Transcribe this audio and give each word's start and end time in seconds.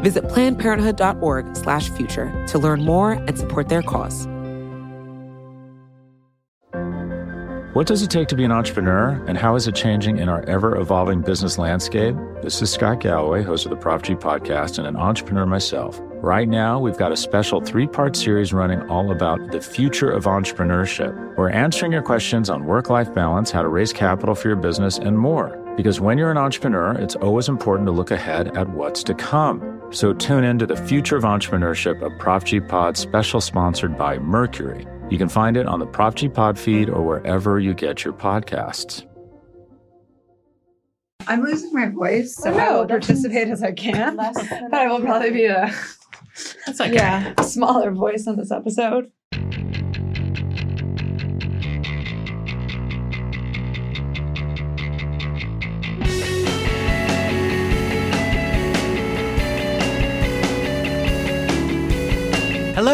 Visit 0.00 0.24
plannedparenthood.org/future 0.24 2.46
to 2.46 2.58
learn 2.58 2.84
more 2.84 3.12
and 3.12 3.38
support 3.38 3.68
their 3.68 3.82
cause. 3.82 4.26
What 7.72 7.86
does 7.86 8.02
it 8.02 8.10
take 8.10 8.26
to 8.28 8.34
be 8.34 8.44
an 8.44 8.50
entrepreneur, 8.50 9.22
and 9.28 9.38
how 9.38 9.54
is 9.54 9.68
it 9.68 9.76
changing 9.76 10.18
in 10.18 10.28
our 10.28 10.42
ever 10.42 10.76
evolving 10.76 11.20
business 11.20 11.56
landscape? 11.56 12.16
This 12.42 12.60
is 12.60 12.72
Scott 12.72 12.98
Galloway, 12.98 13.44
host 13.44 13.64
of 13.64 13.70
the 13.70 13.76
Prop 13.76 14.02
G 14.02 14.16
podcast, 14.16 14.78
and 14.78 14.88
an 14.88 14.96
entrepreneur 14.96 15.46
myself. 15.46 16.00
Right 16.14 16.48
now, 16.48 16.80
we've 16.80 16.98
got 16.98 17.12
a 17.12 17.16
special 17.16 17.60
three 17.60 17.86
part 17.86 18.16
series 18.16 18.52
running 18.52 18.82
all 18.90 19.12
about 19.12 19.52
the 19.52 19.60
future 19.60 20.10
of 20.10 20.24
entrepreneurship. 20.24 21.14
We're 21.36 21.50
answering 21.50 21.92
your 21.92 22.02
questions 22.02 22.50
on 22.50 22.66
work 22.66 22.90
life 22.90 23.14
balance, 23.14 23.52
how 23.52 23.62
to 23.62 23.68
raise 23.68 23.92
capital 23.92 24.34
for 24.34 24.48
your 24.48 24.56
business, 24.56 24.98
and 24.98 25.16
more. 25.16 25.56
Because 25.76 26.00
when 26.00 26.18
you're 26.18 26.32
an 26.32 26.38
entrepreneur, 26.38 26.94
it's 26.94 27.14
always 27.14 27.48
important 27.48 27.86
to 27.86 27.92
look 27.92 28.10
ahead 28.10 28.56
at 28.56 28.68
what's 28.70 29.04
to 29.04 29.14
come. 29.14 29.79
So 29.90 30.12
tune 30.12 30.44
in 30.44 30.58
to 30.60 30.66
the 30.66 30.76
future 30.76 31.16
of 31.16 31.24
entrepreneurship, 31.24 32.00
a 32.00 32.10
Prop 32.18 32.44
G 32.44 32.60
pod 32.60 32.96
special 32.96 33.40
sponsored 33.40 33.98
by 33.98 34.18
Mercury. 34.18 34.86
You 35.10 35.18
can 35.18 35.28
find 35.28 35.56
it 35.56 35.66
on 35.66 35.80
the 35.80 35.86
Prop 35.86 36.14
G 36.14 36.28
Pod 36.28 36.56
feed 36.56 36.88
or 36.88 37.02
wherever 37.02 37.58
you 37.58 37.74
get 37.74 38.04
your 38.04 38.14
podcasts. 38.14 39.04
I'm 41.26 41.42
losing 41.42 41.72
my 41.72 41.88
voice, 41.88 42.36
so 42.36 42.52
I 42.56 42.72
will 42.72 42.86
participate 42.86 43.48
as 43.48 43.62
I 43.62 43.72
can. 43.72 44.16
But 44.70 44.74
I 44.74 44.86
will 44.86 45.00
probably 45.00 45.30
be 45.30 45.46
a 45.46 45.74
okay. 46.68 46.92
yeah 46.92 47.34
a 47.36 47.44
smaller 47.44 47.90
voice 47.90 48.28
on 48.28 48.36
this 48.36 48.52
episode. 48.52 49.10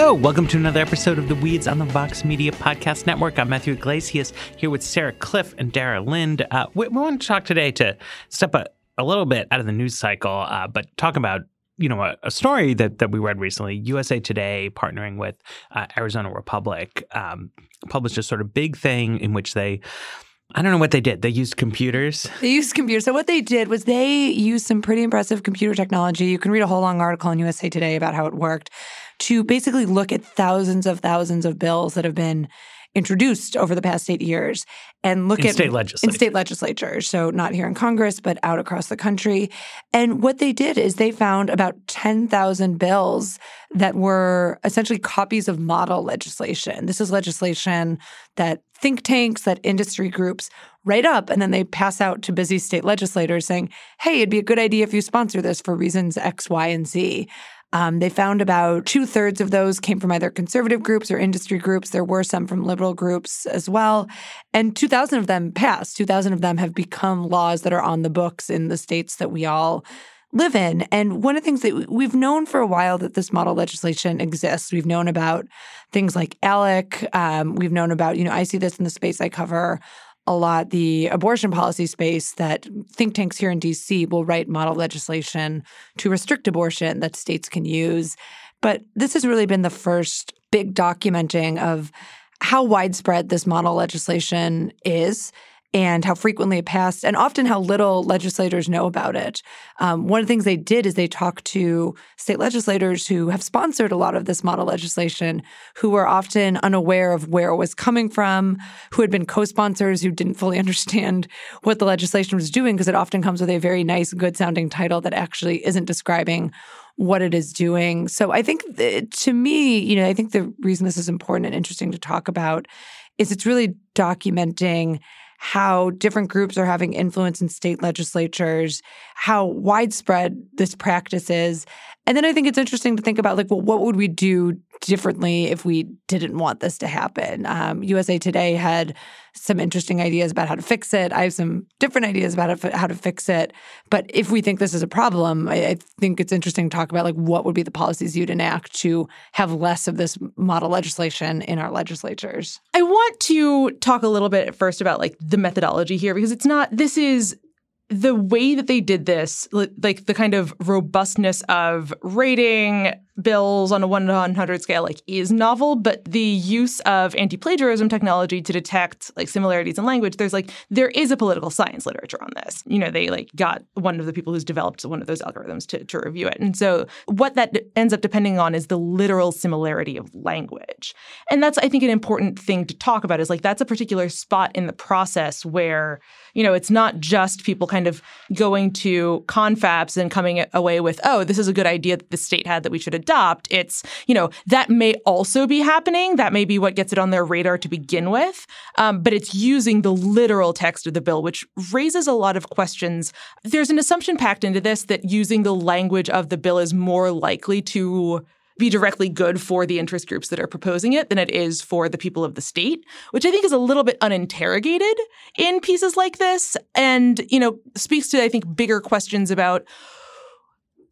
Hello, 0.06 0.14
welcome 0.14 0.46
to 0.46 0.56
another 0.56 0.80
episode 0.80 1.18
of 1.18 1.26
the 1.26 1.34
Weeds 1.34 1.66
on 1.66 1.80
the 1.80 1.84
Vox 1.84 2.24
Media 2.24 2.52
Podcast 2.52 3.08
Network. 3.08 3.40
I'm 3.40 3.48
Matthew 3.48 3.72
Yglesias 3.72 4.32
here 4.56 4.70
with 4.70 4.80
Sarah 4.80 5.12
Kliff 5.12 5.52
and 5.58 5.72
Dara 5.72 6.00
Lind. 6.00 6.46
Uh, 6.52 6.68
we, 6.74 6.86
we 6.86 6.96
want 6.96 7.20
to 7.20 7.26
talk 7.26 7.44
today 7.44 7.72
to 7.72 7.96
step 8.28 8.54
a, 8.54 8.68
a 8.98 9.02
little 9.02 9.26
bit 9.26 9.48
out 9.50 9.58
of 9.58 9.66
the 9.66 9.72
news 9.72 9.98
cycle, 9.98 10.30
uh, 10.30 10.68
but 10.68 10.96
talk 10.96 11.16
about 11.16 11.40
you 11.76 11.88
know 11.88 12.00
a, 12.04 12.16
a, 12.22 12.30
story 12.30 12.72
that 12.74 13.00
that 13.00 13.10
we 13.10 13.18
read 13.18 13.40
recently. 13.40 13.78
USA 13.78 14.20
Today 14.20 14.70
partnering 14.72 15.16
with 15.18 15.34
uh, 15.72 15.86
Arizona 15.96 16.32
Republic 16.32 17.02
um, 17.10 17.50
published 17.88 18.16
a 18.16 18.22
sort 18.22 18.40
of 18.40 18.54
big 18.54 18.76
thing 18.76 19.18
in 19.18 19.32
which 19.32 19.54
they 19.54 19.80
I 20.54 20.62
don't 20.62 20.70
know 20.70 20.78
what 20.78 20.92
they 20.92 21.00
did. 21.00 21.22
They 21.22 21.30
used 21.30 21.56
computers. 21.56 22.28
They 22.40 22.52
used 22.52 22.76
computers. 22.76 23.04
So 23.04 23.12
what 23.12 23.26
they 23.26 23.40
did 23.40 23.66
was 23.66 23.84
they 23.84 24.28
used 24.28 24.66
some 24.66 24.82
pretty 24.82 25.02
impressive 25.02 25.42
computer 25.42 25.74
technology. 25.74 26.26
You 26.26 26.38
can 26.38 26.52
read 26.52 26.62
a 26.62 26.68
whole 26.68 26.80
long 26.80 27.00
article 27.00 27.32
in 27.32 27.40
USA 27.40 27.68
Today 27.68 27.96
about 27.96 28.14
how 28.14 28.26
it 28.26 28.34
worked 28.34 28.70
to 29.18 29.44
basically 29.44 29.86
look 29.86 30.12
at 30.12 30.24
thousands 30.24 30.86
of 30.86 31.00
thousands 31.00 31.44
of 31.44 31.58
bills 31.58 31.94
that 31.94 32.04
have 32.04 32.14
been 32.14 32.48
introduced 32.96 33.58
over 33.58 33.74
the 33.74 33.82
past 33.82 34.08
eight 34.08 34.22
years 34.22 34.64
and 35.04 35.28
look 35.28 35.40
in 35.40 35.48
at 35.48 35.52
state 35.52 35.70
legislatures. 35.70 36.02
in 36.02 36.12
state 36.12 36.32
legislatures. 36.32 37.08
So 37.08 37.28
not 37.28 37.52
here 37.52 37.66
in 37.66 37.74
Congress, 37.74 38.20
but 38.20 38.38
out 38.42 38.58
across 38.58 38.86
the 38.86 38.96
country. 38.96 39.50
And 39.92 40.22
what 40.22 40.38
they 40.38 40.52
did 40.54 40.78
is 40.78 40.94
they 40.94 41.12
found 41.12 41.50
about 41.50 41.76
10,000 41.88 42.78
bills 42.78 43.38
that 43.74 43.94
were 43.94 44.58
essentially 44.64 44.98
copies 44.98 45.46
of 45.46 45.60
model 45.60 46.02
legislation. 46.02 46.86
This 46.86 47.00
is 47.00 47.12
legislation 47.12 47.98
that 48.36 48.62
think 48.74 49.02
tanks, 49.02 49.42
that 49.42 49.60
industry 49.62 50.08
groups 50.08 50.48
write 50.86 51.04
up, 51.04 51.28
and 51.28 51.42
then 51.42 51.50
they 51.50 51.64
pass 51.64 52.00
out 52.00 52.22
to 52.22 52.32
busy 52.32 52.58
state 52.58 52.84
legislators 52.84 53.44
saying, 53.44 53.68
hey, 54.00 54.18
it'd 54.18 54.30
be 54.30 54.38
a 54.38 54.42
good 54.42 54.58
idea 54.58 54.84
if 54.84 54.94
you 54.94 55.02
sponsor 55.02 55.42
this 55.42 55.60
for 55.60 55.74
reasons 55.74 56.16
X, 56.16 56.48
Y, 56.48 56.66
and 56.68 56.86
Z. 56.86 57.28
Um, 57.76 57.98
they 57.98 58.08
found 58.08 58.40
about 58.40 58.86
two 58.86 59.04
thirds 59.04 59.38
of 59.38 59.50
those 59.50 59.80
came 59.80 60.00
from 60.00 60.10
either 60.10 60.30
conservative 60.30 60.82
groups 60.82 61.10
or 61.10 61.18
industry 61.18 61.58
groups. 61.58 61.90
There 61.90 62.04
were 62.04 62.24
some 62.24 62.46
from 62.46 62.64
liberal 62.64 62.94
groups 62.94 63.44
as 63.44 63.68
well. 63.68 64.08
And 64.54 64.74
2,000 64.74 65.18
of 65.18 65.26
them 65.26 65.52
passed. 65.52 65.94
2,000 65.98 66.32
of 66.32 66.40
them 66.40 66.56
have 66.56 66.74
become 66.74 67.28
laws 67.28 67.60
that 67.62 67.74
are 67.74 67.82
on 67.82 68.00
the 68.00 68.08
books 68.08 68.48
in 68.48 68.68
the 68.68 68.78
states 68.78 69.16
that 69.16 69.30
we 69.30 69.44
all 69.44 69.84
live 70.32 70.56
in. 70.56 70.82
And 70.90 71.22
one 71.22 71.36
of 71.36 71.42
the 71.42 71.44
things 71.44 71.60
that 71.60 71.90
we've 71.90 72.14
known 72.14 72.46
for 72.46 72.60
a 72.60 72.66
while 72.66 72.96
that 72.96 73.12
this 73.12 73.30
model 73.30 73.54
legislation 73.54 74.22
exists. 74.22 74.72
We've 74.72 74.86
known 74.86 75.06
about 75.06 75.44
things 75.92 76.16
like 76.16 76.38
ALEC. 76.42 77.14
Um, 77.14 77.56
we've 77.56 77.72
known 77.72 77.90
about, 77.90 78.16
you 78.16 78.24
know, 78.24 78.32
I 78.32 78.44
see 78.44 78.56
this 78.56 78.78
in 78.78 78.84
the 78.84 78.90
space 78.90 79.20
I 79.20 79.28
cover 79.28 79.80
a 80.26 80.34
lot 80.34 80.70
the 80.70 81.06
abortion 81.08 81.50
policy 81.50 81.86
space 81.86 82.32
that 82.32 82.66
think 82.90 83.14
tanks 83.14 83.36
here 83.36 83.50
in 83.50 83.60
DC 83.60 84.10
will 84.10 84.24
write 84.24 84.48
model 84.48 84.74
legislation 84.74 85.62
to 85.98 86.10
restrict 86.10 86.48
abortion 86.48 87.00
that 87.00 87.16
states 87.16 87.48
can 87.48 87.64
use. 87.64 88.16
But 88.60 88.82
this 88.94 89.14
has 89.14 89.26
really 89.26 89.46
been 89.46 89.62
the 89.62 89.70
first 89.70 90.34
big 90.50 90.74
documenting 90.74 91.58
of 91.58 91.92
how 92.40 92.62
widespread 92.64 93.28
this 93.28 93.46
model 93.46 93.74
legislation 93.74 94.72
is 94.84 95.32
and 95.74 96.04
how 96.04 96.14
frequently 96.14 96.58
it 96.58 96.66
passed, 96.66 97.04
and 97.04 97.16
often 97.16 97.46
how 97.46 97.60
little 97.60 98.02
legislators 98.02 98.68
know 98.68 98.86
about 98.86 99.16
it. 99.16 99.42
Um, 99.78 100.06
one 100.06 100.20
of 100.20 100.26
the 100.26 100.32
things 100.32 100.44
they 100.44 100.56
did 100.56 100.86
is 100.86 100.94
they 100.94 101.08
talked 101.08 101.44
to 101.46 101.94
state 102.16 102.38
legislators 102.38 103.06
who 103.06 103.28
have 103.28 103.42
sponsored 103.42 103.92
a 103.92 103.96
lot 103.96 104.14
of 104.14 104.24
this 104.24 104.42
model 104.42 104.64
legislation, 104.64 105.42
who 105.76 105.90
were 105.90 106.06
often 106.06 106.56
unaware 106.58 107.12
of 107.12 107.28
where 107.28 107.50
it 107.50 107.56
was 107.56 107.74
coming 107.74 108.08
from, 108.08 108.58
who 108.92 109.02
had 109.02 109.10
been 109.10 109.26
co 109.26 109.44
sponsors 109.44 110.02
who 110.02 110.10
didn't 110.10 110.34
fully 110.34 110.58
understand 110.66 111.28
what 111.62 111.78
the 111.78 111.84
legislation 111.84 112.36
was 112.36 112.50
doing, 112.50 112.76
because 112.76 112.88
it 112.88 112.94
often 112.94 113.22
comes 113.22 113.40
with 113.40 113.50
a 113.50 113.58
very 113.58 113.84
nice, 113.84 114.12
good 114.12 114.36
sounding 114.36 114.70
title 114.70 115.00
that 115.00 115.12
actually 115.12 115.64
isn't 115.66 115.84
describing 115.84 116.52
what 116.96 117.22
it 117.22 117.34
is 117.34 117.52
doing. 117.52 118.08
So 118.08 118.32
I 118.32 118.42
think 118.42 118.62
th- 118.76 119.10
to 119.24 119.32
me, 119.32 119.78
you 119.78 119.96
know, 119.96 120.06
I 120.06 120.14
think 120.14 120.32
the 120.32 120.52
reason 120.60 120.86
this 120.86 120.96
is 120.96 121.08
important 121.08 121.46
and 121.46 121.54
interesting 121.54 121.92
to 121.92 121.98
talk 121.98 122.28
about 122.28 122.66
is 123.18 123.30
it's 123.30 123.46
really 123.46 123.74
documenting 123.94 125.00
how 125.38 125.90
different 125.90 126.28
groups 126.28 126.56
are 126.56 126.66
having 126.66 126.92
influence 126.92 127.40
in 127.40 127.48
state 127.48 127.82
legislatures, 127.82 128.82
how 129.14 129.44
widespread 129.46 130.40
this 130.54 130.74
practice 130.74 131.30
is. 131.30 131.66
And 132.06 132.16
then 132.16 132.24
I 132.24 132.32
think 132.32 132.46
it's 132.46 132.58
interesting 132.58 132.96
to 132.96 133.02
think 133.02 133.18
about 133.18 133.36
like, 133.36 133.50
well, 133.50 133.60
what 133.60 133.80
would 133.80 133.96
we 133.96 134.06
do 134.06 134.56
differently 134.80 135.46
if 135.46 135.64
we 135.64 135.84
didn't 136.06 136.38
want 136.38 136.60
this 136.60 136.78
to 136.78 136.86
happen? 136.86 137.46
Um, 137.46 137.82
USA 137.82 138.16
Today 138.18 138.54
had 138.54 138.94
some 139.34 139.58
interesting 139.58 140.00
ideas 140.00 140.30
about 140.30 140.46
how 140.46 140.54
to 140.54 140.62
fix 140.62 140.94
it. 140.94 141.12
I 141.12 141.24
have 141.24 141.34
some 141.34 141.66
different 141.80 142.06
ideas 142.06 142.34
about 142.34 142.60
how 142.72 142.86
to 142.86 142.94
fix 142.94 143.28
it. 143.28 143.52
But 143.90 144.06
if 144.08 144.30
we 144.30 144.40
think 144.40 144.60
this 144.60 144.72
is 144.72 144.82
a 144.82 144.86
problem, 144.86 145.48
I, 145.48 145.66
I 145.66 145.76
think 146.00 146.20
it's 146.20 146.32
interesting 146.32 146.70
to 146.70 146.76
talk 146.76 146.90
about 146.90 147.04
like 147.04 147.16
what 147.16 147.44
would 147.44 147.54
be 147.54 147.64
the 147.64 147.72
policies 147.72 148.16
you'd 148.16 148.30
enact 148.30 148.72
to 148.76 149.08
have 149.32 149.52
less 149.52 149.88
of 149.88 149.96
this 149.96 150.16
model 150.36 150.68
legislation 150.68 151.42
in 151.42 151.58
our 151.58 151.72
legislatures. 151.72 152.60
I 152.72 152.82
want 152.82 153.20
to 153.20 153.72
talk 153.72 154.04
a 154.04 154.08
little 154.08 154.28
bit 154.28 154.46
at 154.46 154.54
first 154.54 154.80
about 154.80 155.00
like 155.00 155.16
the 155.20 155.36
methodology 155.36 155.96
here 155.96 156.14
because 156.14 156.32
it's 156.32 156.46
not 156.46 156.68
this 156.70 156.96
is 156.96 157.36
the 157.88 158.14
way 158.14 158.54
that 158.54 158.66
they 158.66 158.80
did 158.80 159.06
this, 159.06 159.48
like 159.52 160.06
the 160.06 160.14
kind 160.14 160.34
of 160.34 160.52
robustness 160.60 161.42
of 161.48 161.94
rating 162.02 162.92
bills 163.20 163.72
on 163.72 163.82
a 163.82 163.86
1 163.86 164.06
to 164.06 164.12
100 164.12 164.62
scale 164.62 164.82
like 164.82 165.00
is 165.06 165.32
novel 165.32 165.74
but 165.76 166.04
the 166.04 166.20
use 166.20 166.80
of 166.80 167.14
anti-plagiarism 167.16 167.88
technology 167.88 168.42
to 168.42 168.52
detect 168.52 169.10
like 169.16 169.28
similarities 169.28 169.78
in 169.78 169.84
language 169.84 170.16
there's 170.16 170.32
like 170.32 170.50
there 170.70 170.88
is 170.88 171.10
a 171.10 171.16
political 171.16 171.50
science 171.50 171.86
literature 171.86 172.22
on 172.22 172.30
this. 172.44 172.62
You 172.66 172.78
know 172.78 172.90
they 172.90 173.08
like 173.08 173.30
got 173.34 173.62
one 173.74 174.00
of 174.00 174.06
the 174.06 174.12
people 174.12 174.32
who's 174.32 174.44
developed 174.44 174.84
one 174.84 175.00
of 175.00 175.06
those 175.06 175.22
algorithms 175.22 175.66
to, 175.68 175.84
to 175.84 176.00
review 176.00 176.26
it. 176.26 176.36
And 176.38 176.56
so 176.56 176.86
what 177.06 177.34
that 177.34 177.56
ends 177.74 177.92
up 177.92 178.00
depending 178.00 178.38
on 178.38 178.54
is 178.54 178.66
the 178.66 178.78
literal 178.78 179.32
similarity 179.32 179.96
of 179.96 180.14
language. 180.14 180.94
And 181.30 181.42
that's 181.42 181.58
i 181.58 181.68
think 181.68 181.82
an 181.82 181.90
important 181.90 182.38
thing 182.38 182.64
to 182.66 182.74
talk 182.74 183.04
about 183.04 183.20
is 183.20 183.30
like 183.30 183.42
that's 183.42 183.60
a 183.60 183.66
particular 183.66 184.08
spot 184.08 184.50
in 184.54 184.66
the 184.66 184.72
process 184.72 185.44
where 185.44 186.00
you 186.34 186.42
know 186.42 186.54
it's 186.54 186.70
not 186.70 186.98
just 187.00 187.44
people 187.44 187.66
kind 187.66 187.86
of 187.86 188.02
going 188.34 188.72
to 188.72 189.24
confabs 189.26 189.96
and 189.96 190.10
coming 190.10 190.44
away 190.52 190.80
with 190.80 191.00
oh 191.04 191.24
this 191.24 191.38
is 191.38 191.48
a 191.48 191.52
good 191.52 191.66
idea 191.66 191.96
that 191.96 192.10
the 192.10 192.16
state 192.16 192.46
had 192.46 192.62
that 192.62 192.72
we 192.72 192.78
should 192.78 192.94
adopt. 193.06 193.46
It's, 193.52 193.84
you 194.08 194.14
know, 194.14 194.30
that 194.46 194.68
may 194.68 194.94
also 195.06 195.46
be 195.46 195.60
happening. 195.60 196.16
That 196.16 196.32
may 196.32 196.44
be 196.44 196.58
what 196.58 196.74
gets 196.74 196.92
it 196.92 196.98
on 196.98 197.10
their 197.10 197.24
radar 197.24 197.56
to 197.58 197.68
begin 197.68 198.10
with. 198.10 198.46
Um, 198.78 199.02
but 199.02 199.12
it's 199.12 199.32
using 199.32 199.82
the 199.82 199.92
literal 199.92 200.52
text 200.52 200.88
of 200.88 200.94
the 200.94 201.00
bill, 201.00 201.22
which 201.22 201.46
raises 201.72 202.08
a 202.08 202.12
lot 202.12 202.36
of 202.36 202.50
questions. 202.50 203.12
There's 203.44 203.70
an 203.70 203.78
assumption 203.78 204.16
packed 204.16 204.42
into 204.42 204.60
this 204.60 204.84
that 204.84 205.08
using 205.08 205.44
the 205.44 205.54
language 205.54 206.10
of 206.10 206.30
the 206.30 206.36
bill 206.36 206.58
is 206.58 206.74
more 206.74 207.12
likely 207.12 207.62
to 207.62 208.26
be 208.58 208.70
directly 208.70 209.08
good 209.08 209.40
for 209.40 209.66
the 209.66 209.78
interest 209.78 210.08
groups 210.08 210.28
that 210.28 210.40
are 210.40 210.46
proposing 210.46 210.94
it 210.94 211.08
than 211.08 211.18
it 211.18 211.30
is 211.30 211.60
for 211.60 211.88
the 211.88 211.98
people 211.98 212.24
of 212.24 212.34
the 212.34 212.40
state, 212.40 212.84
which 213.10 213.26
I 213.26 213.30
think 213.30 213.44
is 213.44 213.52
a 213.52 213.58
little 213.58 213.84
bit 213.84 213.98
uninterrogated 214.00 214.96
in 215.36 215.60
pieces 215.60 215.96
like 215.96 216.18
this 216.18 216.56
and, 216.74 217.20
you 217.28 217.38
know, 217.38 217.58
speaks 217.76 218.08
to 218.08 218.22
I 218.22 218.28
think 218.28 218.56
bigger 218.56 218.80
questions 218.80 219.30
about 219.30 219.64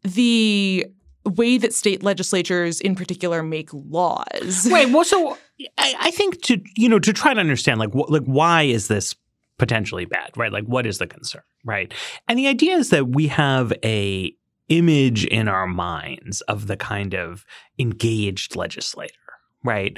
the 0.03 0.85
way 1.25 1.57
that 1.57 1.73
state 1.73 2.03
legislatures 2.03 2.79
in 2.81 2.95
particular 2.95 3.43
make 3.43 3.69
laws. 3.73 4.69
Right. 4.71 4.89
Well, 4.89 5.03
so 5.03 5.37
I, 5.77 5.95
I 5.99 6.11
think 6.11 6.41
to 6.43 6.61
you 6.75 6.89
know 6.89 6.99
to 6.99 7.13
try 7.13 7.33
to 7.33 7.39
understand 7.39 7.79
like 7.79 7.93
what 7.93 8.11
like 8.11 8.23
why 8.23 8.63
is 8.63 8.87
this 8.87 9.15
potentially 9.57 10.05
bad, 10.05 10.31
right? 10.35 10.51
Like 10.51 10.65
what 10.65 10.85
is 10.85 10.97
the 10.97 11.07
concern, 11.07 11.43
right? 11.63 11.93
And 12.27 12.37
the 12.37 12.47
idea 12.47 12.75
is 12.75 12.89
that 12.89 13.09
we 13.09 13.27
have 13.27 13.73
a 13.83 14.33
image 14.69 15.25
in 15.25 15.47
our 15.47 15.67
minds 15.67 16.41
of 16.41 16.67
the 16.67 16.75
kind 16.75 17.13
of 17.13 17.45
engaged 17.77 18.55
legislator, 18.55 19.13
right? 19.63 19.97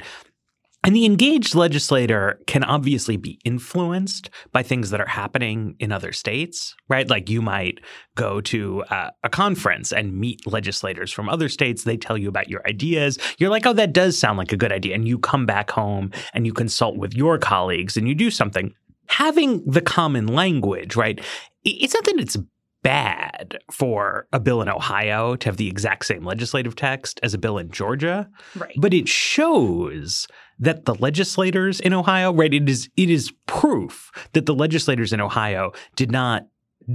And 0.88 0.96
the 0.96 1.04
engaged 1.04 1.54
legislator 1.54 2.40
can 2.46 2.64
obviously 2.64 3.18
be 3.18 3.38
influenced 3.44 4.30
by 4.52 4.62
things 4.62 4.88
that 4.88 5.02
are 5.02 5.06
happening 5.06 5.76
in 5.78 5.92
other 5.92 6.12
states, 6.12 6.74
right? 6.88 7.06
Like 7.06 7.28
you 7.28 7.42
might 7.42 7.80
go 8.14 8.40
to 8.40 8.84
uh, 8.84 9.10
a 9.22 9.28
conference 9.28 9.92
and 9.92 10.18
meet 10.18 10.46
legislators 10.46 11.12
from 11.12 11.28
other 11.28 11.50
states. 11.50 11.84
They 11.84 11.98
tell 11.98 12.16
you 12.16 12.26
about 12.26 12.48
your 12.48 12.66
ideas. 12.66 13.18
You're 13.36 13.50
like, 13.50 13.66
oh, 13.66 13.74
that 13.74 13.92
does 13.92 14.18
sound 14.18 14.38
like 14.38 14.50
a 14.50 14.56
good 14.56 14.72
idea. 14.72 14.94
And 14.94 15.06
you 15.06 15.18
come 15.18 15.44
back 15.44 15.70
home 15.70 16.10
and 16.32 16.46
you 16.46 16.54
consult 16.54 16.96
with 16.96 17.12
your 17.12 17.36
colleagues 17.36 17.98
and 17.98 18.08
you 18.08 18.14
do 18.14 18.30
something. 18.30 18.72
Having 19.08 19.66
the 19.66 19.82
common 19.82 20.26
language, 20.26 20.96
right? 20.96 21.20
It's 21.64 21.92
not 21.92 22.04
that 22.04 22.18
it's 22.18 22.38
bad 22.82 23.58
for 23.70 24.26
a 24.32 24.40
bill 24.40 24.62
in 24.62 24.70
Ohio 24.70 25.36
to 25.36 25.48
have 25.48 25.58
the 25.58 25.68
exact 25.68 26.06
same 26.06 26.24
legislative 26.24 26.76
text 26.76 27.20
as 27.22 27.34
a 27.34 27.38
bill 27.38 27.58
in 27.58 27.70
Georgia. 27.70 28.26
Right. 28.56 28.74
But 28.78 28.94
it 28.94 29.06
shows 29.06 30.26
that 30.58 30.84
the 30.84 30.94
legislators 30.94 31.80
in 31.80 31.92
Ohio, 31.92 32.32
right, 32.32 32.52
it 32.52 32.68
is 32.68 32.88
it 32.96 33.10
is 33.10 33.32
proof 33.46 34.10
that 34.32 34.46
the 34.46 34.54
legislators 34.54 35.12
in 35.12 35.20
Ohio 35.20 35.72
did 35.96 36.10
not 36.10 36.46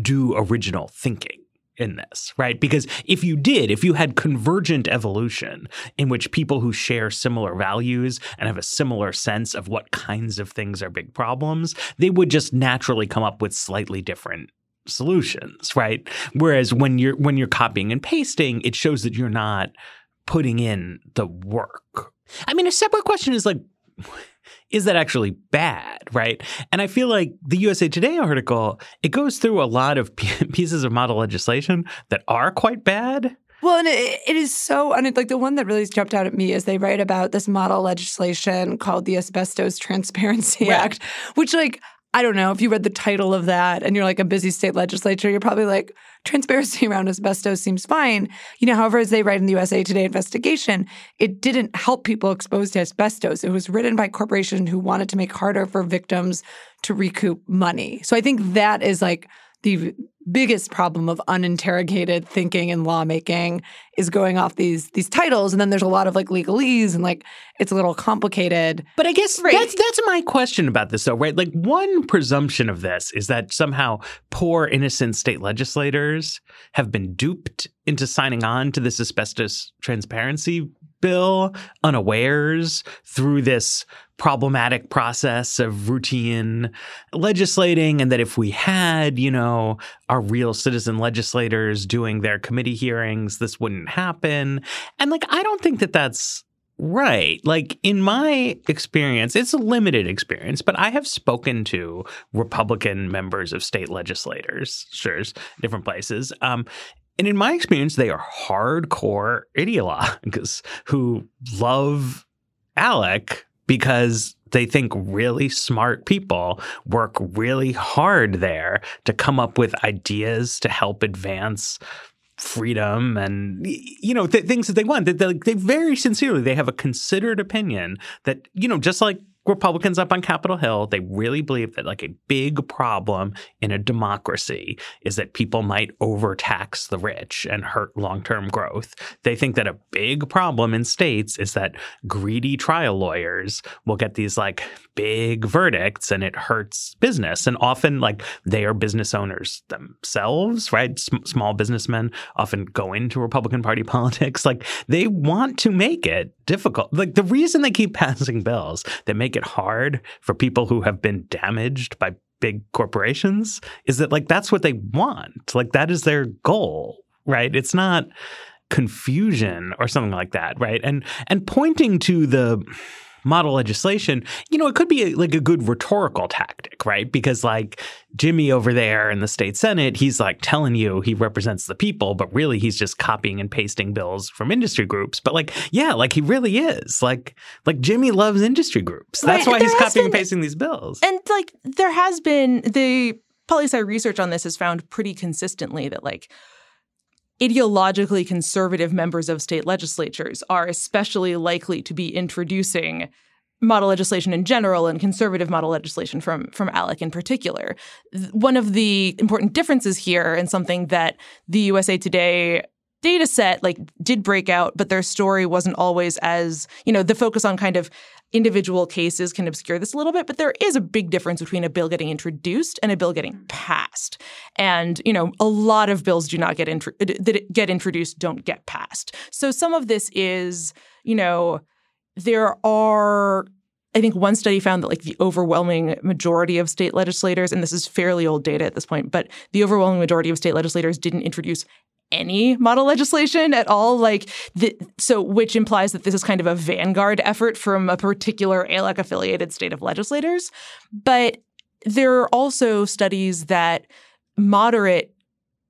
do 0.01 0.36
original 0.36 0.88
thinking 0.88 1.39
in 1.77 1.95
this, 1.95 2.33
right? 2.38 2.60
Because 2.60 2.88
if 3.06 3.24
you 3.24 3.36
did, 3.36 3.71
if 3.71 3.83
you 3.83 3.94
had 3.94 4.15
convergent 4.15 4.88
evolution 4.88 5.68
in 5.98 6.07
which 6.07 6.31
people 6.31 6.60
who 6.60 6.71
share 6.71 7.10
similar 7.10 7.56
values 7.56 8.19
and 8.38 8.48
have 8.48 8.57
a 8.57 8.63
similar 8.63 9.12
sense 9.12 9.56
of 9.56 9.68
what 9.68 9.92
kinds 9.92 10.38
of 10.39 10.51
things 10.51 10.83
are 10.83 10.89
big 10.89 11.13
problems, 11.13 11.74
they 11.98 12.10
would 12.10 12.30
just 12.30 12.54
naturally 12.54 13.07
come 13.07 13.24
up 13.24 13.42
with 13.42 13.54
slightly 13.54 14.01
different 14.01 14.51
solutions, 14.86 15.75
right? 15.75 16.07
Whereas 16.33 16.74
when 16.74 17.00
you're 17.00 17.15
when 17.15 17.38
you're 17.38 17.48
copying 17.48 17.92
and 17.92 18.04
pasting, 18.04 18.62
it 18.62 18.75
shows 18.75 19.04
that 19.04 19.15
you're 19.15 19.30
not 19.30 19.69
putting 20.25 20.60
in 20.60 21.00
the 21.15 21.25
work. 21.25 22.12
I 22.47 22.53
mean, 22.53 22.68
a 22.68 22.71
separate 22.71 23.03
question 23.03 23.33
is 23.33 23.45
like 23.45 23.57
is 24.71 24.85
that 24.85 24.95
actually 24.95 25.31
bad, 25.31 26.01
right? 26.13 26.41
And 26.71 26.81
I 26.81 26.88
feel 26.88 27.07
like 27.07 27.33
the 27.45 27.57
USA 27.57 27.88
Today 27.88 28.18
article, 28.18 28.80
it 29.03 29.09
goes 29.09 29.38
through 29.38 29.62
a 29.62 29.65
lot 29.65 29.97
of 29.97 30.15
pieces 30.15 30.83
of 30.83 30.91
model 30.91 31.18
legislation 31.18 31.85
that 32.09 32.24
are 32.27 32.51
quite 32.51 32.83
bad. 32.83 33.35
Well, 33.62 33.77
and 33.77 33.88
it, 33.88 34.19
it 34.27 34.35
is 34.35 34.53
so, 34.53 34.91
and 34.91 35.15
like 35.15 35.30
the 35.30 35.38
one 35.38 35.56
that 35.56 35.65
really 35.65 35.85
jumped 35.85 36.13
out 36.13 36.27
at 36.27 36.33
me 36.33 36.51
is 36.51 36.65
they 36.65 36.77
write 36.77 37.00
about 37.00 37.31
this 37.31 37.47
model 37.47 37.81
legislation 37.81 38.77
called 38.77 39.06
the 39.06 39.15
Asbestos 39.15 39.77
Transparency 39.77 40.68
Right. 40.68 40.81
Act, 40.81 41.03
which, 41.36 41.53
like, 41.53 41.81
I 42.13 42.21
don't 42.21 42.36
know 42.36 42.51
if 42.51 42.62
you 42.62 42.69
read 42.69 42.83
the 42.83 42.89
title 42.89 43.33
of 43.33 43.45
that 43.45 43.83
and 43.83 43.95
you're 43.95 44.06
like 44.06 44.19
a 44.19 44.25
busy 44.25 44.51
state 44.51 44.75
legislature, 44.75 45.30
you're 45.30 45.39
probably 45.39 45.65
like, 45.65 45.95
transparency 46.25 46.88
around 46.88 47.10
asbestos 47.10 47.62
seems 47.62 47.86
fine. 47.86 48.30
You 48.60 48.68
know, 48.68 48.75
however, 48.75 48.98
as 49.00 49.10
they 49.10 49.24
write 49.24 49.39
in 49.39 49.45
the 49.45 49.54
USA 49.54 49.83
Today 49.83 50.06
investigation, 50.06 50.88
it 51.19 51.42
didn't 51.42 51.75
help 51.75 52.04
people 52.04 52.31
exposed 52.31 52.74
to 52.74 52.80
asbestos. 52.80 53.44
It 53.44 53.50
was 53.50 53.69
written 53.69 53.95
by 53.95 54.07
corporations 54.07 54.69
who 54.69 54.80
wanted 54.80 55.10
to 55.10 55.18
make 55.18 55.31
harder 55.31 55.65
for 55.65 55.83
victims 55.83 56.44
to 56.83 56.94
recoup 56.94 57.42
money. 57.48 58.01
So 58.04 58.15
I 58.15 58.21
think 58.21 58.54
that 58.54 58.81
is 58.81 59.01
like 59.01 59.27
the 59.63 59.95
biggest 60.31 60.71
problem 60.71 61.09
of 61.09 61.21
uninterrogated 61.27 62.27
thinking 62.27 62.71
and 62.71 62.83
lawmaking 62.85 63.61
is 63.97 64.09
going 64.09 64.37
off 64.37 64.55
these 64.55 64.89
these 64.91 65.09
titles 65.09 65.53
and 65.53 65.59
then 65.61 65.69
there's 65.69 65.81
a 65.81 65.87
lot 65.87 66.07
of 66.07 66.15
like 66.15 66.27
legalese 66.27 66.95
and 66.95 67.03
like 67.03 67.23
it's 67.59 67.71
a 67.71 67.75
little 67.75 67.93
complicated 67.93 68.83
But 68.95 69.05
I 69.05 69.11
guess 69.13 69.39
Right. 69.43 69.53
that's 69.53 69.75
that's 69.75 69.99
my 70.05 70.21
question 70.25 70.67
about 70.67 70.89
this 70.89 71.03
though, 71.03 71.13
right? 71.15 71.35
Like 71.35 71.51
one 71.53 72.05
presumption 72.07 72.69
of 72.69 72.81
this 72.81 73.11
is 73.13 73.27
that 73.27 73.53
somehow 73.53 73.99
poor 74.31 74.67
innocent 74.67 75.15
state 75.15 75.41
legislators 75.41 76.41
have 76.73 76.91
been 76.91 77.13
duped 77.13 77.67
into 77.85 78.07
signing 78.07 78.43
on 78.43 78.71
to 78.71 78.79
this 78.79 78.99
asbestos 78.99 79.71
transparency 79.81 80.69
bill 81.01 81.53
unawares 81.83 82.83
through 83.05 83.41
this 83.41 83.85
problematic 84.18 84.89
process 84.89 85.60
of 85.60 85.89
routine 85.89 86.71
legislating 87.13 88.01
and 88.01 88.12
that 88.12 88.19
if 88.19 88.38
we 88.38 88.51
had, 88.51 89.18
you 89.18 89.31
know, 89.31 89.77
our 90.10 90.21
real 90.21 90.54
citizen 90.54 90.98
legislators 90.98 91.86
doing 91.86 92.21
their 92.21 92.39
committee 92.39 92.75
hearings, 92.75 93.39
this 93.39 93.60
wouldn't 93.60 93.89
happen. 93.89 94.62
And 95.00 95.12
like 95.12 95.25
I 95.30 95.44
don't 95.44 95.62
think 95.62 95.80
that 95.80 95.94
that's 95.94 96.44
Right. 96.80 97.39
Like 97.45 97.77
in 97.83 98.01
my 98.01 98.57
experience, 98.68 99.36
it's 99.36 99.54
a 99.54 99.57
limited 99.57 100.07
experience, 100.07 100.63
but 100.63 100.77
I 100.77 100.89
have 100.89 101.07
spoken 101.07 101.63
to 101.65 102.04
Republican 102.33 103.12
members 103.12 103.54
of 103.54 103.63
state 103.63 103.89
legislators, 103.89 104.88
sure, 104.92 105.21
different 105.62 105.86
places. 105.86 106.33
Um, 106.42 106.65
and 107.19 107.27
in 107.27 107.38
my 107.38 107.54
experience, 107.54 107.95
they 107.95 108.10
are 108.10 108.25
hardcore 108.48 109.44
ideologues 109.56 110.63
who 110.86 111.27
love 111.60 112.25
ALEC 112.75 113.44
because 113.68 114.36
they 114.51 114.65
think 114.65 114.92
really 114.95 115.50
smart 115.50 116.06
people 116.06 116.62
work 116.86 117.18
really 117.19 117.71
hard 117.71 118.36
there 118.36 118.81
to 119.06 119.13
come 119.13 119.39
up 119.39 119.57
with 119.57 119.83
ideas 119.83 120.60
to 120.60 120.69
help 120.69 121.04
advance 121.04 121.80
freedom 122.38 123.18
and 123.18 123.65
you 123.65 124.13
know 124.13 124.27
th- 124.27 124.45
things 124.45 124.68
that 124.68 124.74
they 124.74 124.83
want. 124.83 125.06
That 125.06 125.18
they, 125.18 125.33
they 125.33 125.54
very 125.54 125.95
sincerely 125.95 126.42
they 126.42 126.56
have 126.56 126.68
a 126.68 126.74
considered 126.74 127.39
opinion 127.39 127.98
that 128.24 128.48
you 128.54 128.68
know 128.68 128.77
just 128.77 129.01
like 129.01 129.19
Republicans 129.45 129.99
up 129.99 130.13
on 130.13 130.21
Capitol 130.21 130.57
Hill, 130.57 130.87
they 130.87 131.01
really 131.01 131.41
believe 131.41 131.75
that 131.75 131.85
like 131.85 132.03
a 132.03 132.15
big 132.27 132.67
problem 132.67 133.33
in 133.61 133.71
a 133.71 133.77
democracy 133.77 134.77
is 135.01 135.15
that 135.17 135.33
people 135.33 135.63
might 135.63 135.91
overtax 135.99 136.87
the 136.87 136.97
rich 136.97 137.45
and 137.49 137.65
hurt 137.65 137.95
long-term 137.97 138.47
growth. 138.49 138.95
They 139.23 139.35
think 139.35 139.55
that 139.55 139.67
a 139.67 139.77
big 139.91 140.29
problem 140.29 140.73
in 140.73 140.83
states 140.85 141.37
is 141.37 141.53
that 141.53 141.75
greedy 142.07 142.55
trial 142.57 142.97
lawyers 142.97 143.62
will 143.85 143.97
get 143.97 144.15
these 144.15 144.38
like 144.38 144.63
big 144.95 145.45
verdicts 145.45 146.12
and 146.12 146.23
it 146.23 146.35
hurts 146.35 146.95
business. 147.00 147.47
And 147.47 147.57
often 147.59 148.00
like 148.00 148.21
they 148.45 148.65
are 148.65 148.73
business 148.73 149.13
owners 149.13 149.63
themselves, 149.69 150.71
right? 150.71 150.91
S- 150.91 151.09
small 151.25 151.53
businessmen 151.53 152.12
often 152.35 152.65
go 152.65 152.93
into 152.93 153.19
Republican 153.19 153.62
Party 153.62 153.83
politics. 153.83 154.45
Like 154.45 154.63
they 154.88 155.07
want 155.07 155.57
to 155.59 155.71
make 155.71 156.05
it 156.05 156.33
difficult. 156.45 156.93
Like 156.93 157.15
the 157.15 157.23
reason 157.23 157.62
they 157.62 157.71
keep 157.71 157.93
passing 157.95 158.41
bills 158.41 158.83
that 159.05 159.15
make 159.15 159.35
it 159.35 159.45
hard 159.45 160.01
for 160.21 160.33
people 160.33 160.65
who 160.65 160.81
have 160.81 161.01
been 161.01 161.25
damaged 161.29 161.97
by 162.00 162.15
big 162.39 162.62
corporations 162.73 163.62
is 163.85 163.97
that 163.97 164.12
like 164.12 164.27
that's 164.27 164.51
what 164.51 164.62
they 164.62 164.73
want. 164.73 165.55
Like 165.55 165.71
that 165.71 165.89
is 165.89 166.01
their 166.01 166.25
goal, 166.25 166.97
right? 167.25 167.55
It's 167.55 167.73
not 167.73 168.05
confusion 168.69 169.73
or 169.79 169.88
something 169.88 170.12
like 170.12 170.31
that, 170.31 170.59
right? 170.59 170.81
And 170.83 171.05
and 171.27 171.45
pointing 171.45 172.00
to 172.00 172.25
the 172.25 172.63
model 173.24 173.53
legislation, 173.53 174.24
you 174.50 174.58
know, 174.58 174.68
it 174.68 174.75
could 174.75 174.88
be 174.88 175.03
a, 175.03 175.15
like 175.15 175.34
a 175.34 175.39
good 175.39 175.68
rhetorical 175.68 176.27
tactic, 176.27 176.86
right? 176.86 177.12
Because 177.12 177.44
like 177.44 177.82
Jimmy 178.15 178.51
over 178.51 178.74
there 178.74 179.10
in 179.10 179.20
the 179.20 179.27
state 179.27 179.58
senate, 179.58 179.98
he's 179.98 180.20
like 180.20 180.39
telling 180.42 180.75
you 180.75 181.01
he 181.01 181.13
represents 181.13 181.65
the 181.65 181.75
people, 181.75 182.15
but 182.15 182.34
really 182.34 182.60
he's 182.60 182.77
just 182.77 182.98
copying 182.98 183.39
and 183.39 183.50
pasting 183.50 183.94
bills 183.94 184.30
from 184.30 184.51
industry 184.51 184.86
groups. 184.86 185.20
But 185.20 185.34
like, 185.34 185.51
yeah, 185.72 185.94
like 185.94 186.13
he 186.13 186.22
really 186.22 186.58
is. 186.58 187.01
Like 187.01 187.36
like 187.65 187.80
Jimmy 187.80 188.12
loves 188.12 188.42
industry 188.42 188.82
groups. 188.82 189.22
That's 189.22 189.48
Right, 189.48 189.53
why 189.53 189.60
he's 189.60 189.72
there 189.72 189.80
has 189.80 189.89
copying 189.89 190.06
and 190.06 190.13
pasting 190.13 190.42
these 190.42 190.56
bills. 190.56 191.00
And 191.03 191.20
like 191.30 191.53
there 191.63 191.92
has 191.92 192.20
been 192.20 192.62
the 192.62 193.20
poli 193.48 193.65
sci 193.65 193.77
research 193.80 194.20
on 194.20 194.30
this 194.30 194.44
has 194.44 194.56
found 194.56 194.89
pretty 194.89 195.13
consistently 195.13 195.89
that 195.89 196.03
like 196.03 196.32
ideologically 197.43 198.25
conservative 198.25 198.93
members 198.93 199.29
of 199.29 199.41
state 199.41 199.65
legislatures 199.65 200.43
are 200.50 200.67
especially 200.67 201.35
likely 201.35 201.81
to 201.81 201.93
be 201.93 202.15
introducing 202.15 203.09
model 203.62 203.89
legislation 203.89 204.33
in 204.33 204.43
general 204.45 204.88
and 204.88 205.00
conservative 205.00 205.50
model 205.50 205.69
legislation 205.69 206.21
from 206.21 206.47
from 206.51 206.69
ALEC 206.69 207.01
in 207.01 207.12
particular. 207.12 207.75
One 208.31 208.57
of 208.57 208.73
the 208.73 209.15
important 209.19 209.53
differences 209.53 209.97
here 209.97 210.33
and 210.33 210.50
something 210.50 210.88
that 210.88 211.17
the 211.47 211.59
USA 211.59 211.97
Today 211.97 212.63
data 213.01 213.27
set 213.27 213.62
like 213.63 213.77
did 214.01 214.23
break 214.23 214.50
out, 214.50 214.73
but 214.75 214.89
their 214.89 215.03
story 215.03 215.45
wasn't 215.45 215.75
always 215.77 216.17
as, 216.19 216.67
you 216.85 216.93
know, 216.93 217.03
the 217.03 217.15
focus 217.15 217.45
on 217.45 217.57
kind 217.57 217.77
of 217.77 217.89
individual 218.33 218.85
cases 218.87 219.31
can 219.31 219.47
obscure 219.47 219.79
this 219.79 219.93
a 219.93 219.97
little 219.97 220.11
bit, 220.11 220.27
but 220.27 220.37
there 220.37 220.53
is 220.59 220.75
a 220.75 220.81
big 220.81 221.11
difference 221.11 221.39
between 221.39 221.63
a 221.63 221.69
bill 221.69 221.87
getting 221.87 222.09
introduced 222.09 222.79
and 222.81 222.91
a 222.91 222.97
bill 222.97 223.13
getting 223.13 223.33
mm. 223.33 223.47
passed. 223.47 224.21
And, 224.57 225.01
you 225.05 225.13
know, 225.13 225.31
a 225.39 225.45
lot 225.45 225.89
of 225.89 226.03
bills 226.03 226.27
do 226.27 226.37
not 226.37 226.55
get 226.55 226.67
intro- 226.67 226.93
uh, 226.99 227.05
that 227.19 227.53
get 227.53 227.69
introduced 227.69 228.19
don't 228.19 228.43
get 228.43 228.65
passed. 228.65 229.15
So 229.31 229.51
some 229.51 229.73
of 229.73 229.87
this 229.87 230.09
is, 230.13 230.73
you 231.03 231.15
know, 231.15 231.61
there 232.15 232.57
are 232.65 233.45
I 233.95 234.01
think 234.01 234.15
one 234.15 234.35
study 234.35 234.59
found 234.59 234.81
that 234.81 234.87
like 234.87 235.03
the 235.03 235.15
overwhelming 235.19 235.99
majority 236.01 236.57
of 236.57 236.67
state 236.67 236.95
legislators, 236.95 237.51
and 237.51 237.61
this 237.61 237.71
is 237.71 237.85
fairly 237.85 238.25
old 238.25 238.43
data 238.43 238.65
at 238.65 238.73
this 238.73 238.87
point, 238.87 239.11
but 239.11 239.27
the 239.51 239.63
overwhelming 239.63 239.99
majority 239.99 240.31
of 240.31 240.37
state 240.37 240.55
legislators 240.55 240.97
didn't 240.97 241.21
introduce 241.21 241.65
any 242.13 242.55
model 242.58 242.86
legislation 242.86 243.53
at 243.53 243.67
all 243.67 243.98
like 243.98 244.29
so 244.98 245.22
which 245.22 245.55
implies 245.55 245.91
that 245.91 246.03
this 246.03 246.13
is 246.13 246.24
kind 246.24 246.39
of 246.39 246.48
a 246.48 246.55
vanguard 246.55 247.20
effort 247.25 247.58
from 247.58 247.89
a 247.89 247.98
particular 247.98 248.65
eh, 248.70 248.77
ALEC 248.77 248.98
affiliated 249.00 249.51
state 249.51 249.74
of 249.74 249.82
legislators. 249.82 250.51
But 250.91 251.38
there 251.86 252.22
are 252.22 252.29
also 252.29 252.86
studies 252.86 253.46
that 253.46 253.88
moderate 254.38 255.12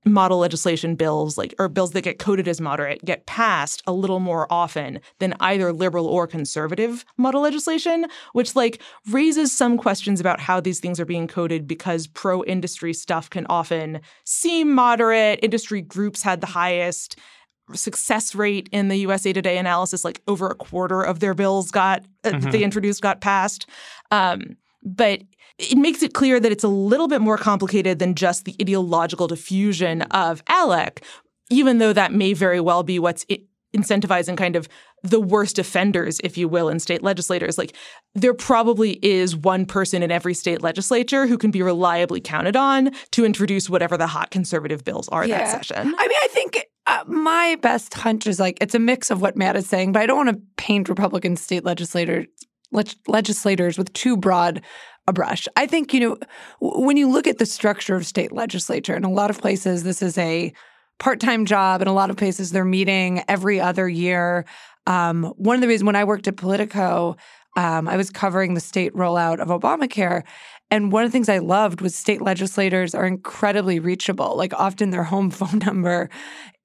model 0.06 0.40
legislation 0.40 0.96
bills 0.96 1.38
like 1.38 1.54
or 1.60 1.70
bills 1.70 1.92
that 1.92 2.02
get 2.02 2.20
coded 2.20 2.48
as 2.48 2.60
moderate 2.60 3.04
get 3.06 3.26
passed 3.26 3.82
a 3.88 3.94
little 3.94 4.20
more 4.20 4.52
often 4.52 5.00
than 5.20 5.34
either 5.40 5.72
liberal 5.72 6.06
or 6.06 6.28
conservative 6.28 7.06
model 7.18 7.42
legislation 7.42 8.06
which 8.34 8.56
like 8.56 8.82
raises 9.10 9.56
some 9.56 9.78
questions 9.78 10.20
about 10.20 10.40
how 10.40 10.60
these 10.60 10.80
things 10.80 11.00
are 11.00 11.06
being 11.06 11.28
coded 11.28 11.68
because 11.68 12.08
pro 12.08 12.44
industry 12.44 12.94
stuff 12.94 13.30
can 13.30 13.46
often 13.50 14.02
seem 14.26 14.74
moderate 14.74 15.40
industry 15.42 15.82
groups 15.82 16.22
had 16.22 16.42
the 16.42 16.48
highest 16.48 17.18
success 17.74 18.36
rate 18.36 18.68
in 18.74 18.90
the 18.90 18.98
USA 18.98 19.32
Today 19.32 19.58
analysis 19.58 20.04
like 20.04 20.22
over 20.28 20.48
a 20.48 20.56
quarter 20.56 21.02
of 21.02 21.22
their 21.22 21.34
bills 21.34 21.72
got 21.72 22.04
uh, 22.26 22.32
mm-hmm. 22.32 22.52
they 22.52 22.64
introduced 22.64 23.02
got 23.02 23.22
passed 23.22 23.68
um, 24.12 24.58
but 24.84 25.22
it 25.58 25.78
makes 25.78 26.02
it 26.02 26.14
clear 26.14 26.40
that 26.40 26.52
it's 26.52 26.64
a 26.64 26.70
little 26.70 27.08
bit 27.08 27.22
more 27.22 27.38
complicated 27.38 28.00
than 28.00 28.16
just 28.16 28.46
the 28.46 28.56
ideological 28.62 29.28
diffusion 29.28 30.02
of 30.04 30.44
ALEC, 30.46 31.04
even 31.50 31.78
though 31.78 31.94
that 31.94 32.12
may 32.12 32.34
very 32.34 32.60
well 32.60 32.84
be 32.84 33.00
what's 33.00 33.26
incentivizing 33.76 34.38
kind 34.38 34.56
of 34.56 34.68
the 35.04 35.20
worst 35.20 35.60
offenders, 35.60 36.20
if 36.24 36.38
you 36.38 36.48
will, 36.48 36.70
in 36.70 36.80
state 36.80 37.04
legislators. 37.04 37.58
Like, 37.58 37.76
there 38.14 38.34
probably 38.34 38.94
is 39.06 39.36
one 39.36 39.66
person 39.66 40.02
in 40.02 40.12
every 40.12 40.34
state 40.34 40.62
legislature 40.62 41.28
who 41.28 41.38
can 41.38 41.52
be 41.52 41.62
reliably 41.62 42.22
counted 42.22 42.56
on 42.56 42.92
to 43.12 43.26
introduce 43.26 43.70
whatever 43.70 43.98
the 43.98 44.08
hot 44.08 44.32
conservative 44.32 44.84
bills 44.84 45.10
are 45.10 45.26
yeah. 45.26 45.40
that 45.40 45.52
session. 45.52 45.94
I 45.98 46.08
mean, 46.08 46.18
I 46.24 46.28
think 46.30 46.66
uh, 46.88 47.04
my 47.08 47.58
best 47.62 47.94
hunch 47.94 48.28
is 48.28 48.40
like 48.40 48.58
it's 48.62 48.76
a 48.76 48.80
mix 48.80 49.12
of 49.12 49.22
what 49.22 49.36
Matt 49.36 49.56
is 49.56 49.68
saying, 49.68 49.92
but 49.92 50.02
I 50.02 50.06
don't 50.06 50.26
want 50.26 50.30
to 50.30 50.42
paint 50.58 50.90
Republican 50.90 51.36
state 51.36 51.66
legislators 51.66 52.28
legislators 53.08 53.78
with 53.78 53.94
too 53.94 54.18
broad 54.18 54.62
a 55.08 55.14
brush. 55.14 55.48
I 55.56 55.68
think, 55.68 55.94
you 55.94 56.00
know, 56.00 56.18
when 56.60 56.98
you 56.98 57.10
look 57.10 57.28
at 57.28 57.38
the 57.38 57.46
structure 57.46 57.96
of 57.96 58.06
state 58.06 58.32
legislature, 58.32 58.96
in 58.96 59.04
a 59.04 59.12
lot 59.12 59.30
of 59.30 59.40
places, 59.40 59.84
this 59.84 60.02
is 60.02 60.18
a 60.18 60.54
part 61.00 61.20
time 61.20 61.46
job. 61.46 61.82
In 61.82 61.88
a 61.88 61.94
lot 61.94 62.10
of 62.10 62.18
places, 62.18 62.52
they're 62.52 62.66
meeting 62.66 63.24
every 63.28 63.60
other 63.60 63.90
year. 63.90 64.46
Um, 64.88 65.26
one 65.38 65.56
of 65.56 65.62
the 65.62 65.68
reasons 65.68 65.86
when 65.86 65.96
I 65.96 66.04
worked 66.04 66.28
at 66.28 66.38
Politico, 66.38 67.18
um, 67.58 67.88
I 67.88 67.98
was 67.98 68.10
covering 68.10 68.54
the 68.54 68.60
state 68.60 68.94
rollout 68.94 69.40
of 69.40 69.50
Obamacare. 69.50 70.24
And 70.72 70.92
one 70.92 71.04
of 71.04 71.10
the 71.10 71.14
things 71.14 71.30
I 71.30 71.38
loved 71.38 71.82
was 71.82 71.96
state 71.96 72.22
legislators 72.22 72.96
are 72.96 73.06
incredibly 73.06 73.80
reachable. 73.80 74.36
Like 74.36 74.54
often 74.54 74.90
their 74.90 75.04
home 75.04 75.30
phone 75.32 75.60
number 75.60 76.10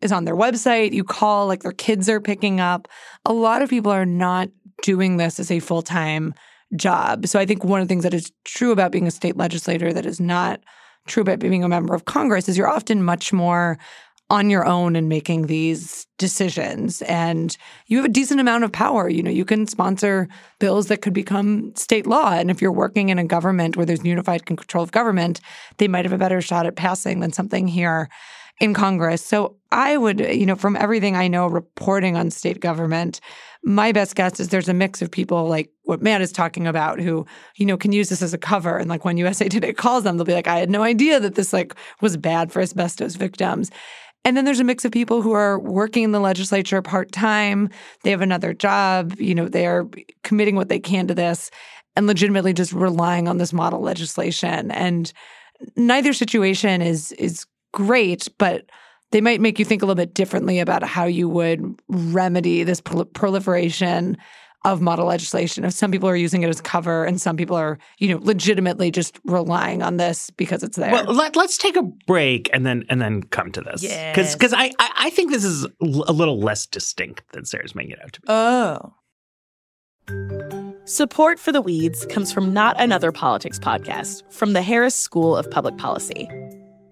is 0.01 0.13
on 0.13 0.25
their 0.25 0.37
website. 0.37 0.93
You 0.93 1.05
call, 1.05 1.47
like 1.47 1.63
their 1.63 1.73
kids 1.73 2.09
are 2.09 2.21
picking 2.21 2.61
up. 2.61 2.89
A 3.25 3.33
lot 3.33 3.63
of 3.63 3.69
people 3.69 3.93
are 3.93 4.07
not 4.07 4.49
doing 4.83 5.17
this 5.17 5.41
as 5.41 5.51
a 5.51 5.59
full 5.59 5.83
time 5.83 6.35
job. 6.77 7.27
So 7.27 7.39
I 7.39 7.47
think 7.47 7.65
one 7.65 7.81
of 7.81 7.89
the 7.89 7.93
things 7.93 8.05
that 8.05 8.15
is 8.15 8.33
true 8.45 8.73
about 8.73 8.93
being 8.93 9.07
a 9.07 9.11
state 9.11 9.37
legislator 9.37 9.93
that 9.93 10.07
is 10.07 10.21
not 10.21 10.61
true 11.07 11.23
about 11.23 11.39
being 11.39 11.65
a 11.65 11.69
member 11.69 11.95
of 11.95 12.05
Congress 12.05 12.49
is 12.49 12.59
you're 12.59 12.69
often 12.69 13.03
much 13.03 13.33
more 13.33 13.79
on 14.31 14.51
your 14.51 14.67
own 14.67 14.95
in 14.95 15.09
making 15.09 15.47
these 15.47 16.07
decisions. 16.19 17.01
And 17.03 17.57
you 17.87 17.97
have 17.97 18.05
a 18.05 18.11
decent 18.11 18.41
amount 18.41 18.65
of 18.65 18.73
power. 18.73 19.09
You 19.09 19.23
know 19.23 19.31
you 19.31 19.45
can 19.45 19.67
sponsor 19.67 20.29
bills 20.59 20.89
that 20.89 21.01
could 21.01 21.15
become 21.15 21.75
state 21.75 22.07
law. 22.07 22.33
And 22.33 22.51
if 22.51 22.61
you're 22.61 22.73
working 22.73 23.09
in 23.09 23.19
a 23.19 23.25
government 23.25 23.77
where 23.77 23.87
there's 23.87 24.05
unified 24.05 24.45
control 24.45 24.85
of 24.85 24.93
government 24.93 25.41
they 25.79 25.89
might 25.89 26.05
have 26.05 26.13
a 26.13 26.19
better 26.19 26.41
shot 26.41 26.67
at 26.67 26.77
passing 26.77 27.21
than 27.21 27.33
something 27.33 27.69
here 27.69 28.09
in 28.61 28.75
Congress. 28.75 29.25
So 29.25 29.57
I 29.71 29.97
would, 29.97 30.21
you 30.21 30.47
know, 30.47 30.57
from 30.57 30.77
everything 30.77 31.17
I 31.17 31.29
know 31.29 31.47
reporting 31.47 32.17
on 32.17 32.31
state 32.31 32.61
government, 32.61 33.21
my 33.63 33.93
best 33.93 34.15
guess 34.15 34.41
is 34.41 34.49
there's 34.49 34.69
a 34.69 34.75
mix 34.75 35.03
of 35.03 35.11
people 35.11 35.47
like 35.49 35.71
what 35.85 36.03
Matt 36.03 36.21
is 36.21 36.33
talking 36.33 36.67
about 36.67 37.01
who, 37.01 37.27
you 37.57 37.67
know, 37.67 37.77
can 37.77 37.93
use 37.93 38.09
this 38.09 38.23
as 38.23 38.35
a 38.35 38.39
cover. 38.39 38.79
And 38.79 38.89
like 38.89 39.05
when 39.05 39.17
USA 39.17 39.49
Today 39.49 39.73
calls 39.73 40.05
them, 40.05 40.17
they'll 40.17 40.25
be 40.25 40.35
like, 40.35 40.49
I 40.49 40.59
had 40.59 40.71
no 40.71 40.83
idea 40.83 41.21
that 41.21 41.35
this 41.35 41.53
like 41.53 41.75
was 42.01 42.17
bad 42.17 42.53
for 42.53 42.61
asbestos 42.61 43.17
victims. 43.17 43.71
And 44.25 44.37
then 44.37 44.45
there's 44.45 44.61
a 44.61 44.65
mix 44.65 44.85
of 44.85 44.93
people 44.93 45.23
who 45.23 45.33
are 45.33 45.59
working 45.59 46.03
in 46.03 46.13
the 46.13 46.21
legislature 46.21 46.83
part 46.83 47.13
time. 47.13 47.71
They 48.03 48.11
have 48.11 48.21
another 48.21 48.53
job. 48.53 49.15
You 49.19 49.35
know, 49.35 49.49
they 49.49 49.67
are 49.67 49.89
committing 50.25 50.57
what 50.57 50.69
they 50.69 50.81
can 50.81 51.07
to 51.09 51.15
this 51.15 51.51
and 51.95 52.07
legitimately 52.07 52.53
just 52.53 52.73
relying 52.73 53.29
on 53.29 53.39
this 53.39 53.53
model 53.53 53.81
legislation. 53.81 54.71
And 54.71 55.13
neither 55.77 56.13
situation 56.13 56.83
is 56.83 57.13
is 57.13 57.47
great, 57.73 58.29
but 58.39 58.65
they 59.11 59.21
might 59.21 59.41
make 59.41 59.59
you 59.59 59.65
think 59.65 59.83
a 59.83 59.87
little 59.87 59.97
bit 59.97 60.15
differently 60.15 60.59
about 60.59 60.83
how 60.83 61.05
you 61.05 61.29
would 61.29 61.81
remedy 61.89 62.63
this 62.63 62.81
proliferation 62.81 64.17
of 64.65 64.81
model 64.81 65.07
legislation. 65.07 65.65
If 65.65 65.73
some 65.73 65.91
people 65.91 66.09
are 66.09 66.17
using 66.17 66.43
it 66.43 66.49
as 66.49 66.61
cover 66.61 67.05
and 67.05 67.21
some 67.21 67.37
people 67.37 67.57
are, 67.57 67.79
you 67.99 68.09
know, 68.09 68.19
legitimately 68.23 68.91
just 68.91 69.19
relying 69.25 69.83
on 69.83 69.97
this 69.97 70.31
because 70.31 70.63
it's 70.63 70.77
there. 70.77 70.93
Well, 70.93 71.15
let, 71.15 71.37
us 71.37 71.57
take 71.57 71.77
a 71.77 71.83
break 71.83 72.51
and 72.53 72.67
then 72.67 72.85
and 72.89 73.01
then 73.01 73.23
come 73.23 73.53
to 73.53 73.61
this. 73.61 73.83
Yes. 73.83 74.15
Because 74.15 74.35
because 74.35 74.53
I, 74.53 74.73
I, 74.79 74.91
I 74.97 75.11
think 75.11 75.31
this 75.31 75.45
is 75.45 75.65
a 75.81 76.13
little 76.13 76.41
less 76.41 76.67
distinct 76.67 77.23
than 77.33 77.45
Sarah's 77.45 77.75
making 77.75 77.93
it 77.93 78.01
out 78.03 78.13
to 78.15 78.21
be. 78.21 78.27
Oh. 78.29 78.95
Support 80.85 81.39
for 81.39 81.53
the 81.53 81.61
Weeds 81.61 82.07
comes 82.07 82.33
from 82.33 82.53
Not 82.53 82.81
Another 82.81 83.13
Politics 83.13 83.59
podcast 83.59 84.23
from 84.33 84.55
the 84.55 84.63
Harris 84.63 84.95
School 84.95 85.37
of 85.37 85.51
Public 85.51 85.77
Policy. 85.77 86.29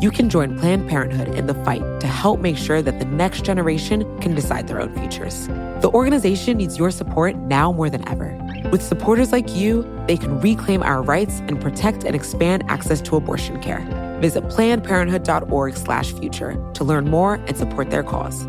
You 0.00 0.12
can 0.12 0.30
join 0.30 0.56
Planned 0.56 0.88
Parenthood 0.88 1.34
in 1.34 1.48
the 1.48 1.54
fight 1.64 1.82
to 1.98 2.06
help 2.06 2.38
make 2.38 2.56
sure 2.56 2.80
that 2.82 3.00
the 3.00 3.04
next 3.04 3.44
generation 3.44 4.04
can 4.20 4.32
decide 4.32 4.68
their 4.68 4.80
own 4.80 4.94
futures. 4.94 5.48
The 5.80 5.90
organization 5.92 6.58
needs 6.58 6.78
your 6.78 6.92
support 6.92 7.34
now 7.34 7.72
more 7.72 7.90
than 7.90 8.08
ever. 8.08 8.32
With 8.70 8.80
supporters 8.80 9.32
like 9.32 9.56
you, 9.56 9.84
they 10.06 10.16
can 10.16 10.40
reclaim 10.40 10.84
our 10.84 11.02
rights 11.02 11.40
and 11.48 11.60
protect 11.60 12.04
and 12.04 12.14
expand 12.14 12.62
access 12.68 13.00
to 13.00 13.16
abortion 13.16 13.60
care. 13.60 13.80
Visit 14.20 14.44
plannedparenthood.org/future 14.44 16.70
to 16.74 16.84
learn 16.84 17.10
more 17.10 17.34
and 17.34 17.56
support 17.56 17.90
their 17.90 18.04
cause. 18.04 18.46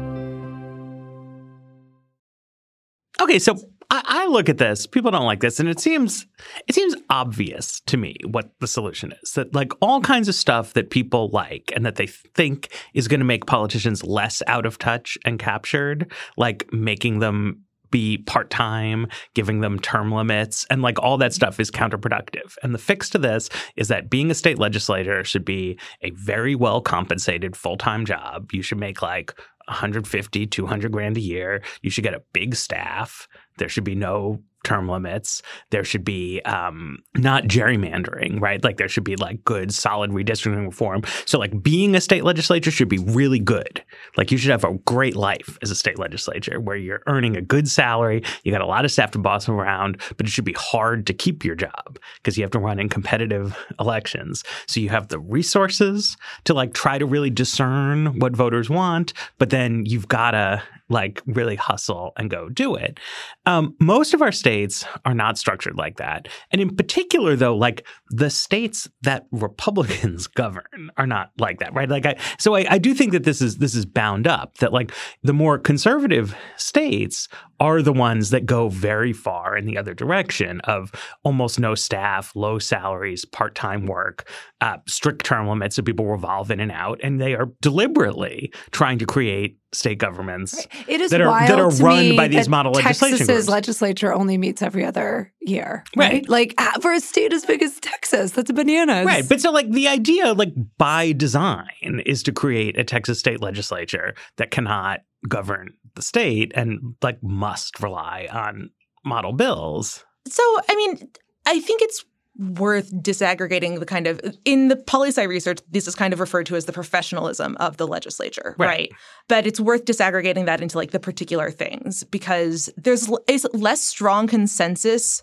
Okay, 3.20 3.40
so 3.40 3.58
I, 3.92 4.04
I, 4.06 4.28
look 4.28 4.50
at 4.50 4.60
this. 4.60 4.86
People 4.86 5.10
don't 5.10 5.26
like 5.26 5.40
this, 5.40 5.60
and 5.60 5.68
it 5.68 5.80
seems 5.80 6.28
it 6.68 6.76
seems 6.76 6.96
obvious 7.10 7.80
to 7.88 7.98
me 7.98 8.16
what 8.30 8.52
the 8.60 8.68
solution 8.68 9.14
is. 9.24 9.34
That 9.34 9.56
like 9.56 9.72
all 9.82 10.02
kinds 10.02 10.28
of 10.28 10.36
stuff 10.36 10.74
that 10.74 10.92
people 10.92 11.30
like 11.30 11.72
and 11.76 11.86
that 11.86 11.96
they 11.96 12.08
think 12.08 12.70
is 12.94 13.08
going 13.08 13.20
to 13.20 13.26
make 13.26 13.48
politicians 13.48 14.04
less 14.04 14.44
out 14.48 14.66
of 14.66 14.78
touch 14.78 15.18
and 15.26 15.40
captured, 15.40 16.12
like 16.38 16.72
making 16.72 17.20
them 17.20 17.64
be 17.92 18.20
part 18.20 18.50
time, 18.50 19.08
giving 19.34 19.62
them 19.62 19.80
term 19.80 20.12
limits, 20.12 20.66
and 20.70 20.82
like 20.82 21.00
all 21.00 21.18
that 21.18 21.34
stuff 21.34 21.60
is 21.60 21.72
counterproductive. 21.72 22.56
And 22.62 22.74
the 22.74 22.80
fix 22.80 23.10
to 23.12 23.18
this 23.18 23.50
is 23.76 23.88
that 23.88 24.10
being 24.10 24.30
a 24.30 24.36
state 24.36 24.60
legislator 24.60 25.24
should 25.24 25.46
be 25.46 25.80
a 26.02 26.12
very 26.12 26.56
well 26.56 26.82
compensated 26.82 27.56
full 27.56 27.78
time 27.78 28.06
job. 28.06 28.52
You 28.54 28.62
should 28.62 28.80
make 28.80 29.02
like 29.02 29.34
150, 29.70 30.48
200 30.48 30.92
grand 30.92 31.18
a 31.18 31.22
year. 31.22 31.62
You 31.82 31.90
should 31.90 32.04
get 32.04 32.14
a 32.14 32.24
big 32.34 32.56
staff. 32.56 33.28
There 33.60 33.70
should 33.70 33.84
be 33.84 33.96
no 33.96 34.42
term 34.64 34.90
limits. 34.90 35.42
There 35.70 35.84
should 35.84 36.04
be 36.04 36.42
um, 36.42 37.00
not 37.16 37.46
gerrymandering, 37.46 38.42
right? 38.42 38.64
Like 38.64 38.78
there 38.78 38.90
should 38.90 39.04
be 39.04 39.16
like 39.16 39.44
good, 39.46 39.74
solid 39.74 40.12
redistricting 40.12 40.66
reform. 40.66 41.04
So 41.26 41.40
like 41.40 41.64
being 41.64 41.96
a 41.96 42.02
state 42.02 42.24
legislature 42.24 42.72
should 42.72 42.90
be 42.90 42.98
really 42.98 43.40
good. 43.40 43.84
Like 44.18 44.32
you 44.32 44.38
should 44.38 44.52
have 44.52 44.64
a 44.64 44.74
great 44.86 45.16
life 45.16 45.58
as 45.62 45.72
a 45.72 45.76
state 45.76 45.98
legislature 45.98 46.60
where 46.60 46.76
you're 46.76 47.04
earning 47.08 47.38
a 47.38 47.42
good 47.42 47.70
salary. 47.70 48.24
You 48.44 48.52
got 48.52 48.62
a 48.62 48.66
lot 48.66 48.86
of 48.86 48.92
staff 48.92 49.12
to 49.12 49.20
boss 49.20 49.48
around, 49.48 50.02
but 50.18 50.26
it 50.26 50.30
should 50.30 50.46
be 50.46 50.56
hard 50.58 51.08
to 51.08 51.14
keep 51.14 51.46
your 51.46 51.56
job 51.56 52.00
because 52.16 52.38
you 52.38 52.44
have 52.44 52.52
to 52.52 52.60
run 52.60 52.80
in 52.80 52.90
competitive 52.90 53.58
elections. 53.80 54.44
So 54.68 54.82
you 54.82 54.90
have 54.90 55.08
the 55.08 55.20
resources 55.20 56.18
to 56.46 56.54
like 56.54 56.74
try 56.74 56.98
to 56.98 57.06
really 57.06 57.30
discern 57.30 58.20
what 58.20 58.36
voters 58.36 58.70
want, 58.70 59.14
but 59.38 59.52
then 59.52 59.86
you've 59.86 60.08
got 60.08 60.32
to 60.32 60.62
like 60.90 61.22
really 61.26 61.56
hustle 61.56 62.14
and 62.18 62.30
go 62.30 62.50
do 62.50 62.76
it. 62.76 63.00
Um, 63.46 63.76
most 63.80 64.14
of 64.14 64.22
our 64.22 64.32
states 64.32 64.86
are 65.06 65.14
not 65.14 65.38
structured 65.38 65.78
like 65.78 65.98
that. 65.98 66.28
And 66.52 66.62
in 66.62 66.76
particular, 66.76 67.36
though, 67.36 67.56
like 67.56 67.86
the 68.10 68.30
states 68.30 68.90
that 69.02 69.28
Republicans 69.32 70.28
govern 70.40 70.92
are 70.98 71.08
not 71.08 71.32
like 71.38 71.60
that, 71.60 71.74
right? 71.74 71.90
Like, 71.90 72.06
I, 72.06 72.16
so 72.40 72.56
I, 72.56 72.66
I 72.70 72.78
do 72.78 72.94
think 72.94 73.12
that 73.12 73.24
this 73.24 73.42
is 73.42 73.58
this 73.58 73.76
is 73.76 73.86
bound 73.86 74.28
up. 74.28 74.58
That 74.58 74.74
like 74.74 74.92
the 75.24 75.34
more 75.34 75.58
conservative 75.58 76.36
states 76.58 77.28
are 77.60 77.82
the 77.82 77.94
ones 77.94 78.30
that 78.30 78.46
go 78.46 78.70
very 78.70 79.14
far 79.14 79.58
in 79.58 79.66
the 79.66 79.78
other 79.78 79.94
direction 79.94 80.62
of 80.62 80.92
almost 81.24 81.60
no 81.60 81.76
staff, 81.76 82.36
low 82.36 82.60
salaries, 82.60 83.26
part 83.26 83.56
time 83.56 83.86
work, 83.86 84.30
uh, 84.62 84.78
strict 84.88 85.26
term 85.26 85.48
limits 85.48 85.76
that 85.76 85.84
people 85.84 86.06
revolve 86.06 86.52
in 86.52 86.60
and 86.60 86.72
out, 86.72 87.00
and 87.04 87.20
they 87.20 87.36
are 87.36 87.50
deliberately 87.62 88.52
trying 88.72 89.00
to 89.00 89.06
create 89.06 89.58
state 89.72 90.00
governments 90.00 90.68
it 90.88 91.00
is 91.00 91.12
that 91.12 91.22
are 91.22 91.48
that 91.48 91.60
are 91.60 91.70
run 91.70 92.16
by 92.16 92.28
these 92.28 92.50
model 92.50 92.72
legislation 92.72 93.20
Texas's 93.20 93.48
legislature 93.48 94.12
only 94.12 94.36
meets 94.36 94.64
every 94.64 94.84
other 94.84 95.32
year, 95.42 95.84
right? 95.96 96.14
right? 96.14 96.30
Like 96.30 96.56
uh, 96.58 96.80
for 96.80 96.92
a 96.92 97.00
state 97.00 97.34
as 97.34 97.46
big 97.46 97.62
as 97.62 97.80
Texas, 97.80 98.32
that's 98.32 98.52
bananas, 98.52 99.06
right? 99.06 99.28
But 99.28 99.42
so 99.42 99.52
like 99.52 99.70
the 99.70 99.88
idea, 99.88 100.34
like 100.34 100.54
by 100.78 101.12
design, 101.12 102.02
is 102.06 102.24
to 102.24 102.32
create 102.32 102.80
a 102.80 102.84
Texas 102.84 103.20
state 103.20 103.42
legislature 103.42 104.16
that 104.38 104.50
cannot 104.50 105.02
govern 105.28 105.74
the 106.00 106.04
state 106.04 106.54
and 106.56 106.96
like 107.02 107.22
must 107.22 107.82
rely 107.82 108.28
on 108.32 108.70
model 109.04 109.34
bills. 109.34 110.06
So 110.28 110.42
I 110.70 110.76
mean, 110.76 111.10
I 111.46 111.60
think 111.60 111.82
it's 111.82 112.06
worth 112.38 112.90
disaggregating 112.94 113.80
the 113.80 113.86
kind 113.86 114.08
of 114.08 114.22
in 114.46 114.70
the 114.70 114.78
poli 114.78 115.10
sci 115.10 115.24
research 115.24 115.60
this 115.70 115.90
is 115.90 115.96
kind 115.96 116.14
of 116.14 116.22
referred 116.22 116.46
to 116.46 116.56
as 116.56 116.64
the 116.64 116.72
professionalism 116.72 117.58
of 117.60 117.76
the 117.76 117.86
legislature 117.86 118.56
right. 118.58 118.68
right. 118.68 118.92
but 119.28 119.46
it's 119.46 119.60
worth 119.60 119.84
disaggregating 119.84 120.46
that 120.46 120.62
into 120.62 120.78
like 120.78 120.92
the 120.92 121.02
particular 121.02 121.52
things 121.52 122.06
because 122.06 122.70
there's 122.78 123.12
is 123.28 123.46
less 123.54 123.82
strong 123.82 124.26
consensus 124.26 125.22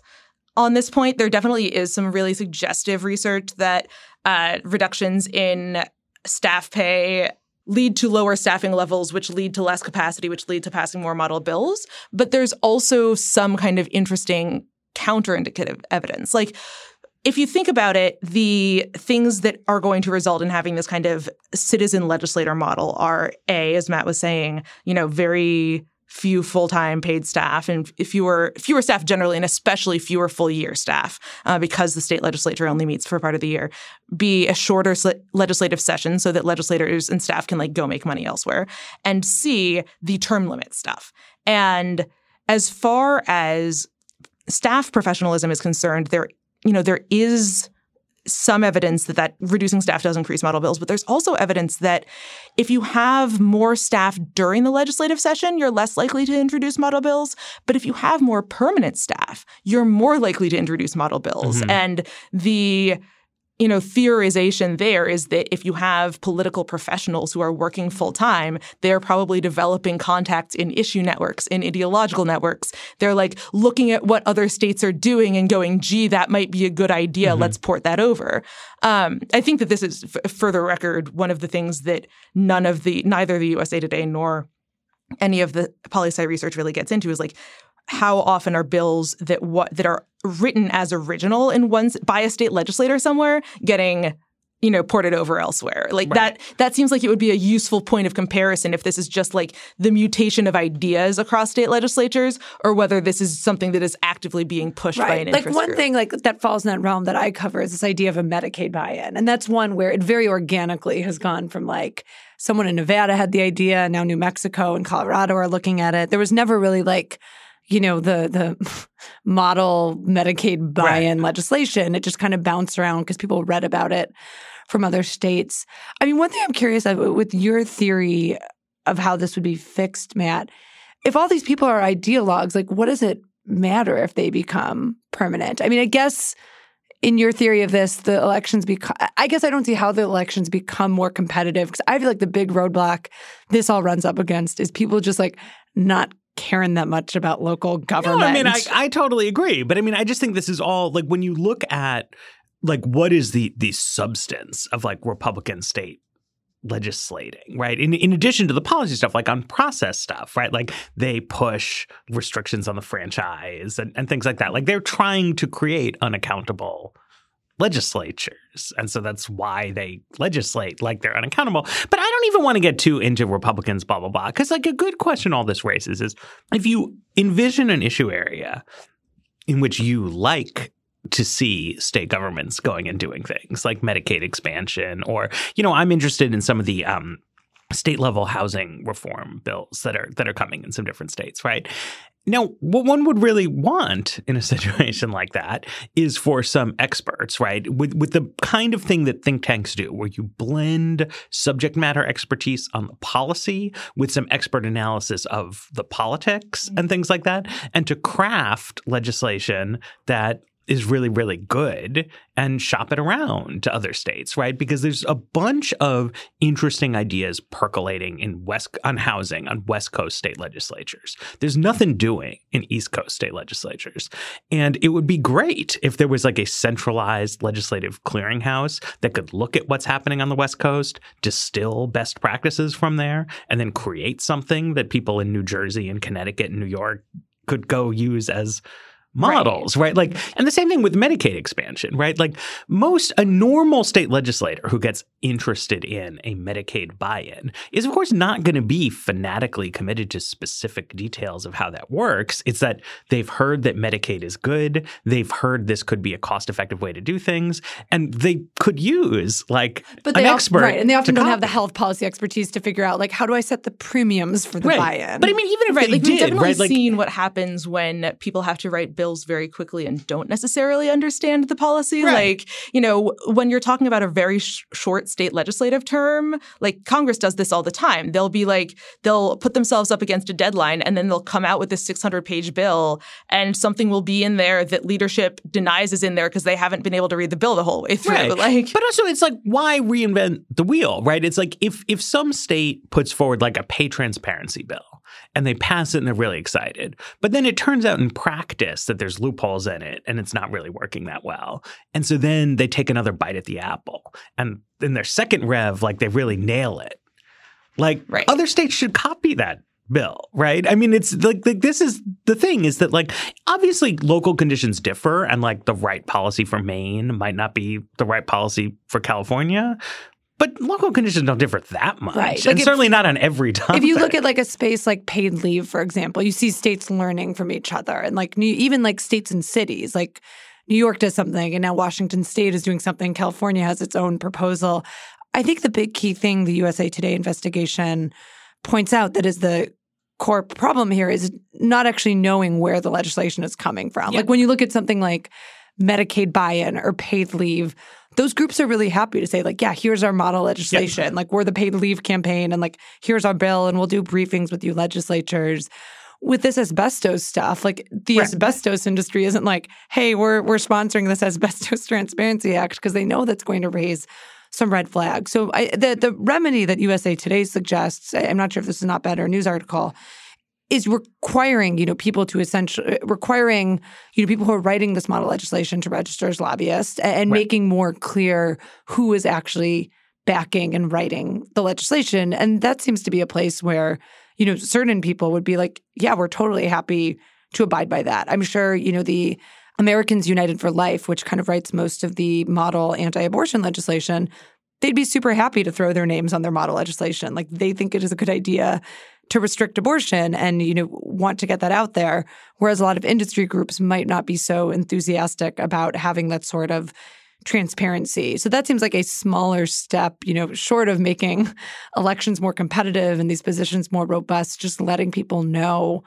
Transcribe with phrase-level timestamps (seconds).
[0.57, 3.87] on this point there definitely is some really suggestive research that
[4.25, 5.83] uh, reductions in
[6.23, 7.31] staff pay
[7.67, 11.13] lead to lower staffing levels, which lead to less capacity, which lead to passing more
[11.13, 11.85] model bills.
[12.11, 16.33] But there's also some kind of interesting counterindicative evidence.
[16.33, 16.55] Like
[17.23, 20.87] if you think about it, the things that are going to result in having this
[20.87, 26.41] kind of citizen legislator model are A, as Matt was saying, you know, very few
[26.41, 31.59] full-time paid staff and fewer fewer staff generally and especially fewer full year staff uh,
[31.59, 33.69] because the state legislature only meets for part of the year
[34.15, 34.95] b a shorter
[35.33, 38.65] legislative session so that legislators and staff can like go make money elsewhere
[39.03, 41.11] and c the term limit stuff.
[41.45, 42.05] And
[42.47, 43.87] as far as
[44.47, 46.29] staff professionalism is concerned there
[46.65, 47.69] you know, there is
[48.27, 52.05] some evidence that that reducing staff does increase model bills, but there's also evidence that
[52.57, 57.01] if you have more staff during the legislative session, you're less likely to introduce model
[57.01, 57.35] bills.
[57.65, 61.61] But if you have more permanent staff, you're more likely to introduce model bills.
[61.61, 61.69] Mm-hmm.
[61.69, 62.99] And the
[63.59, 68.11] you know, theorization there is that if you have political professionals who are working full
[68.11, 72.71] time, they're probably developing contacts in issue networks, in ideological networks.
[72.99, 76.65] They're like looking at what other states are doing and going, gee, that might be
[76.65, 77.31] a good idea.
[77.31, 77.41] Mm-hmm.
[77.41, 78.43] Let's port that over.
[78.83, 82.05] Um, I think that this is, f- for the record, one of the things that
[82.35, 84.47] none of the, neither the USA Today nor
[85.19, 87.33] any of the poli sci research really gets into is like
[87.87, 92.29] how often are bills that what that are written as original in one by a
[92.29, 94.13] state legislator somewhere getting
[94.61, 96.15] you know ported over elsewhere like right.
[96.15, 99.07] that that seems like it would be a useful point of comparison if this is
[99.07, 103.83] just like the mutation of ideas across state legislatures or whether this is something that
[103.83, 105.07] is actively being pushed right.
[105.09, 105.51] by an industry.
[105.51, 105.77] like one group.
[105.77, 108.23] thing like that falls in that realm that i cover is this idea of a
[108.23, 112.03] medicaid buy-in and that's one where it very organically has gone from like
[112.37, 115.93] someone in nevada had the idea and now new mexico and colorado are looking at
[115.93, 117.19] it there was never really like
[117.67, 118.87] you know the the
[119.25, 121.23] model Medicaid buy-in right.
[121.23, 121.95] legislation.
[121.95, 124.13] It just kind of bounced around because people read about it
[124.67, 125.65] from other states.
[126.01, 128.37] I mean, one thing I'm curious of with your theory
[128.85, 130.49] of how this would be fixed, Matt.
[131.05, 135.61] If all these people are ideologues, like what does it matter if they become permanent?
[135.61, 136.35] I mean, I guess
[137.01, 140.01] in your theory of this, the elections become, I guess I don't see how the
[140.01, 143.07] elections become more competitive because I feel like the big roadblock
[143.49, 145.37] this all runs up against is people just like
[145.75, 148.21] not caring that much about local government.
[148.21, 149.63] No, I mean, I, I totally agree.
[149.63, 152.13] But I mean, I just think this is all like when you look at
[152.63, 156.01] like what is the the substance of like Republican state
[156.63, 157.79] legislating, right?
[157.79, 160.51] In, in addition to the policy stuff, like on process stuff, right?
[160.51, 164.53] Like they push restrictions on the franchise and, and things like that.
[164.53, 166.95] Like they're trying to create unaccountable
[167.59, 168.71] legislatures.
[168.77, 171.63] And so that's why they legislate like they're unaccountable.
[171.89, 174.27] But I don't even want to get too into Republicans, blah, blah, blah.
[174.27, 176.15] Because like a good question all this raises is
[176.53, 178.63] if you envision an issue area
[179.47, 180.71] in which you like
[181.11, 185.91] to see state governments going and doing things like Medicaid expansion, or you know, I'm
[185.91, 187.19] interested in some of the um,
[187.71, 191.67] state level housing reform bills that are that are coming in some different states, right?
[192.27, 197.39] Now, what one would really want in a situation like that is for some experts,
[197.39, 197.67] right?
[197.73, 202.05] With with the kind of thing that think tanks do, where you blend subject matter
[202.05, 206.87] expertise on the policy with some expert analysis of the politics and mm-hmm.
[206.87, 212.99] things like that, and to craft legislation that is really, really good and shop it
[212.99, 214.57] around to other states, right?
[214.57, 220.17] Because there's a bunch of interesting ideas percolating in West on housing on West Coast
[220.17, 221.15] state legislatures.
[221.39, 224.09] There's nothing doing in East Coast state legislatures.
[224.51, 229.33] And it would be great if there was like a centralized legislative clearinghouse that could
[229.33, 233.71] look at what's happening on the West Coast, distill best practices from there, and then
[233.71, 237.03] create something that people in New Jersey and Connecticut and New York
[237.47, 238.61] could go use as
[239.13, 239.95] models, right.
[239.95, 240.13] right.
[240.13, 242.17] Like, and the same thing with Medicaid expansion, right?
[242.19, 247.91] Like, most a normal state legislator who gets interested in a Medicaid buy-in is, of
[247.91, 252.43] course, not going to be fanatically committed to specific details of how that works.
[252.45, 256.81] It's that they've heard that Medicaid is good, they've heard this could be a cost-effective
[256.81, 260.79] way to do things, and they could use like but they an expert, right?
[260.79, 261.31] And they often don't copy.
[261.31, 264.45] have the health policy expertise to figure out like how do I set the premiums
[264.45, 264.77] for the right.
[264.77, 265.19] buy-in.
[265.19, 266.59] But I mean, even if right, like did, we've definitely right?
[266.59, 270.89] Like, seen what happens when people have to write bills very quickly and don't necessarily
[270.89, 272.03] understand the policy.
[272.03, 272.39] Right.
[272.39, 276.85] Like, you know, when you're talking about a very sh- short state legislative term, like
[276.85, 278.11] Congress does this all the time.
[278.11, 281.59] They'll be like, they'll put themselves up against a deadline and then they'll come out
[281.59, 286.03] with this 600 page bill and something will be in there that leadership denies is
[286.03, 288.13] in there because they haven't been able to read the bill the whole way through.
[288.13, 288.27] Right.
[288.37, 291.23] Like, but also it's like why reinvent the wheel, right?
[291.25, 294.96] It's like if if some state puts forward like a pay transparency bill
[295.35, 298.85] and they pass it and they're really excited, but then it turns out in practice
[298.85, 301.63] that there's loopholes in it and it's not really working that well.
[301.93, 304.13] And so then they take another bite at the apple.
[304.37, 306.99] And in their second rev, like they really nail it.
[307.77, 308.25] Like Right.
[308.27, 310.67] other states should copy that bill, right?
[310.69, 313.11] I mean, it's like, like this is the thing is that like
[313.47, 318.05] obviously local conditions differ and like the right policy for Maine might not be the
[318.05, 319.77] right policy for California.
[320.39, 322.15] But local conditions don't differ that much.
[322.15, 322.45] Right.
[322.45, 323.77] And if- certainly not on every topic.
[323.77, 326.89] if you look at like a space like paid leave, for example, you see states
[326.91, 330.21] learning from each other, and like new, even like states and cities, like
[330.67, 333.13] New York does something, and now Washington State is doing something.
[333.13, 334.85] California has its own proposal.
[335.33, 338.13] I think the big key thing the USA Today investigation
[338.63, 339.71] points out that is the
[340.19, 344.13] core problem here is not actually knowing where the legislation is coming from.
[344.13, 345.29] Like when you look at something like
[345.81, 347.75] Medicaid buy-in or paid leave,
[348.17, 351.15] those groups are really happy to say like, yeah, here's our model legislation.
[351.15, 354.51] Like we're the paid leave campaign and like here's our bill and we'll do briefings
[354.51, 355.69] with you legislatures.
[356.19, 361.21] With this asbestos stuff, like the asbestos industry isn't like, hey, we're we're sponsoring this
[361.21, 364.07] Asbestos Transparency Act because they know that's going to raise
[364.49, 365.31] some red flags.
[365.31, 368.85] So I, the the remedy that USA Today suggests, I'm not sure if this is
[368.85, 369.93] not better news article,
[370.69, 373.79] is requiring you know people to essentially requiring
[374.15, 377.39] you know people who are writing this model legislation to register as lobbyists and Right.
[377.39, 379.89] making more clear who is actually
[380.25, 382.33] backing and writing the legislation.
[382.33, 383.97] And that seems to be a place where
[384.37, 387.17] you know certain people would be like yeah we're totally happy
[387.53, 388.29] to abide by that.
[388.29, 389.39] I'm sure you know the
[389.79, 394.27] americans united for life which kind of writes most of the model anti-abortion legislation
[394.81, 397.33] they'd be super happy to throw their names on their model legislation.
[397.33, 398.81] Like they think it is a good idea
[399.29, 402.25] to restrict abortion and you know want to get that out there
[402.57, 406.71] whereas a lot of industry groups might not be so enthusiastic about having that sort
[406.71, 406.93] of
[407.45, 408.37] transparency.
[408.37, 411.53] So that seems like a smaller step you know short of making
[411.97, 416.03] elections more competitive and these positions more robust just letting people know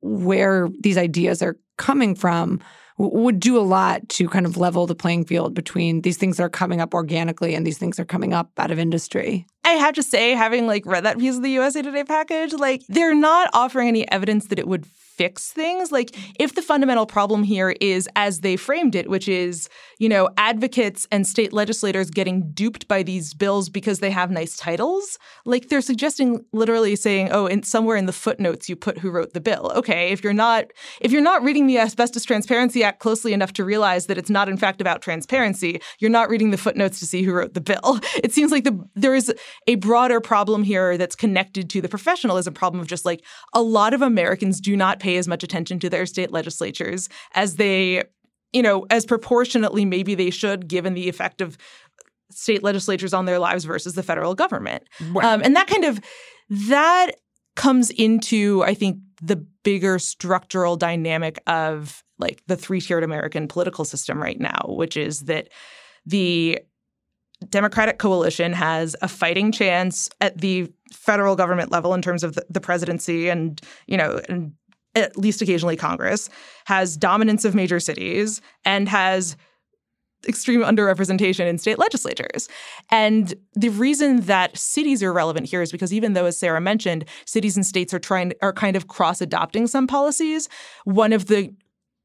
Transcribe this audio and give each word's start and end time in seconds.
where 0.00 0.68
these 0.80 0.98
ideas 0.98 1.42
are 1.42 1.56
coming 1.78 2.14
from 2.14 2.60
would 2.98 3.40
do 3.40 3.58
a 3.58 3.62
lot 3.62 4.08
to 4.10 4.28
kind 4.28 4.46
of 4.46 4.56
level 4.56 4.86
the 4.86 4.94
playing 4.94 5.24
field 5.24 5.54
between 5.54 6.02
these 6.02 6.16
things 6.16 6.36
that 6.36 6.42
are 6.42 6.50
coming 6.50 6.80
up 6.80 6.94
organically 6.94 7.54
and 7.54 7.66
these 7.66 7.78
things 7.78 7.96
that 7.96 8.02
are 8.02 8.06
coming 8.06 8.32
up 8.32 8.50
out 8.58 8.70
of 8.70 8.78
industry. 8.78 9.46
I 9.64 9.70
have 9.70 9.94
to 9.94 10.02
say, 10.02 10.32
having 10.32 10.66
like 10.66 10.84
read 10.86 11.04
that 11.04 11.18
piece 11.18 11.36
of 11.36 11.42
the 11.42 11.50
USA 11.50 11.82
Today 11.82 12.04
package, 12.04 12.52
like 12.52 12.82
they're 12.88 13.14
not 13.14 13.50
offering 13.54 13.88
any 13.88 14.10
evidence 14.10 14.46
that 14.48 14.58
it 14.58 14.68
would 14.68 14.86
fix 15.22 15.52
things. 15.52 15.92
Like, 15.92 16.16
if 16.40 16.56
the 16.56 16.62
fundamental 16.62 17.06
problem 17.06 17.44
here 17.44 17.76
is 17.80 18.08
as 18.16 18.40
they 18.40 18.56
framed 18.56 18.96
it, 18.96 19.08
which 19.08 19.28
is, 19.28 19.68
you 20.00 20.08
know, 20.08 20.28
advocates 20.36 21.06
and 21.12 21.24
state 21.24 21.52
legislators 21.52 22.10
getting 22.10 22.50
duped 22.50 22.88
by 22.88 23.04
these 23.04 23.32
bills 23.32 23.68
because 23.68 24.00
they 24.00 24.10
have 24.10 24.32
nice 24.32 24.56
titles, 24.56 25.20
like 25.44 25.68
they're 25.68 25.80
suggesting 25.80 26.44
literally 26.52 26.96
saying, 26.96 27.28
oh, 27.30 27.46
in 27.46 27.62
somewhere 27.62 27.96
in 27.96 28.06
the 28.06 28.12
footnotes 28.12 28.68
you 28.68 28.74
put 28.74 28.98
who 28.98 29.12
wrote 29.12 29.32
the 29.32 29.40
bill. 29.40 29.70
Okay, 29.76 30.10
if 30.10 30.24
you're 30.24 30.32
not 30.32 30.64
if 31.00 31.12
you're 31.12 31.22
not 31.22 31.40
reading 31.44 31.68
the 31.68 31.78
Asbestos 31.78 32.24
Transparency 32.24 32.82
Act 32.82 32.98
closely 32.98 33.32
enough 33.32 33.52
to 33.52 33.64
realize 33.64 34.06
that 34.06 34.18
it's 34.18 34.30
not 34.30 34.48
in 34.48 34.56
fact 34.56 34.80
about 34.80 35.02
transparency, 35.02 35.80
you're 36.00 36.10
not 36.10 36.30
reading 36.30 36.50
the 36.50 36.58
footnotes 36.58 36.98
to 36.98 37.06
see 37.06 37.22
who 37.22 37.32
wrote 37.32 37.54
the 37.54 37.60
bill. 37.60 38.00
It 38.22 38.32
seems 38.32 38.52
like 38.52 38.64
the 38.64 38.78
there 38.94 39.14
is 39.14 39.32
a 39.66 39.74
broader 39.76 40.20
problem 40.20 40.62
here 40.62 40.96
that's 40.96 41.16
connected 41.16 41.68
to 41.70 41.80
the 41.80 41.88
professionalism 41.88 42.54
problem 42.54 42.80
of 42.80 42.86
just 42.86 43.04
like 43.04 43.24
a 43.52 43.62
lot 43.62 43.94
of 43.94 44.02
Americans 44.02 44.60
do 44.60 44.76
not 44.76 45.00
pay 45.00 45.11
as 45.16 45.28
much 45.28 45.42
attention 45.42 45.78
to 45.80 45.90
their 45.90 46.06
state 46.06 46.30
legislatures 46.30 47.08
as 47.34 47.56
they, 47.56 48.02
you 48.52 48.62
know, 48.62 48.86
as 48.90 49.04
proportionately 49.06 49.84
maybe 49.84 50.14
they 50.14 50.30
should, 50.30 50.68
given 50.68 50.94
the 50.94 51.08
effect 51.08 51.40
of 51.40 51.56
state 52.30 52.62
legislatures 52.62 53.12
on 53.12 53.26
their 53.26 53.38
lives 53.38 53.64
versus 53.64 53.94
the 53.94 54.02
federal 54.02 54.34
government. 54.34 54.84
Right. 55.10 55.24
Um, 55.24 55.42
and 55.44 55.54
that 55.56 55.66
kind 55.66 55.84
of 55.84 56.00
that 56.48 57.12
comes 57.56 57.90
into, 57.90 58.62
I 58.64 58.74
think, 58.74 58.98
the 59.20 59.36
bigger 59.36 59.98
structural 59.98 60.76
dynamic 60.76 61.40
of 61.46 62.02
like 62.18 62.42
the 62.46 62.56
three-tiered 62.56 63.04
American 63.04 63.48
political 63.48 63.84
system 63.84 64.22
right 64.22 64.40
now, 64.40 64.64
which 64.68 64.96
is 64.96 65.20
that 65.22 65.48
the 66.06 66.60
Democratic 67.48 67.98
coalition 67.98 68.52
has 68.52 68.94
a 69.02 69.08
fighting 69.08 69.52
chance 69.52 70.08
at 70.20 70.38
the 70.40 70.72
federal 70.92 71.36
government 71.36 71.70
level 71.72 71.94
in 71.94 72.02
terms 72.02 72.22
of 72.22 72.34
the, 72.34 72.44
the 72.48 72.60
presidency 72.60 73.28
and 73.28 73.60
you 73.86 73.96
know 73.96 74.20
and 74.28 74.52
at 74.94 75.16
least 75.16 75.42
occasionally 75.42 75.76
Congress 75.76 76.28
has 76.66 76.96
dominance 76.96 77.44
of 77.44 77.54
major 77.54 77.80
cities 77.80 78.40
and 78.64 78.88
has 78.88 79.36
extreme 80.28 80.60
underrepresentation 80.60 81.48
in 81.48 81.58
state 81.58 81.78
legislatures. 81.78 82.48
And 82.90 83.34
the 83.54 83.70
reason 83.70 84.20
that 84.22 84.56
cities 84.56 85.02
are 85.02 85.12
relevant 85.12 85.46
here 85.46 85.62
is 85.62 85.72
because 85.72 85.92
even 85.92 86.12
though 86.12 86.26
as 86.26 86.36
Sarah 86.36 86.60
mentioned, 86.60 87.04
cities 87.24 87.56
and 87.56 87.66
states 87.66 87.92
are 87.92 87.98
trying 87.98 88.32
are 88.40 88.52
kind 88.52 88.76
of 88.76 88.88
cross 88.88 89.20
adopting 89.20 89.66
some 89.66 89.86
policies, 89.86 90.48
one 90.84 91.12
of 91.12 91.26
the 91.26 91.52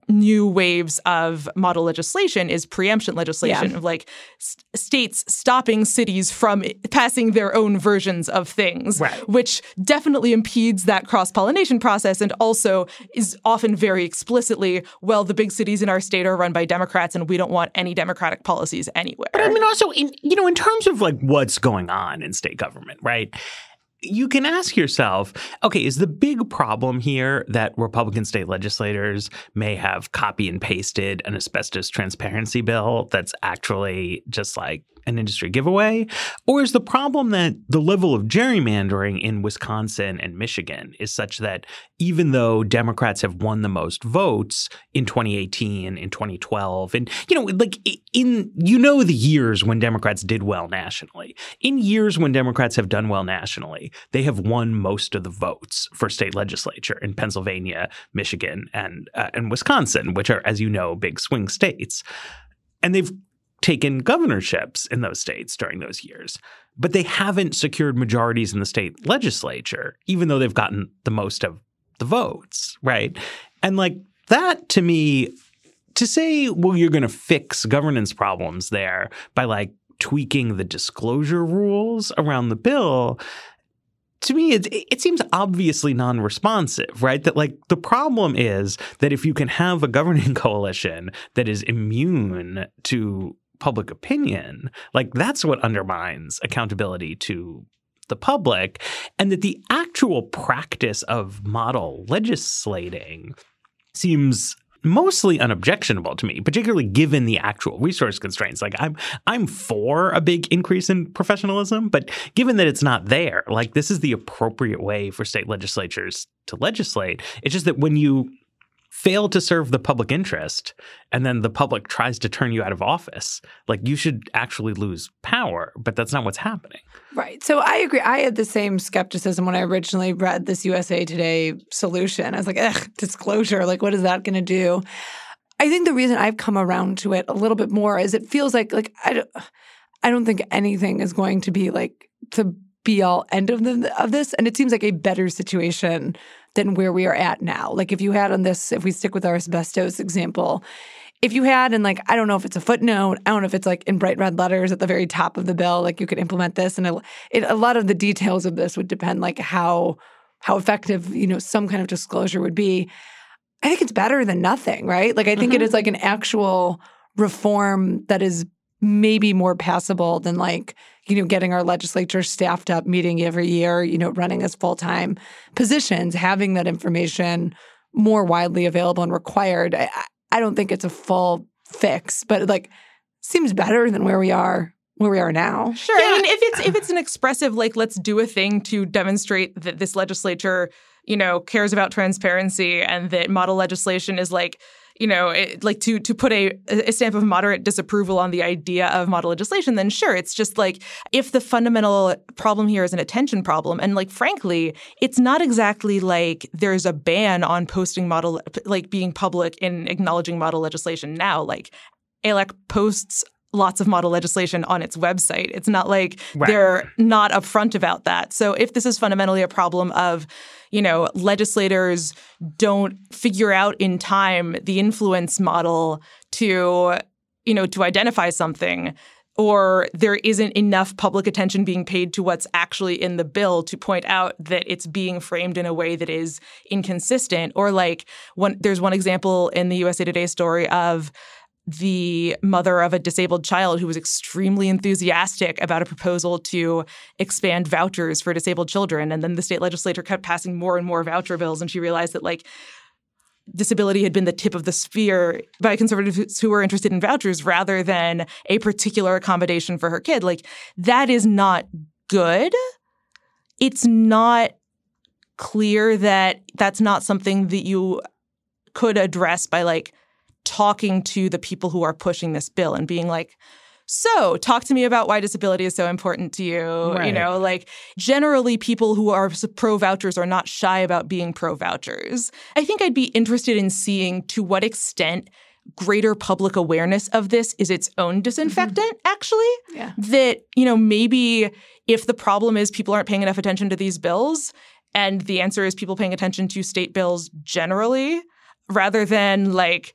new 0.08 0.48
waves 0.48 1.00
of 1.06 1.50
model 1.56 1.84
legislation 1.84 2.50
is 2.50 2.66
preemption 2.66 3.16
legislation 3.16 3.72
yeah. 3.72 3.78
of 3.78 3.84
like 3.84 4.10
st- 4.40 4.64
states 4.76 5.24
stopping 5.28 5.86
cities 5.86 6.32
from 6.32 6.64
passing 6.92 7.32
their 7.32 7.54
own 7.56 7.78
versions 7.78 8.30
of 8.30 8.48
things, 8.48 9.00
right. 9.00 9.28
which 9.28 9.62
definitely 9.84 10.34
impedes 10.34 10.86
that 10.86 11.08
cross 11.08 11.32
pollination 11.32 11.80
process 11.80 12.22
and 12.22 12.32
also 12.40 12.88
is 13.14 13.38
often 13.44 13.76
very 13.76 14.06
explicitly, 14.06 14.84
well, 15.02 15.24
the 15.24 15.34
big 15.34 15.52
cities 15.52 15.82
in 15.82 15.90
our 15.90 16.00
state 16.00 16.26
are 16.26 16.38
run 16.38 16.54
by 16.54 16.66
Democrats 16.66 17.16
and 17.16 17.30
we 17.30 17.38
don't 17.38 17.52
want 17.52 17.72
any 17.76 17.94
Democratic 17.94 18.44
policies 18.44 18.88
anywhere. 18.96 19.30
But 19.34 19.42
I 19.42 19.50
mean, 19.50 19.64
also, 19.64 19.92
in, 19.92 20.12
you 20.22 20.36
know, 20.36 20.48
in 20.48 20.56
terms 20.56 20.88
of 20.88 21.02
like 21.02 21.20
what's 21.20 21.58
going 21.58 21.90
on 21.90 22.22
in 22.22 22.34
state 22.34 22.58
government, 22.58 23.00
right? 23.02 23.34
You 24.02 24.28
can 24.28 24.46
ask 24.46 24.76
yourself 24.76 25.34
okay, 25.64 25.84
is 25.84 25.98
the 25.98 26.08
big 26.08 26.50
problem 26.50 27.00
here 27.00 27.46
that 27.48 27.74
Republican 27.78 28.26
state 28.26 28.48
legislators 28.48 29.30
may 29.56 29.76
have 29.76 30.12
copy 30.12 30.48
and 30.50 30.62
pasted 30.62 31.22
an 31.26 31.36
asbestos 31.36 31.90
transparency 31.90 32.62
bill 32.62 33.08
that's 33.12 33.34
actually 33.44 34.24
just 34.30 34.58
like 34.58 34.84
an 35.08 35.18
industry 35.18 35.50
giveaway? 35.50 36.06
Or 36.46 36.62
is 36.62 36.74
the 36.74 36.82
problem 36.82 37.32
that 37.32 37.56
the 37.68 37.82
level 37.82 38.14
of 38.14 38.24
gerrymandering 38.24 39.20
in 39.22 39.42
Wisconsin 39.42 40.20
and 40.20 40.38
Michigan 40.38 40.94
is 41.00 41.12
such 41.12 41.40
that 41.40 41.66
even 41.98 42.32
though 42.32 42.64
Democrats 42.64 43.22
have 43.22 43.36
won 43.36 43.62
the 43.62 43.70
most 43.70 44.04
votes 44.04 44.70
in 44.94 45.06
2018, 45.06 45.98
in 45.98 46.10
2012, 46.10 46.94
and, 46.94 47.10
you 47.30 47.36
know, 47.36 47.44
like 47.56 47.80
in, 48.14 48.52
you 48.56 48.78
know, 48.78 49.02
the 49.04 49.14
years 49.14 49.64
when 49.64 49.80
Democrats 49.80 50.22
did 50.22 50.44
well 50.44 50.68
nationally, 50.68 51.36
in 51.62 51.80
years 51.80 52.20
when 52.20 52.32
Democrats 52.32 52.76
have 52.76 52.90
done 52.90 53.10
well 53.10 53.24
nationally, 53.24 53.92
they 54.12 54.24
have 54.24 54.40
won 54.40 54.76
most 54.76 55.16
of 55.16 55.24
the 55.24 55.30
votes 55.30 55.88
for 55.94 56.10
state 56.10 56.36
legislature 56.36 56.98
in 57.02 57.14
Pennsylvania, 57.14 57.90
Michigan, 58.14 58.66
and, 58.74 59.10
uh, 59.16 59.30
and 59.34 59.50
Wisconsin, 59.50 60.14
which 60.14 60.30
are, 60.30 60.42
as 60.46 60.60
you 60.60 60.70
know, 60.70 60.96
big 60.96 61.20
swing 61.20 61.48
states. 61.48 62.04
And 62.84 62.94
they've 62.94 63.12
taken 63.62 64.00
governorships 64.00 64.86
in 64.88 65.02
those 65.02 65.20
states 65.20 65.58
during 65.58 65.80
those 65.80 66.04
years, 66.04 66.38
but 66.78 66.94
they 66.94 67.04
haven't 67.04 67.56
secured 67.56 67.98
majorities 67.98 68.54
in 68.54 68.60
the 68.60 68.66
state 68.66 69.08
legislature, 69.08 69.98
even 70.06 70.28
though 70.28 70.40
they've 70.40 70.54
gotten 70.54 70.90
the 71.04 71.12
most 71.12 71.44
of 71.44 71.60
the 72.00 72.06
votes, 72.06 72.78
right? 72.84 73.18
And 73.64 73.78
like 73.78 73.98
that 74.28 74.70
to 74.70 74.82
me, 74.82 75.36
to 75.96 76.06
say, 76.06 76.50
well, 76.50 76.78
you're 76.78 76.92
going 76.92 77.02
to 77.02 77.10
fix 77.10 77.66
governance 77.66 78.14
problems 78.14 78.70
there 78.70 79.10
by 79.34 79.46
like 79.46 79.72
tweaking 80.00 80.58
the 80.58 80.64
disclosure 80.64 81.44
rules 81.44 82.12
around 82.18 82.50
the 82.50 82.56
bill 82.56 83.20
to 84.22 84.34
me, 84.34 84.54
it, 84.54 84.68
it 84.72 85.02
seems 85.02 85.22
obviously 85.32 85.94
non 85.94 86.20
responsive, 86.20 87.04
right? 87.04 87.24
That, 87.24 87.38
like, 87.38 87.56
the 87.68 87.78
problem 87.78 88.36
is 88.36 88.78
that 89.00 89.14
if 89.14 89.26
you 89.26 89.34
can 89.34 89.48
have 89.48 89.84
a 89.84 89.88
governing 89.88 90.34
coalition 90.36 91.12
that 91.36 91.48
is 91.48 91.64
immune 91.64 92.66
to 92.84 93.36
public 93.60 93.92
opinion, 93.92 94.72
like 94.94 95.14
that's 95.14 95.46
what 95.46 95.64
undermines 95.64 96.40
accountability 96.44 97.16
to 97.16 97.66
the 98.10 98.16
public, 98.16 98.82
and 99.20 99.32
that 99.32 99.42
the 99.42 99.62
actual 99.70 100.24
practice 100.24 101.04
of 101.04 101.46
model 101.46 102.06
legislating 102.08 103.36
seems 103.94 104.56
mostly 104.84 105.40
unobjectionable 105.40 106.16
to 106.16 106.26
me, 106.26 106.40
particularly 106.40 106.86
given 106.86 107.26
the 107.26 107.38
actual 107.40 107.78
resource 107.80 108.20
constraints. 108.20 108.62
Like 108.62 108.76
I'm 108.80 108.96
I'm 109.26 109.48
for 109.48 110.12
a 110.12 110.22
big 110.22 110.48
increase 110.48 110.90
in 110.90 111.12
professionalism, 111.12 111.90
but 111.90 112.10
given 112.36 112.58
that 112.58 112.68
it's 112.68 112.84
not 112.84 113.06
there, 113.06 113.44
like 113.48 113.74
this 113.74 113.92
is 113.92 114.00
the 114.00 114.12
appropriate 114.12 114.82
way 114.82 115.12
for 115.12 115.26
state 115.26 115.48
legislatures 115.48 116.28
to 116.48 116.56
legislate. 116.56 117.22
It's 117.44 117.54
just 117.54 117.66
that 117.66 117.80
when 117.80 117.96
you 117.96 118.30
fail 118.90 119.30
to 119.30 119.42
serve 119.42 119.72
the 119.72 119.80
public 119.80 120.12
interest 120.12 120.74
and 121.12 121.26
then 121.26 121.42
the 121.42 121.50
public 121.50 121.88
tries 121.88 122.18
to 122.18 122.30
turn 122.30 122.52
you 122.52 122.64
out 122.64 122.72
of 122.72 122.82
office 122.82 123.42
like 123.68 123.80
you 123.84 123.96
should 123.96 124.24
actually 124.34 124.74
lose 124.74 125.10
power 125.22 125.74
but 125.78 125.96
that's 125.96 126.14
not 126.14 126.24
what's 126.24 126.38
happening. 126.38 126.80
Right. 127.14 127.44
So 127.44 127.60
i 127.60 127.76
agree. 127.78 128.00
I 128.00 128.20
had 128.20 128.36
the 128.36 128.46
same 128.46 128.80
skepticism 128.80 129.46
when 129.46 129.56
i 129.56 129.62
originally 129.62 130.14
read 130.14 130.46
this 130.46 130.66
usa 130.66 131.06
today 131.06 131.54
solution. 131.72 132.34
I 132.34 132.38
was 132.38 132.48
like 132.48 132.58
ugh 132.58 132.90
disclosure 132.98 133.66
like 133.66 133.82
what 133.82 133.94
is 133.94 134.04
that 134.04 134.24
going 134.24 134.36
to 134.36 134.42
do? 134.42 134.82
I 135.60 135.70
think 135.70 135.88
the 135.88 135.94
reason 135.94 136.18
i've 136.18 136.38
come 136.38 136.58
around 136.58 136.98
to 137.00 137.14
it 137.14 137.26
a 137.28 137.34
little 137.34 137.56
bit 137.56 137.72
more 137.72 138.00
is 138.00 138.14
it 138.14 138.28
feels 138.28 138.54
like 138.54 138.72
like 138.72 138.94
i 139.04 139.14
don't 139.14 139.30
i 140.04 140.10
don't 140.10 140.26
think 140.26 140.42
anything 140.52 141.02
is 141.02 141.14
going 141.14 141.42
to 141.42 141.52
be 141.52 141.72
like 141.72 142.10
the 142.36 142.56
be 142.84 143.02
all 143.02 143.26
end 143.34 143.50
of 143.50 143.66
the, 143.66 143.94
of 144.02 144.14
this 144.14 144.34
and 144.36 144.48
it 144.48 144.56
seems 144.56 144.72
like 144.72 144.84
a 144.84 144.92
better 144.92 145.28
situation 145.28 146.16
than 146.56 146.74
where 146.74 146.92
we 146.92 147.06
are 147.06 147.16
at 147.16 147.42
now. 147.42 147.72
Like 147.72 147.92
if 147.92 148.02
you 148.02 148.12
had 148.12 148.32
on 148.32 148.44
this, 148.44 148.72
if 148.72 148.84
we 148.84 148.92
stick 148.92 149.14
with 149.14 149.26
our 149.26 149.36
asbestos 149.36 150.00
example, 150.00 150.64
if 151.22 151.34
you 151.34 151.44
had 151.44 151.74
and 151.74 151.84
like 151.84 152.00
I 152.08 152.16
don't 152.16 152.28
know 152.28 152.36
if 152.36 152.46
it's 152.46 152.56
a 152.56 152.62
footnote, 152.62 153.18
I 153.26 153.32
don't 153.32 153.42
know 153.42 153.48
if 153.48 153.54
it's 153.54 153.66
like 153.66 153.84
in 153.86 153.98
bright 153.98 154.18
red 154.18 154.38
letters 154.38 154.72
at 154.72 154.80
the 154.80 154.88
very 154.88 155.08
top 155.08 155.38
of 155.38 155.46
the 155.46 155.54
bill, 155.54 155.82
like 155.82 156.00
you 156.00 156.08
could 156.08 156.20
implement 156.20 156.56
this, 156.56 156.78
and 156.78 157.02
it, 157.32 157.44
a 157.44 157.56
lot 157.56 157.78
of 157.78 157.88
the 157.88 157.96
details 157.96 158.46
of 158.46 158.56
this 158.56 158.78
would 158.78 158.88
depend 158.88 159.20
like 159.20 159.40
how 159.40 159.98
how 160.40 160.58
effective 160.58 161.14
you 161.16 161.28
know 161.28 161.40
some 161.40 161.68
kind 161.68 161.82
of 161.82 161.88
disclosure 161.88 162.42
would 162.42 162.56
be. 162.56 162.90
I 163.64 163.70
think 163.70 163.82
it's 163.82 163.92
better 163.92 164.24
than 164.24 164.42
nothing, 164.42 164.86
right? 164.86 165.16
Like 165.16 165.28
I 165.28 165.36
think 165.36 165.54
mm-hmm. 165.54 165.62
it 165.62 165.66
is 165.66 165.74
like 165.74 165.88
an 165.88 165.96
actual 165.96 166.80
reform 167.16 168.06
that 168.06 168.22
is 168.22 168.46
maybe 168.82 169.34
more 169.34 169.56
passable 169.56 170.20
than 170.20 170.36
like 170.36 170.76
you 171.08 171.16
know 171.16 171.26
getting 171.26 171.54
our 171.54 171.64
legislature 171.64 172.24
staffed 172.24 172.70
up 172.70 172.86
meeting 172.86 173.22
every 173.22 173.48
year 173.48 173.84
you 173.84 173.98
know 173.98 174.12
running 174.12 174.44
as 174.44 174.56
full-time 174.56 175.18
positions 175.56 176.14
having 176.14 176.54
that 176.54 176.68
information 176.68 177.56
more 177.94 178.24
widely 178.24 178.66
available 178.66 179.04
and 179.04 179.12
required 179.12 179.74
i, 179.74 179.90
I 180.32 180.40
don't 180.40 180.56
think 180.56 180.72
it's 180.72 180.86
a 180.86 180.90
full 180.90 181.48
fix 181.66 182.24
but 182.24 182.48
like 182.48 182.70
seems 183.22 183.54
better 183.54 183.90
than 183.90 184.04
where 184.04 184.20
we 184.20 184.32
are 184.32 184.74
where 184.98 185.12
we 185.12 185.20
are 185.20 185.32
now. 185.32 185.74
Sure. 185.74 186.00
Yeah. 186.00 186.06
I 186.06 186.22
mean, 186.22 186.26
if 186.26 186.40
it's 186.42 186.60
if 186.68 186.76
it's 186.76 186.90
an 186.90 186.98
expressive 186.98 187.56
like 187.56 187.76
let's 187.76 188.00
do 188.00 188.20
a 188.20 188.26
thing 188.26 188.62
to 188.62 188.86
demonstrate 188.86 189.60
that 189.62 189.78
this 189.78 189.96
legislature, 189.96 190.70
you 191.06 191.16
know, 191.16 191.40
cares 191.40 191.72
about 191.72 191.92
transparency 191.92 192.82
and 192.82 193.10
that 193.12 193.30
model 193.30 193.56
legislation 193.56 194.20
is 194.20 194.32
like 194.32 194.60
you 195.00 195.08
know, 195.08 195.30
it, 195.30 195.64
like 195.64 195.80
to 195.82 196.00
to 196.00 196.14
put 196.16 196.32
a, 196.34 196.58
a 196.70 196.92
stamp 196.92 197.16
of 197.16 197.24
moderate 197.24 197.64
disapproval 197.64 198.20
on 198.20 198.32
the 198.32 198.44
idea 198.44 198.88
of 198.88 199.08
model 199.08 199.30
legislation, 199.30 199.76
then 199.76 199.90
sure, 199.90 200.16
it's 200.16 200.34
just 200.34 200.58
like 200.58 200.82
if 201.12 201.32
the 201.32 201.42
fundamental 201.42 202.16
problem 202.36 202.68
here 202.68 202.84
is 202.84 202.94
an 202.94 203.00
attention 203.00 203.44
problem, 203.44 203.80
and 203.80 203.96
like 203.96 204.10
frankly, 204.10 204.76
it's 205.02 205.20
not 205.20 205.42
exactly 205.42 206.00
like 206.00 206.50
there's 206.54 206.86
a 206.86 206.94
ban 206.94 207.44
on 207.44 207.66
posting 207.66 208.08
model 208.08 208.42
like 208.66 208.90
being 208.90 209.12
public 209.12 209.58
in 209.58 209.88
acknowledging 209.88 210.38
model 210.40 210.60
legislation 210.60 211.14
now. 211.14 211.42
Like 211.42 211.72
ALEC 212.24 212.52
posts 212.68 213.24
lots 213.54 213.80
of 213.80 213.88
model 213.88 214.12
legislation 214.12 214.64
on 214.66 214.82
its 214.82 214.98
website. 214.98 215.50
It's 215.54 215.70
not 215.70 215.88
like 215.90 216.20
Right. 216.36 216.48
they're 216.48 216.92
not 216.98 217.32
upfront 217.32 217.76
about 217.76 218.04
that. 218.04 218.34
So 218.34 218.54
if 218.54 218.74
this 218.74 218.86
is 218.86 219.00
fundamentally 219.00 219.42
a 219.42 219.48
problem 219.48 219.92
of, 219.94 220.28
you 220.72 220.82
know, 220.82 221.10
legislators 221.14 222.14
don't 222.58 222.98
figure 223.14 223.52
out 223.52 223.76
in 223.80 223.98
time 223.98 224.56
the 224.64 224.80
influence 224.80 225.40
model 225.40 226.02
to, 226.34 226.98
you 227.46 227.54
know, 227.54 227.66
to 227.66 227.84
identify 227.84 228.30
something, 228.30 228.94
or 229.38 229.88
there 229.94 230.16
isn't 230.16 230.52
enough 230.54 230.98
public 230.98 231.28
attention 231.28 231.64
being 231.64 231.86
paid 231.86 232.12
to 232.14 232.24
what's 232.24 232.48
actually 232.54 233.02
in 233.02 233.18
the 233.18 233.24
bill 233.24 233.62
to 233.64 233.78
point 233.78 234.04
out 234.06 234.34
that 234.40 234.64
it's 234.66 234.88
being 234.88 235.20
framed 235.20 235.58
in 235.58 235.66
a 235.66 235.74
way 235.74 235.96
that 235.96 236.10
is 236.10 236.40
inconsistent. 236.72 237.54
Or 237.56 237.72
like 237.72 238.10
one 238.36 238.58
there's 238.60 238.82
one 238.82 238.94
example 238.94 239.50
in 239.50 239.70
the 239.70 239.78
USA 239.78 240.04
Today 240.04 240.26
story 240.26 240.68
of 240.70 241.12
the 241.68 242.36
mother 242.42 242.80
of 242.80 242.94
a 242.94 243.00
disabled 243.00 243.44
child 243.44 243.80
who 243.80 243.88
was 243.88 243.98
extremely 243.98 244.70
enthusiastic 244.70 245.62
about 245.62 245.82
a 245.82 245.86
proposal 245.86 246.40
to 246.40 246.86
expand 247.20 247.68
vouchers 247.68 248.22
for 248.22 248.34
disabled 248.34 248.70
children 248.70 249.12
and 249.12 249.22
then 249.22 249.36
the 249.36 249.42
state 249.42 249.62
legislature 249.62 250.02
kept 250.02 250.24
passing 250.24 250.58
more 250.58 250.78
and 250.78 250.88
more 250.88 251.04
voucher 251.04 251.38
bills 251.38 251.62
and 251.62 251.70
she 251.70 251.82
realized 251.82 252.14
that 252.14 252.24
like 252.24 252.48
disability 253.56 254.04
had 254.04 254.14
been 254.14 254.26
the 254.26 254.32
tip 254.32 254.56
of 254.56 254.64
the 254.64 254.72
spear 254.72 255.42
by 255.62 255.76
conservatives 255.76 256.40
who 256.40 256.50
were 256.50 256.62
interested 256.62 256.92
in 256.92 257.00
vouchers 257.00 257.44
rather 257.46 257.84
than 257.84 258.26
a 258.48 258.60
particular 258.60 259.16
accommodation 259.16 259.78
for 259.78 259.90
her 259.90 260.00
kid. 260.00 260.24
Like, 260.24 260.46
that 260.78 261.10
is 261.10 261.26
not 261.26 261.68
good. 262.10 262.54
It's 263.60 263.86
not 263.86 264.52
clear 265.38 265.98
that 265.98 266.42
that's 266.56 266.82
not 266.82 267.04
something 267.04 267.48
that 267.48 267.66
you 267.66 268.02
could 268.74 268.98
address 268.98 269.48
by 269.48 269.64
like 269.64 269.94
talking 270.48 271.04
to 271.04 271.30
the 271.30 271.38
people 271.38 271.70
who 271.70 271.84
are 271.84 271.94
pushing 271.94 272.32
this 272.32 272.50
bill 272.50 272.74
and 272.74 272.88
being 272.88 273.08
like, 273.08 273.38
so, 273.90 274.36
talk 274.38 274.66
to 274.66 274.74
me 274.74 274.84
about 274.84 275.08
why 275.08 275.22
disability 275.22 275.64
is 275.64 275.74
so 275.74 275.88
important 275.88 276.34
to 276.34 276.44
you. 276.44 277.02
You 277.06 277.14
know, 277.14 277.40
like 277.40 277.70
generally, 277.98 278.58
people 278.58 278.96
who 278.96 279.12
are 279.12 279.32
pro 279.56 279.78
vouchers 279.78 280.18
are 280.18 280.26
not 280.26 280.50
shy 280.50 280.80
about 280.80 281.08
being 281.08 281.32
pro 281.32 281.56
vouchers. 281.56 282.30
I 282.58 282.66
think 282.66 282.82
I'd 282.82 282.94
be 282.94 283.06
interested 283.06 283.56
in 283.56 283.70
seeing 283.70 284.24
to 284.24 284.44
what 284.44 284.66
extent 284.66 285.30
greater 285.78 286.16
public 286.16 286.58
awareness 286.58 287.08
of 287.10 287.30
this 287.30 287.56
is 287.60 287.70
its 287.70 287.90
own 287.98 288.16
mm-hmm. 288.16 288.22
disinfectant, 288.24 288.92
actually. 289.06 289.54
Yeah. 289.74 289.94
That, 289.98 290.42
you 290.58 290.66
know, 290.66 290.76
maybe 290.76 291.50
if 291.88 292.08
the 292.08 292.14
problem 292.14 292.58
is 292.58 292.70
people 292.70 292.94
aren't 292.94 293.08
paying 293.08 293.22
enough 293.22 293.38
attention 293.38 293.70
to 293.70 293.78
these 293.78 293.98
bills, 293.98 294.52
and 294.94 295.22
the 295.22 295.40
answer 295.40 295.64
is 295.64 295.76
people 295.76 295.96
paying 295.96 296.14
attention 296.14 296.50
to 296.50 296.62
state 296.62 296.94
bills 296.94 297.30
generally, 297.44 298.22
rather 298.70 299.06
than 299.06 299.54
like 299.54 299.94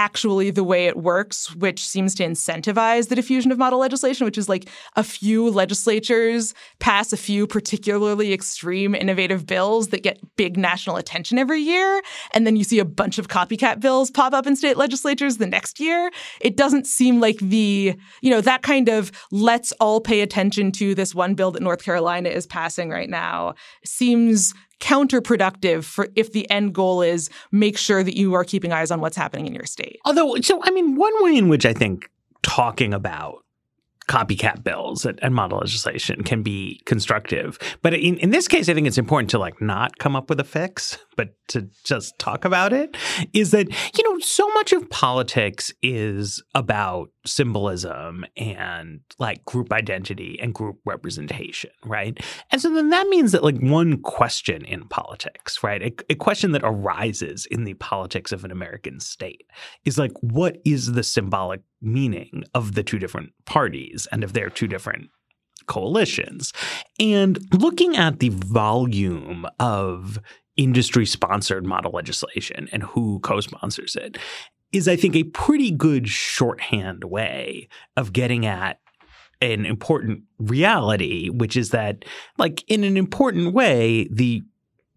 actually 0.00 0.50
the 0.50 0.64
way 0.64 0.86
it 0.86 0.96
works, 0.96 1.54
which 1.56 1.84
seems 1.86 2.14
to 2.14 2.24
incentivize 2.24 3.08
the 3.08 3.14
diffusion 3.14 3.52
of 3.52 3.58
model 3.58 3.78
legislation, 3.78 4.24
which 4.24 4.38
is 4.38 4.48
like 4.48 4.66
a 4.96 5.04
few 5.04 5.50
legislatures 5.50 6.54
pass 6.78 7.12
a 7.12 7.18
few 7.18 7.46
particularly 7.46 8.32
extreme 8.32 8.94
innovative 8.94 9.44
bills 9.44 9.88
that 9.88 10.02
get 10.02 10.18
big 10.36 10.56
national 10.56 10.96
attention 10.96 11.36
every 11.38 11.60
year. 11.60 12.00
And 12.32 12.46
then 12.46 12.56
you 12.56 12.64
see 12.64 12.78
a 12.78 12.84
bunch 12.86 13.18
of 13.18 13.28
copycat 13.28 13.78
bills 13.80 14.10
pop 14.10 14.32
up 14.32 14.46
in 14.46 14.56
state 14.56 14.78
legislatures 14.78 15.36
the 15.36 15.46
next 15.46 15.78
year. 15.78 16.10
It 16.40 16.56
doesn't 16.56 16.86
seem 16.86 17.20
like 17.20 17.36
the, 17.38 17.94
you 18.22 18.30
know, 18.30 18.40
that 18.40 18.62
kind 18.62 18.88
of 18.88 19.12
let's 19.30 19.70
all 19.80 20.00
pay 20.00 20.22
attention 20.22 20.72
to 20.72 20.94
this 20.94 21.14
one 21.14 21.34
bill 21.34 21.50
that 21.50 21.62
North 21.62 21.84
Carolina 21.84 22.30
is 22.30 22.46
passing 22.46 22.88
right 22.88 23.10
now 23.10 23.54
seems 23.84 24.54
counterproductive 24.80 25.84
for 25.84 26.08
if 26.16 26.32
the 26.32 26.50
end 26.50 26.74
goal 26.74 27.02
is 27.02 27.30
make 27.52 27.78
sure 27.78 28.02
that 28.02 28.16
you 28.16 28.34
are 28.34 28.44
keeping 28.44 28.72
eyes 28.72 28.90
on 28.90 29.00
what's 29.00 29.16
happening 29.16 29.46
in 29.46 29.54
your 29.54 29.66
state. 29.66 30.00
Although, 30.04 30.36
so 30.40 30.60
I 30.64 30.70
mean, 30.70 30.96
one 30.96 31.12
way 31.22 31.36
in 31.36 31.48
which 31.48 31.64
I 31.64 31.72
think 31.72 32.10
talking 32.42 32.92
about 32.92 33.44
copycat 34.08 34.64
bills 34.64 35.06
and, 35.06 35.18
and 35.22 35.34
model 35.34 35.58
legislation 35.58 36.24
can 36.24 36.42
be 36.42 36.80
constructive, 36.84 37.58
but 37.80 37.94
in, 37.94 38.18
in 38.18 38.30
this 38.30 38.48
case, 38.48 38.68
I 38.68 38.74
think 38.74 38.88
it's 38.88 38.98
important 38.98 39.30
to 39.30 39.38
like 39.38 39.60
not 39.60 39.98
come 39.98 40.16
up 40.16 40.28
with 40.28 40.40
a 40.40 40.44
fix, 40.44 40.98
but 41.20 41.34
to 41.48 41.68
just 41.84 42.18
talk 42.18 42.46
about 42.46 42.72
it. 42.72 42.96
Is 43.34 43.50
that 43.50 43.68
you 43.68 44.04
know 44.04 44.18
so 44.20 44.48
much 44.54 44.72
of 44.72 44.88
politics 44.88 45.70
is 45.82 46.42
about 46.54 47.10
symbolism 47.26 48.24
and 48.38 49.00
like 49.18 49.44
group 49.44 49.70
identity 49.70 50.38
and 50.40 50.54
group 50.54 50.78
representation, 50.86 51.72
right? 51.84 52.18
And 52.50 52.58
so 52.58 52.72
then 52.72 52.88
that 52.88 53.06
means 53.08 53.32
that 53.32 53.44
like 53.44 53.58
one 53.58 54.00
question 54.00 54.64
in 54.64 54.88
politics, 54.88 55.62
right, 55.62 55.82
a, 55.82 55.92
a 56.08 56.14
question 56.14 56.52
that 56.52 56.62
arises 56.64 57.44
in 57.44 57.64
the 57.64 57.74
politics 57.74 58.32
of 58.32 58.42
an 58.46 58.50
American 58.50 58.98
state 58.98 59.44
is 59.84 59.98
like, 59.98 60.12
what 60.22 60.56
is 60.64 60.92
the 60.92 61.02
symbolic 61.02 61.60
meaning 61.82 62.44
of 62.54 62.74
the 62.74 62.82
two 62.82 62.98
different 62.98 63.32
parties 63.44 64.08
and 64.10 64.24
of 64.24 64.32
their 64.32 64.48
two 64.48 64.66
different 64.66 65.10
coalitions? 65.66 66.54
And 66.98 67.38
looking 67.52 67.96
at 67.96 68.20
the 68.20 68.30
volume 68.30 69.46
of 69.58 70.18
industry 70.56 71.06
sponsored 71.06 71.64
model 71.64 71.92
legislation 71.92 72.68
and 72.72 72.82
who 72.82 73.20
co 73.20 73.40
sponsors 73.40 73.96
it 73.96 74.18
is, 74.72 74.88
I 74.88 74.96
think, 74.96 75.16
a 75.16 75.24
pretty 75.24 75.70
good 75.70 76.08
shorthand 76.08 77.04
way 77.04 77.68
of 77.96 78.12
getting 78.12 78.46
at 78.46 78.78
an 79.42 79.64
important 79.66 80.22
reality, 80.38 81.28
which 81.28 81.56
is 81.56 81.70
that, 81.70 82.04
like, 82.38 82.62
in 82.68 82.84
an 82.84 82.96
important 82.96 83.54
way, 83.54 84.08
the 84.12 84.42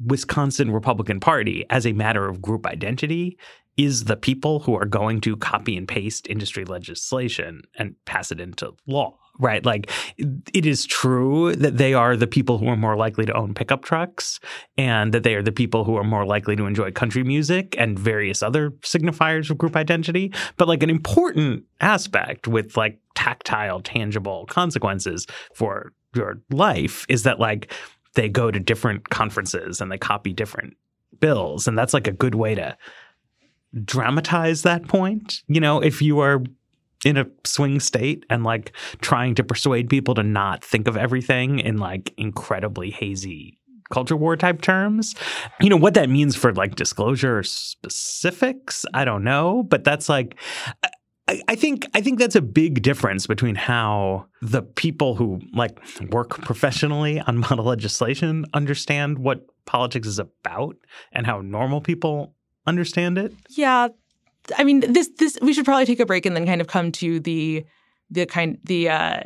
Wisconsin 0.06 0.72
Republican 0.72 1.20
Party, 1.20 1.66
as 1.70 1.88
a 1.88 1.94
matter 1.94 2.28
of 2.28 2.42
group 2.42 2.68
identity, 2.68 3.38
is 3.78 4.04
the 4.04 4.18
people 4.18 4.60
who 4.60 4.76
are 4.76 4.86
going 4.86 5.22
to 5.22 5.36
copy 5.38 5.76
and 5.78 5.88
paste 5.88 6.28
industry 6.28 6.66
legislation 6.66 7.64
and 7.78 7.96
pass 8.06 8.32
it 8.32 8.40
into 8.40 8.74
law, 8.86 9.18
right? 9.40 9.66
Like, 9.66 9.90
it 10.18 10.66
is 10.66 10.86
true 10.86 11.56
that 11.56 11.78
they 11.78 11.94
are 11.94 12.16
the 12.16 12.28
people 12.28 12.58
who 12.60 12.68
are 12.68 12.78
more 12.78 12.96
likely 12.96 13.26
to 13.26 13.34
own 13.34 13.54
pickup 13.54 13.84
trucks 13.84 14.40
and 14.78 15.14
that 15.14 15.24
they 15.24 15.34
are 15.36 15.42
the 15.42 15.52
people 15.52 15.84
who 15.84 15.96
are 15.98 16.04
more 16.04 16.26
likely 16.26 16.56
to 16.56 16.66
enjoy 16.66 16.92
country 16.92 17.24
music 17.24 17.76
and 17.78 17.98
various 17.98 18.44
other 18.44 18.72
signifiers 18.82 19.50
of 19.50 19.58
group 19.58 19.76
identity. 19.76 20.32
But, 20.58 20.68
like, 20.68 20.84
an 20.84 20.90
important 20.90 21.64
aspect 21.82 22.48
with 22.48 22.78
like 22.78 23.00
tactile, 23.16 23.82
tangible 23.82 24.46
consequences 24.48 25.26
for 25.56 25.94
your 26.16 26.42
life 26.52 27.06
is 27.10 27.24
that, 27.24 27.40
like, 27.40 27.74
they 28.14 28.30
go 28.30 28.52
to 28.52 28.60
different 28.60 29.10
conferences 29.10 29.82
and 29.82 29.92
they 29.92 29.98
copy 29.98 30.34
different 30.34 30.76
bills. 31.20 31.68
And 31.68 31.78
that's 31.78 31.94
like 31.94 32.08
a 32.08 32.12
good 32.12 32.36
way 32.36 32.54
to 32.54 32.78
dramatize 33.84 34.62
that 34.62 34.88
point. 34.88 35.42
You 35.48 35.60
know, 35.60 35.80
if 35.82 36.02
you 36.02 36.20
are 36.20 36.44
in 37.06 37.18
a 37.18 37.26
swing 37.44 37.80
state 37.80 38.26
and 38.30 38.44
like 38.44 38.76
trying 39.02 39.36
to 39.36 39.44
persuade 39.44 39.90
people 39.90 40.16
to 40.16 40.24
not 40.24 40.64
think 40.64 40.88
of 40.88 40.98
everything 40.98 41.60
in 41.60 41.78
like 41.78 42.14
incredibly 42.18 42.92
hazy 42.92 43.60
culture 43.92 44.16
war 44.16 44.36
type 44.36 44.62
terms. 44.62 45.14
You 45.62 45.70
know, 45.70 45.78
what 45.78 45.94
that 45.94 46.10
means 46.10 46.36
for 46.36 46.54
like 46.54 46.76
disclosure 46.76 47.44
specifics, 47.44 48.86
I 48.94 49.06
don't 49.06 49.24
know. 49.24 49.64
But 49.64 49.84
that's 49.84 50.10
like 50.10 50.36
I, 51.48 51.56
think 51.56 51.88
I 51.94 52.02
think 52.02 52.20
that's 52.20 52.36
a 52.36 52.42
big 52.42 52.82
difference 52.82 53.28
between 53.28 53.56
how 53.56 54.26
the 54.42 54.62
people 54.62 55.16
who 55.16 55.40
like 55.54 55.80
work 56.12 56.42
professionally 56.42 57.22
on 57.22 57.38
model 57.38 57.66
legislation 57.66 58.46
understand 58.54 59.20
what 59.20 59.46
politics 59.66 60.08
is 60.08 60.20
about 60.20 60.76
and 61.14 61.26
how 61.26 61.40
normal 61.40 61.80
people 61.80 62.36
understand 62.68 63.18
it. 63.18 63.34
Yeah, 63.50 63.90
I 64.58 64.64
mean 64.64 64.82
this 64.92 65.10
this 65.20 65.38
we 65.42 65.54
should 65.54 65.66
probably 65.66 65.86
take 65.86 66.00
a 66.00 66.06
break 66.06 66.26
and 66.26 66.36
then 66.36 66.46
kind 66.46 66.62
of 66.62 66.68
come 66.68 66.92
to 66.94 67.20
the 67.20 67.66
the 68.10 68.26
kind 68.26 68.58
the 68.64 68.90
uh, 68.90 69.22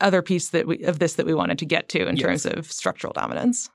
other 0.00 0.22
piece 0.22 0.50
that 0.50 0.66
we 0.66 0.82
of 0.84 0.98
this 0.98 1.14
that 1.14 1.26
we 1.26 1.34
wanted 1.34 1.58
to 1.58 1.64
get 1.66 1.88
to 1.90 2.06
in 2.06 2.16
Yes. 2.16 2.24
terms 2.24 2.46
of 2.46 2.70
structural 2.70 3.12
dominance. 3.12 3.70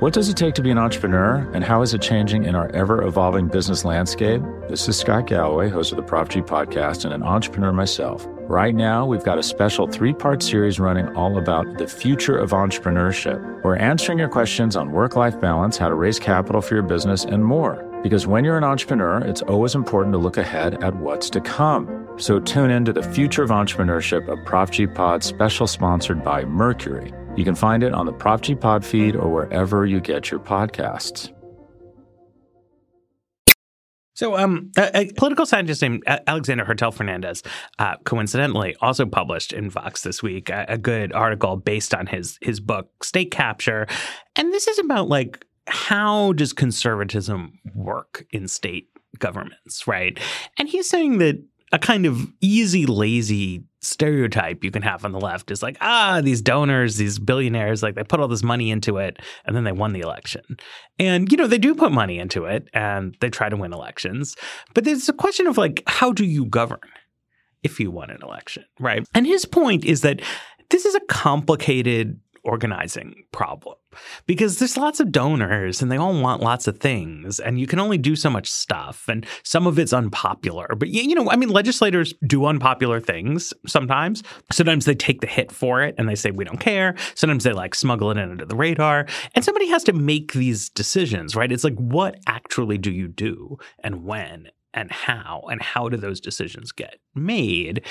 What 0.00 0.12
does 0.12 0.28
it 0.28 0.36
take 0.36 0.54
to 0.56 0.62
be 0.62 0.70
an 0.70 0.76
entrepreneur, 0.76 1.48
and 1.54 1.64
how 1.64 1.80
is 1.80 1.94
it 1.94 2.02
changing 2.02 2.44
in 2.44 2.54
our 2.54 2.68
ever 2.72 3.02
evolving 3.04 3.48
business 3.48 3.86
landscape? 3.86 4.42
This 4.68 4.86
is 4.86 4.98
Scott 4.98 5.26
Galloway, 5.26 5.70
host 5.70 5.92
of 5.92 5.96
the 5.96 6.02
Prop 6.02 6.28
G 6.28 6.42
podcast, 6.42 7.04
and 7.06 7.14
an 7.14 7.22
entrepreneur 7.22 7.72
myself. 7.72 8.26
Right 8.40 8.74
now, 8.74 9.06
we've 9.06 9.24
got 9.24 9.38
a 9.38 9.42
special 9.42 9.86
three 9.86 10.12
part 10.12 10.42
series 10.42 10.78
running 10.78 11.08
all 11.16 11.38
about 11.38 11.78
the 11.78 11.86
future 11.86 12.36
of 12.36 12.50
entrepreneurship. 12.50 13.40
We're 13.62 13.76
answering 13.76 14.18
your 14.18 14.28
questions 14.28 14.76
on 14.76 14.90
work 14.92 15.16
life 15.16 15.40
balance, 15.40 15.78
how 15.78 15.88
to 15.88 15.94
raise 15.94 16.18
capital 16.18 16.60
for 16.60 16.74
your 16.74 16.82
business, 16.82 17.24
and 17.24 17.42
more. 17.42 17.82
Because 18.04 18.26
when 18.26 18.44
you're 18.44 18.58
an 18.58 18.64
entrepreneur, 18.64 19.18
it's 19.20 19.40
always 19.40 19.74
important 19.74 20.12
to 20.12 20.18
look 20.18 20.36
ahead 20.36 20.84
at 20.84 20.94
what's 20.96 21.30
to 21.30 21.40
come. 21.40 22.06
So 22.18 22.38
tune 22.38 22.70
in 22.70 22.84
to 22.84 22.92
the 22.92 23.02
Future 23.02 23.42
of 23.42 23.48
Entrepreneurship, 23.48 24.28
a 24.28 24.36
Prop 24.44 24.70
G 24.70 24.86
pod 24.86 25.24
special 25.24 25.66
sponsored 25.66 26.22
by 26.22 26.44
Mercury. 26.44 27.14
You 27.34 27.44
can 27.44 27.54
find 27.54 27.82
it 27.82 27.94
on 27.94 28.04
the 28.04 28.12
Prop 28.12 28.42
G 28.42 28.54
Pod 28.54 28.84
feed 28.84 29.16
or 29.16 29.32
wherever 29.32 29.86
you 29.86 30.00
get 30.00 30.30
your 30.30 30.38
podcasts. 30.38 31.32
So, 34.12 34.36
um, 34.36 34.70
a, 34.76 34.98
a 34.98 35.12
political 35.14 35.46
scientist 35.46 35.80
named 35.80 36.04
Alexander 36.06 36.66
Hertel 36.66 36.92
Fernandez, 36.92 37.42
uh, 37.78 37.96
coincidentally, 38.04 38.76
also 38.82 39.06
published 39.06 39.54
in 39.54 39.70
Vox 39.70 40.02
this 40.02 40.22
week 40.22 40.50
a, 40.50 40.66
a 40.68 40.76
good 40.76 41.14
article 41.14 41.56
based 41.56 41.94
on 41.94 42.06
his 42.06 42.38
his 42.42 42.60
book 42.60 43.02
State 43.02 43.30
Capture, 43.30 43.86
and 44.36 44.52
this 44.52 44.68
is 44.68 44.78
about 44.78 45.08
like 45.08 45.44
how 45.66 46.32
does 46.32 46.52
conservatism 46.52 47.58
work 47.74 48.26
in 48.30 48.48
state 48.48 48.88
governments, 49.18 49.86
right? 49.86 50.18
And 50.58 50.68
he's 50.68 50.88
saying 50.88 51.18
that 51.18 51.42
a 51.72 51.78
kind 51.78 52.06
of 52.06 52.30
easy, 52.40 52.86
lazy 52.86 53.64
stereotype 53.80 54.62
you 54.62 54.70
can 54.70 54.82
have 54.82 55.04
on 55.04 55.12
the 55.12 55.20
left 55.20 55.50
is 55.50 55.62
like, 55.62 55.76
ah, 55.80 56.20
these 56.22 56.40
donors, 56.40 56.96
these 56.96 57.18
billionaires, 57.18 57.82
like 57.82 57.94
they 57.94 58.04
put 58.04 58.20
all 58.20 58.28
this 58.28 58.42
money 58.42 58.70
into 58.70 58.98
it 58.98 59.18
and 59.44 59.56
then 59.56 59.64
they 59.64 59.72
won 59.72 59.92
the 59.92 60.00
election. 60.00 60.42
And, 60.98 61.30
you 61.30 61.36
know, 61.36 61.46
they 61.46 61.58
do 61.58 61.74
put 61.74 61.92
money 61.92 62.18
into 62.18 62.44
it 62.44 62.68
and 62.72 63.16
they 63.20 63.28
try 63.28 63.48
to 63.48 63.56
win 63.56 63.72
elections. 63.72 64.36
But 64.72 64.84
there's 64.84 65.08
a 65.08 65.12
question 65.12 65.46
of 65.46 65.58
like, 65.58 65.82
how 65.86 66.12
do 66.12 66.24
you 66.24 66.46
govern 66.46 66.78
if 67.62 67.80
you 67.80 67.90
won 67.90 68.10
an 68.10 68.22
election, 68.22 68.64
right? 68.78 69.04
And 69.14 69.26
his 69.26 69.44
point 69.44 69.84
is 69.84 70.02
that 70.02 70.20
this 70.70 70.84
is 70.84 70.94
a 70.94 71.00
complicated 71.08 72.20
organizing 72.44 73.24
problem. 73.32 73.76
Because 74.26 74.58
there's 74.58 74.76
lots 74.76 75.00
of 75.00 75.12
donors 75.12 75.80
and 75.80 75.90
they 75.90 75.96
all 75.96 76.20
want 76.20 76.42
lots 76.42 76.66
of 76.66 76.78
things 76.78 77.40
and 77.40 77.58
you 77.58 77.66
can 77.66 77.78
only 77.78 77.98
do 77.98 78.16
so 78.16 78.28
much 78.28 78.50
stuff 78.50 79.08
and 79.08 79.26
some 79.42 79.66
of 79.66 79.78
it's 79.78 79.92
unpopular. 79.92 80.68
But 80.76 80.88
you 80.88 81.14
know 81.14 81.30
i 81.30 81.36
mean 81.36 81.48
legislators 81.48 82.14
do 82.26 82.46
unpopular 82.46 83.00
things 83.00 83.52
sometimes. 83.66 84.22
Sometimes 84.50 84.84
they 84.84 84.94
take 84.94 85.20
the 85.20 85.26
hit 85.26 85.50
for 85.50 85.82
it 85.82 85.94
and 85.96 86.08
they 86.08 86.14
say 86.14 86.30
we 86.30 86.44
don't 86.44 86.60
care. 86.60 86.94
Sometimes 87.14 87.44
they 87.44 87.52
like 87.52 87.74
smuggle 87.74 88.10
it 88.10 88.18
in 88.18 88.30
under 88.30 88.44
the 88.44 88.56
radar. 88.56 89.06
And 89.34 89.44
somebody 89.44 89.68
has 89.68 89.84
to 89.84 89.92
make 89.92 90.32
these 90.32 90.68
decisions 90.70 91.34
right? 91.34 91.50
It's 91.52 91.64
like 91.64 91.76
what 91.76 92.18
actually 92.26 92.78
do 92.78 92.90
you 92.90 93.08
do 93.08 93.58
and 93.82 94.04
when 94.04 94.48
and 94.72 94.90
how 94.90 95.44
and 95.50 95.62
how 95.62 95.88
do 95.88 95.96
those 95.96 96.20
decisions 96.20 96.72
get 96.72 96.98
made? 97.14 97.82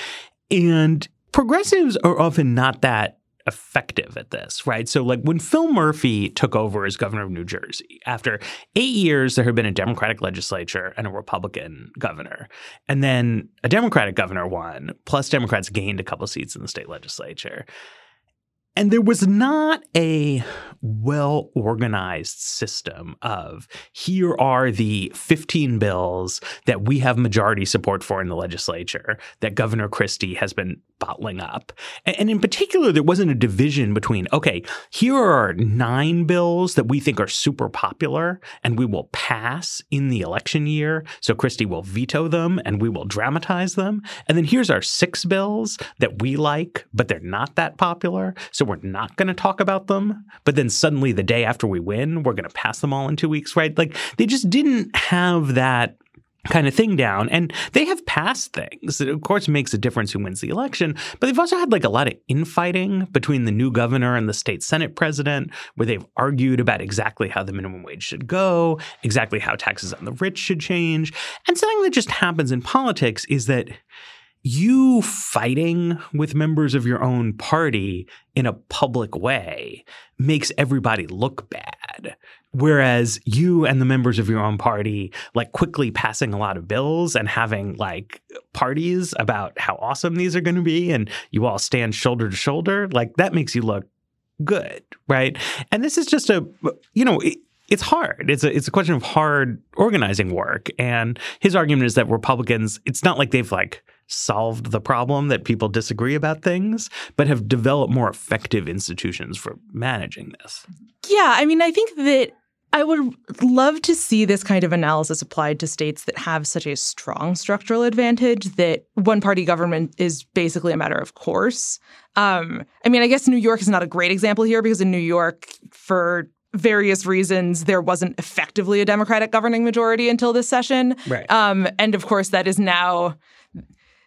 And 0.50 1.08
progressives 1.32 1.96
are 1.98 2.20
often 2.20 2.54
not 2.54 2.82
that 2.82 3.18
effective 3.46 4.16
at 4.16 4.30
this, 4.30 4.66
right? 4.66 4.88
So, 4.88 5.02
like 5.02 5.20
when 5.22 5.38
Phil 5.38 5.72
Murphy 5.72 6.30
took 6.30 6.56
over 6.56 6.84
as 6.84 6.96
governor 6.96 7.24
of 7.24 7.30
New 7.30 7.44
Jersey, 7.44 8.00
after 8.06 8.40
eight 8.76 8.94
years, 8.94 9.34
there 9.34 9.44
had 9.44 9.54
been 9.54 9.66
a 9.66 9.72
Democratic 9.72 10.22
legislature 10.22 10.94
and 10.96 11.06
a 11.06 11.10
Republican 11.10 11.90
governor. 11.98 12.48
And 12.88 13.02
then 13.02 13.48
a 13.62 13.68
Democratic 13.68 14.14
governor 14.14 14.46
won, 14.46 14.92
plus 15.04 15.28
Democrats 15.28 15.68
gained 15.68 16.00
a 16.00 16.04
couple 16.04 16.26
seats 16.26 16.56
in 16.56 16.62
the 16.62 16.68
state 16.68 16.88
legislature. 16.88 17.66
And 18.76 18.90
there 18.90 19.00
was 19.00 19.26
not 19.26 19.84
a 19.96 20.42
well 20.84 21.48
organized 21.54 22.38
system 22.38 23.16
of 23.22 23.66
here 23.92 24.36
are 24.38 24.70
the 24.70 25.10
15 25.14 25.78
bills 25.78 26.42
that 26.66 26.86
we 26.86 26.98
have 26.98 27.16
majority 27.16 27.64
support 27.64 28.04
for 28.04 28.20
in 28.20 28.28
the 28.28 28.36
legislature 28.36 29.18
that 29.40 29.54
Governor 29.54 29.88
Christie 29.88 30.34
has 30.34 30.52
been 30.52 30.82
bottling 30.98 31.40
up. 31.40 31.72
And 32.04 32.30
in 32.30 32.38
particular, 32.38 32.92
there 32.92 33.02
wasn't 33.02 33.30
a 33.30 33.34
division 33.34 33.94
between, 33.94 34.28
okay, 34.32 34.62
here 34.90 35.16
are 35.16 35.54
nine 35.54 36.24
bills 36.24 36.74
that 36.74 36.88
we 36.88 37.00
think 37.00 37.18
are 37.18 37.28
super 37.28 37.68
popular 37.68 38.40
and 38.62 38.78
we 38.78 38.86
will 38.86 39.08
pass 39.12 39.82
in 39.90 40.08
the 40.08 40.20
election 40.20 40.66
year. 40.66 41.04
So 41.20 41.34
Christie 41.34 41.66
will 41.66 41.82
veto 41.82 42.28
them 42.28 42.60
and 42.64 42.80
we 42.80 42.88
will 42.88 43.04
dramatize 43.04 43.74
them. 43.74 44.02
And 44.28 44.38
then 44.38 44.44
here's 44.44 44.70
our 44.70 44.82
six 44.82 45.24
bills 45.24 45.78
that 45.98 46.22
we 46.22 46.36
like, 46.36 46.86
but 46.92 47.08
they're 47.08 47.20
not 47.20 47.56
that 47.56 47.76
popular. 47.76 48.34
So 48.52 48.63
we're 48.64 48.76
not 48.76 49.16
going 49.16 49.28
to 49.28 49.34
talk 49.34 49.60
about 49.60 49.86
them. 49.86 50.24
But 50.44 50.56
then 50.56 50.68
suddenly 50.70 51.12
the 51.12 51.22
day 51.22 51.44
after 51.44 51.66
we 51.66 51.80
win, 51.80 52.22
we're 52.22 52.32
going 52.32 52.48
to 52.48 52.54
pass 52.54 52.80
them 52.80 52.92
all 52.92 53.08
in 53.08 53.16
two 53.16 53.28
weeks, 53.28 53.56
right? 53.56 53.76
Like 53.76 53.96
they 54.16 54.26
just 54.26 54.50
didn't 54.50 54.94
have 54.96 55.54
that 55.54 55.96
kind 56.48 56.66
of 56.66 56.74
thing 56.74 56.96
down. 56.96 57.28
And 57.30 57.52
they 57.72 57.84
have 57.86 58.04
passed 58.06 58.52
things. 58.52 59.00
It, 59.00 59.08
of 59.08 59.22
course, 59.22 59.48
makes 59.48 59.72
a 59.72 59.78
difference 59.78 60.12
who 60.12 60.18
wins 60.18 60.40
the 60.40 60.50
election, 60.50 60.94
but 61.18 61.26
they've 61.26 61.38
also 61.38 61.56
had 61.56 61.72
like 61.72 61.84
a 61.84 61.88
lot 61.88 62.06
of 62.06 62.14
infighting 62.28 63.06
between 63.12 63.44
the 63.44 63.52
new 63.52 63.70
governor 63.70 64.16
and 64.16 64.28
the 64.28 64.34
state 64.34 64.62
Senate 64.62 64.94
president, 64.94 65.50
where 65.76 65.86
they've 65.86 66.04
argued 66.16 66.60
about 66.60 66.80
exactly 66.80 67.28
how 67.28 67.42
the 67.42 67.52
minimum 67.52 67.82
wage 67.82 68.02
should 68.02 68.26
go, 68.26 68.78
exactly 69.02 69.38
how 69.38 69.54
taxes 69.54 69.92
on 69.94 70.04
the 70.04 70.12
rich 70.12 70.38
should 70.38 70.60
change. 70.60 71.12
And 71.48 71.56
something 71.56 71.82
that 71.82 71.92
just 71.92 72.10
happens 72.10 72.52
in 72.52 72.60
politics 72.60 73.24
is 73.26 73.46
that 73.46 73.68
you 74.44 75.00
fighting 75.00 75.98
with 76.12 76.34
members 76.34 76.74
of 76.74 76.86
your 76.86 77.02
own 77.02 77.32
party 77.32 78.06
in 78.34 78.44
a 78.44 78.52
public 78.52 79.16
way 79.16 79.84
makes 80.18 80.52
everybody 80.58 81.06
look 81.06 81.48
bad. 81.48 82.14
Whereas 82.52 83.18
you 83.24 83.64
and 83.64 83.80
the 83.80 83.86
members 83.86 84.18
of 84.18 84.28
your 84.28 84.40
own 84.40 84.58
party, 84.58 85.12
like 85.34 85.52
quickly 85.52 85.90
passing 85.90 86.34
a 86.34 86.38
lot 86.38 86.58
of 86.58 86.68
bills 86.68 87.16
and 87.16 87.26
having 87.26 87.74
like 87.76 88.20
parties 88.52 89.14
about 89.18 89.58
how 89.58 89.76
awesome 89.80 90.14
these 90.14 90.36
are 90.36 90.42
going 90.42 90.54
to 90.56 90.62
be, 90.62 90.92
and 90.92 91.10
you 91.30 91.46
all 91.46 91.58
stand 91.58 91.94
shoulder 91.94 92.28
to 92.28 92.36
shoulder, 92.36 92.86
like 92.88 93.16
that 93.16 93.32
makes 93.32 93.54
you 93.54 93.62
look 93.62 93.86
good, 94.44 94.84
right? 95.08 95.38
And 95.72 95.82
this 95.82 95.96
is 95.96 96.06
just 96.06 96.28
a, 96.28 96.46
you 96.92 97.04
know, 97.04 97.18
it, 97.20 97.38
it's 97.70 97.82
hard. 97.82 98.26
It's 98.28 98.44
a 98.44 98.54
it's 98.54 98.68
a 98.68 98.70
question 98.70 98.94
of 98.94 99.02
hard 99.02 99.60
organizing 99.76 100.34
work. 100.34 100.68
And 100.78 101.18
his 101.40 101.56
argument 101.56 101.86
is 101.86 101.94
that 101.94 102.10
Republicans, 102.10 102.78
it's 102.84 103.02
not 103.02 103.18
like 103.18 103.30
they've 103.30 103.50
like 103.50 103.82
solved 104.06 104.70
the 104.70 104.80
problem 104.80 105.28
that 105.28 105.44
people 105.44 105.68
disagree 105.68 106.14
about 106.14 106.42
things, 106.42 106.90
but 107.16 107.26
have 107.26 107.48
developed 107.48 107.92
more 107.92 108.08
effective 108.08 108.68
institutions 108.68 109.36
for 109.36 109.58
managing 109.72 110.32
this. 110.42 110.66
Yeah, 111.08 111.34
I 111.36 111.44
mean, 111.44 111.62
I 111.62 111.70
think 111.70 111.96
that 111.96 112.32
I 112.74 112.82
would 112.82 113.14
love 113.40 113.80
to 113.82 113.94
see 113.94 114.24
this 114.24 114.42
kind 114.42 114.64
of 114.64 114.72
analysis 114.72 115.22
applied 115.22 115.60
to 115.60 115.66
states 115.68 116.04
that 116.04 116.18
have 116.18 116.44
such 116.44 116.66
a 116.66 116.74
strong 116.74 117.36
structural 117.36 117.84
advantage 117.84 118.56
that 118.56 118.86
one 118.94 119.20
party 119.20 119.44
government 119.44 119.94
is 119.96 120.24
basically 120.24 120.72
a 120.72 120.76
matter 120.76 120.96
of 120.96 121.14
course. 121.14 121.78
Um, 122.16 122.64
I 122.84 122.88
mean, 122.88 123.02
I 123.02 123.06
guess 123.06 123.28
New 123.28 123.36
York 123.36 123.60
is 123.60 123.68
not 123.68 123.84
a 123.84 123.86
great 123.86 124.10
example 124.10 124.44
here 124.44 124.60
because 124.60 124.80
in 124.80 124.90
New 124.90 124.98
York, 124.98 125.48
for 125.70 126.28
various 126.52 127.06
reasons, 127.06 127.64
there 127.64 127.80
wasn't 127.80 128.18
effectively 128.18 128.80
a 128.80 128.84
Democratic 128.84 129.30
governing 129.30 129.62
majority 129.62 130.08
until 130.08 130.32
this 130.32 130.48
session. 130.48 130.96
Right. 131.06 131.30
Um, 131.30 131.68
and 131.78 131.94
of 131.94 132.06
course, 132.06 132.30
that 132.30 132.48
is 132.48 132.58
now 132.58 133.16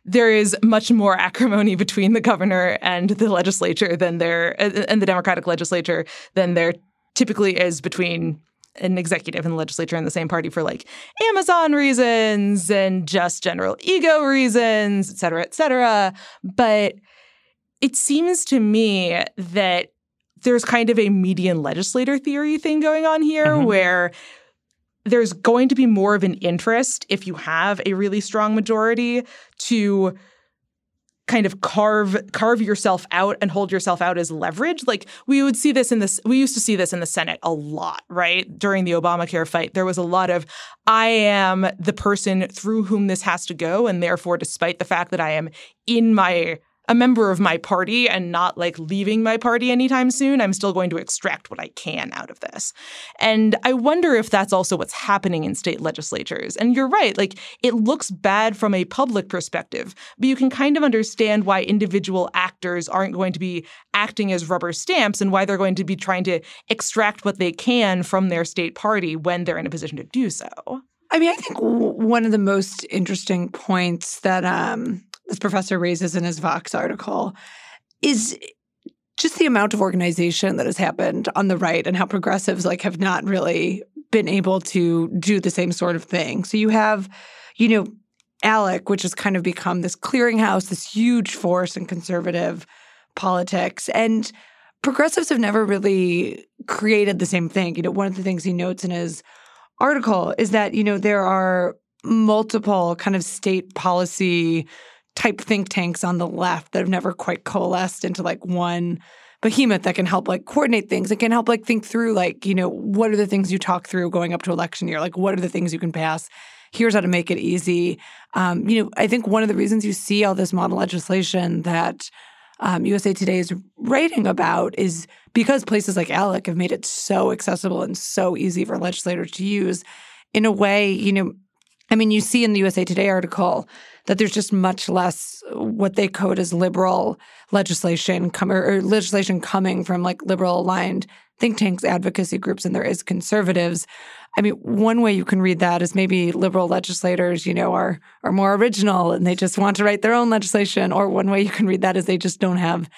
there 0.07 0.31
is 0.31 0.55
much 0.63 0.89
more 0.89 1.15
acrimony 1.19 1.75
between 1.75 2.13
the 2.13 2.21
governor 2.21 2.79
and 2.81 3.11
the 3.11 3.29
legislature 3.29 3.95
than 3.95 4.17
there 4.17 4.59
and 4.59 5.01
the 5.01 5.05
Democratic 5.05 5.45
legislature 5.45 6.05
than 6.33 6.55
there 6.55 6.73
typically 7.13 7.59
is 7.59 7.81
between 7.81 8.39
an 8.79 8.97
executive 8.97 9.43
and 9.45 9.53
the 9.53 9.57
legislature 9.57 9.95
in 9.95 10.05
the 10.05 10.11
same 10.11 10.27
party 10.27 10.49
for 10.49 10.63
like 10.63 10.87
Amazon 11.29 11.73
reasons 11.73 12.69
and 12.69 13.07
just 13.07 13.43
general 13.43 13.75
ego 13.81 14.21
reasons, 14.21 15.09
et 15.09 15.17
cetera, 15.17 15.41
et 15.41 15.53
cetera. 15.53 16.13
But 16.43 16.95
it 17.81 17.95
seems 17.95 18.45
to 18.45 18.59
me 18.59 19.23
that 19.35 19.89
there's 20.43 20.63
kind 20.63 20.89
of 20.89 20.99
a 20.99 21.09
median 21.09 21.61
legislator 21.63 22.17
theory 22.17 22.57
thing 22.57 22.79
going 22.79 23.05
on 23.05 23.21
here 23.21 23.47
mm-hmm. 23.47 23.65
where 23.65 24.11
there's 25.07 25.33
going 25.33 25.69
to 25.69 25.75
be 25.75 25.85
more 25.85 26.15
of 26.15 26.23
an 26.23 26.35
interest 26.35 27.05
if 27.09 27.27
you 27.27 27.35
have 27.35 27.81
a 27.85 27.93
really 27.93 28.21
strong 28.21 28.55
majority 28.55 29.25
to 29.59 30.17
kind 31.27 31.45
of 31.45 31.59
carve 31.61 32.17
carve 32.31 32.61
yourself 32.61 33.05
out 33.11 33.37
and 33.41 33.51
hold 33.51 33.71
yourself 33.71 34.01
out 34.01 34.17
as 34.17 34.31
leverage. 34.31 34.87
Like 34.87 35.05
we 35.27 35.43
would 35.43 35.57
see 35.57 35.71
this 35.71 35.91
in 35.91 35.99
this 35.99 36.19
we 36.25 36.37
used 36.37 36.53
to 36.55 36.59
see 36.59 36.75
this 36.75 36.93
in 36.93 36.99
the 36.99 37.05
Senate 37.05 37.39
a 37.43 37.51
lot, 37.51 38.03
right? 38.09 38.57
During 38.57 38.85
the 38.85 38.93
Obamacare 38.93 39.47
fight, 39.47 39.73
there 39.73 39.85
was 39.85 39.97
a 39.97 40.03
lot 40.03 40.29
of 40.29 40.45
I 40.87 41.07
am 41.07 41.67
the 41.77 41.93
person 41.93 42.47
through 42.47 42.83
whom 42.83 43.07
this 43.07 43.21
has 43.23 43.45
to 43.47 43.53
go 43.53 43.87
and 43.87 44.01
therefore 44.01 44.37
despite 44.37 44.79
the 44.79 44.85
fact 44.85 45.11
that 45.11 45.19
I 45.19 45.31
am 45.31 45.49
in 45.85 46.15
my 46.15 46.59
a 46.87 46.95
member 46.95 47.31
of 47.31 47.39
my 47.39 47.57
party 47.57 48.07
and 48.07 48.31
not 48.31 48.57
like 48.57 48.79
leaving 48.79 49.23
my 49.23 49.37
party 49.37 49.71
anytime 49.71 50.09
soon. 50.09 50.39
I'm 50.39 50.53
still 50.53 50.73
going 50.73 50.89
to 50.91 50.97
extract 50.97 51.49
what 51.49 51.59
I 51.59 51.67
can 51.69 52.11
out 52.13 52.29
of 52.29 52.39
this. 52.39 52.73
And 53.19 53.55
I 53.63 53.73
wonder 53.73 54.15
if 54.15 54.29
that's 54.29 54.53
also 54.53 54.77
what's 54.77 54.93
happening 54.93 55.43
in 55.43 55.55
state 55.55 55.81
legislatures. 55.81 56.55
And 56.55 56.75
you're 56.75 56.87
right, 56.87 57.17
like 57.17 57.37
it 57.63 57.73
looks 57.73 58.09
bad 58.09 58.55
from 58.55 58.73
a 58.73 58.85
public 58.85 59.29
perspective, 59.29 59.95
but 60.17 60.27
you 60.27 60.35
can 60.35 60.49
kind 60.49 60.77
of 60.77 60.83
understand 60.83 61.45
why 61.45 61.63
individual 61.63 62.29
actors 62.33 62.87
aren't 62.87 63.13
going 63.13 63.33
to 63.33 63.39
be 63.39 63.65
acting 63.93 64.31
as 64.31 64.49
rubber 64.49 64.71
stamps 64.71 65.21
and 65.21 65.31
why 65.31 65.45
they're 65.45 65.57
going 65.57 65.75
to 65.75 65.83
be 65.83 65.95
trying 65.95 66.23
to 66.23 66.39
extract 66.69 67.25
what 67.25 67.39
they 67.39 67.51
can 67.51 68.03
from 68.03 68.29
their 68.29 68.45
state 68.45 68.75
party 68.75 69.15
when 69.15 69.43
they're 69.43 69.57
in 69.57 69.67
a 69.67 69.71
position 69.71 69.97
to 69.97 70.03
do 70.03 70.29
so. 70.29 70.47
I 71.09 71.19
mean, 71.19 71.29
I 71.29 71.35
think 71.35 71.57
one 71.59 72.25
of 72.25 72.31
the 72.31 72.37
most 72.37 72.85
interesting 72.89 73.49
points 73.49 74.19
that 74.21 74.43
um, 74.43 75.03
this 75.27 75.39
professor 75.39 75.77
raises 75.77 76.15
in 76.15 76.23
his 76.23 76.39
Vox 76.39 76.73
article 76.73 77.35
is 78.01 78.37
just 79.17 79.37
the 79.39 79.45
amount 79.45 79.73
of 79.73 79.81
organization 79.81 80.57
that 80.57 80.65
has 80.65 80.77
happened 80.77 81.27
on 81.35 81.47
the 81.47 81.57
right 81.57 81.87
and 81.87 81.97
how 81.97 82.05
progressives 82.05 82.65
like 82.65 82.81
have 82.83 82.99
not 82.99 83.23
really 83.23 83.83
been 84.11 84.27
able 84.27 84.61
to 84.61 85.09
do 85.19 85.39
the 85.39 85.49
same 85.49 85.71
sort 85.71 85.95
of 85.95 86.03
thing. 86.03 86.43
So 86.43 86.55
you 86.57 86.69
have, 86.69 87.09
you 87.55 87.67
know, 87.67 87.87
ALEC, 88.43 88.89
which 88.89 89.01
has 89.01 89.15
kind 89.15 89.35
of 89.35 89.43
become 89.43 89.81
this 89.81 89.95
clearinghouse, 89.95 90.69
this 90.69 90.89
huge 90.89 91.33
force 91.33 91.75
in 91.75 91.85
conservative 91.85 92.67
politics. 93.15 93.89
And 93.89 94.31
progressives 94.83 95.29
have 95.29 95.39
never 95.39 95.65
really 95.65 96.45
created 96.67 97.17
the 97.17 97.25
same 97.25 97.49
thing. 97.49 97.75
You 97.75 97.81
know, 97.81 97.91
one 97.91 98.07
of 98.07 98.15
the 98.15 98.23
things 98.23 98.43
he 98.43 98.53
notes 98.53 98.85
in 98.85 98.91
his 98.91 99.23
article 99.79 100.35
is 100.37 100.51
that, 100.51 100.75
you 100.75 100.83
know, 100.83 100.99
there 100.99 101.25
are 101.25 101.75
multiple 102.03 102.95
kind 102.95 103.15
of 103.15 103.23
state 103.23 103.73
policy 103.73 104.67
type 105.17 105.41
think 105.41 105.67
tanks 105.67 106.03
on 106.03 106.19
the 106.19 106.27
left 106.27 106.71
that 106.71 106.79
have 106.79 106.87
never 106.87 107.11
quite 107.11 107.43
coalesced 107.43 108.05
into 108.05 108.21
like 108.21 108.45
one 108.45 108.99
behemoth 109.41 109.83
that 109.83 109.95
can 109.95 110.05
help 110.05 110.27
like 110.27 110.45
coordinate 110.45 110.89
things. 110.89 111.11
It 111.11 111.19
can 111.19 111.31
help 111.31 111.49
like 111.49 111.65
think 111.65 111.83
through 111.83 112.13
like, 112.13 112.45
you 112.45 112.55
know, 112.55 112.69
what 112.69 113.11
are 113.11 113.17
the 113.17 113.27
things 113.27 113.51
you 113.51 113.59
talk 113.59 113.87
through 113.87 114.11
going 114.11 114.33
up 114.33 114.43
to 114.43 114.51
election 114.51 114.87
year? 114.87 114.99
Like 114.99 115.17
what 115.17 115.33
are 115.33 115.41
the 115.41 115.49
things 115.49 115.73
you 115.73 115.79
can 115.79 115.91
pass 115.91 116.29
here's 116.71 116.93
how 116.93 117.01
to 117.01 117.07
make 117.07 117.31
it 117.31 117.37
easy. 117.37 117.99
Um, 118.33 118.67
you 118.67 118.83
know, 118.83 118.89
I 118.97 119.07
think 119.07 119.27
one 119.27 119.43
of 119.43 119.49
the 119.49 119.55
reasons 119.55 119.85
you 119.85 119.93
see 119.93 120.23
all 120.23 120.35
this 120.35 120.53
model 120.53 120.77
legislation 120.77 121.63
that 121.63 122.09
um, 122.59 122.85
USA 122.85 123.13
Today 123.13 123.39
is 123.39 123.53
writing 123.77 124.25
about 124.25 124.77
is 124.77 125.07
because 125.33 125.63
places 125.63 125.95
like 125.95 126.07
ALEC 126.07 126.47
have 126.47 126.57
made 126.57 126.71
it 126.71 126.85
so 126.85 127.31
accessible 127.31 127.83
and 127.83 127.97
so 127.97 128.35
easy 128.35 128.65
for 128.65 128.77
legislators 128.77 129.31
to 129.31 129.45
use. 129.45 129.83
In 130.33 130.45
a 130.45 130.51
way, 130.51 130.91
you 130.91 131.13
know, 131.13 131.33
I 131.89 131.95
mean, 131.95 132.11
you 132.11 132.19
see 132.19 132.43
in 132.43 132.53
the 132.53 132.59
USA 132.59 132.83
Today 132.83 133.09
article 133.09 133.69
that 134.07 134.17
there's 134.17 134.33
just 134.33 134.51
much 134.51 134.89
less 134.89 135.43
uh, 135.51 135.63
what 135.63 135.95
they 135.95 136.07
code 136.07 136.39
as 136.39 136.53
liberal 136.53 137.19
legislation 137.51 138.29
com- 138.29 138.51
or 138.51 138.81
legislation 138.81 139.39
coming 139.39 139.83
from 139.83 140.03
like 140.03 140.21
liberal 140.23 140.59
aligned 140.59 141.07
think 141.39 141.57
tanks, 141.57 141.83
advocacy 141.83 142.37
groups, 142.37 142.65
and 142.65 142.73
there 142.73 142.83
is 142.83 143.03
conservatives. 143.03 143.85
I 144.37 144.41
mean, 144.41 144.53
one 144.53 145.01
way 145.01 145.13
you 145.13 145.25
can 145.25 145.41
read 145.41 145.59
that 145.59 145.81
is 145.81 145.95
maybe 145.95 146.31
liberal 146.31 146.67
legislators, 146.67 147.45
you 147.45 147.53
know, 147.53 147.73
are 147.73 147.99
are 148.23 148.31
more 148.31 148.55
original 148.55 149.11
and 149.11 149.25
they 149.25 149.35
just 149.35 149.57
want 149.57 149.77
to 149.77 149.83
write 149.83 150.01
their 150.01 150.13
own 150.13 150.29
legislation. 150.29 150.91
Or 150.91 151.09
one 151.09 151.29
way 151.29 151.41
you 151.41 151.49
can 151.49 151.67
read 151.67 151.81
that 151.81 151.97
is 151.97 152.05
they 152.05 152.17
just 152.17 152.39
don't 152.39 152.57
have 152.57 152.89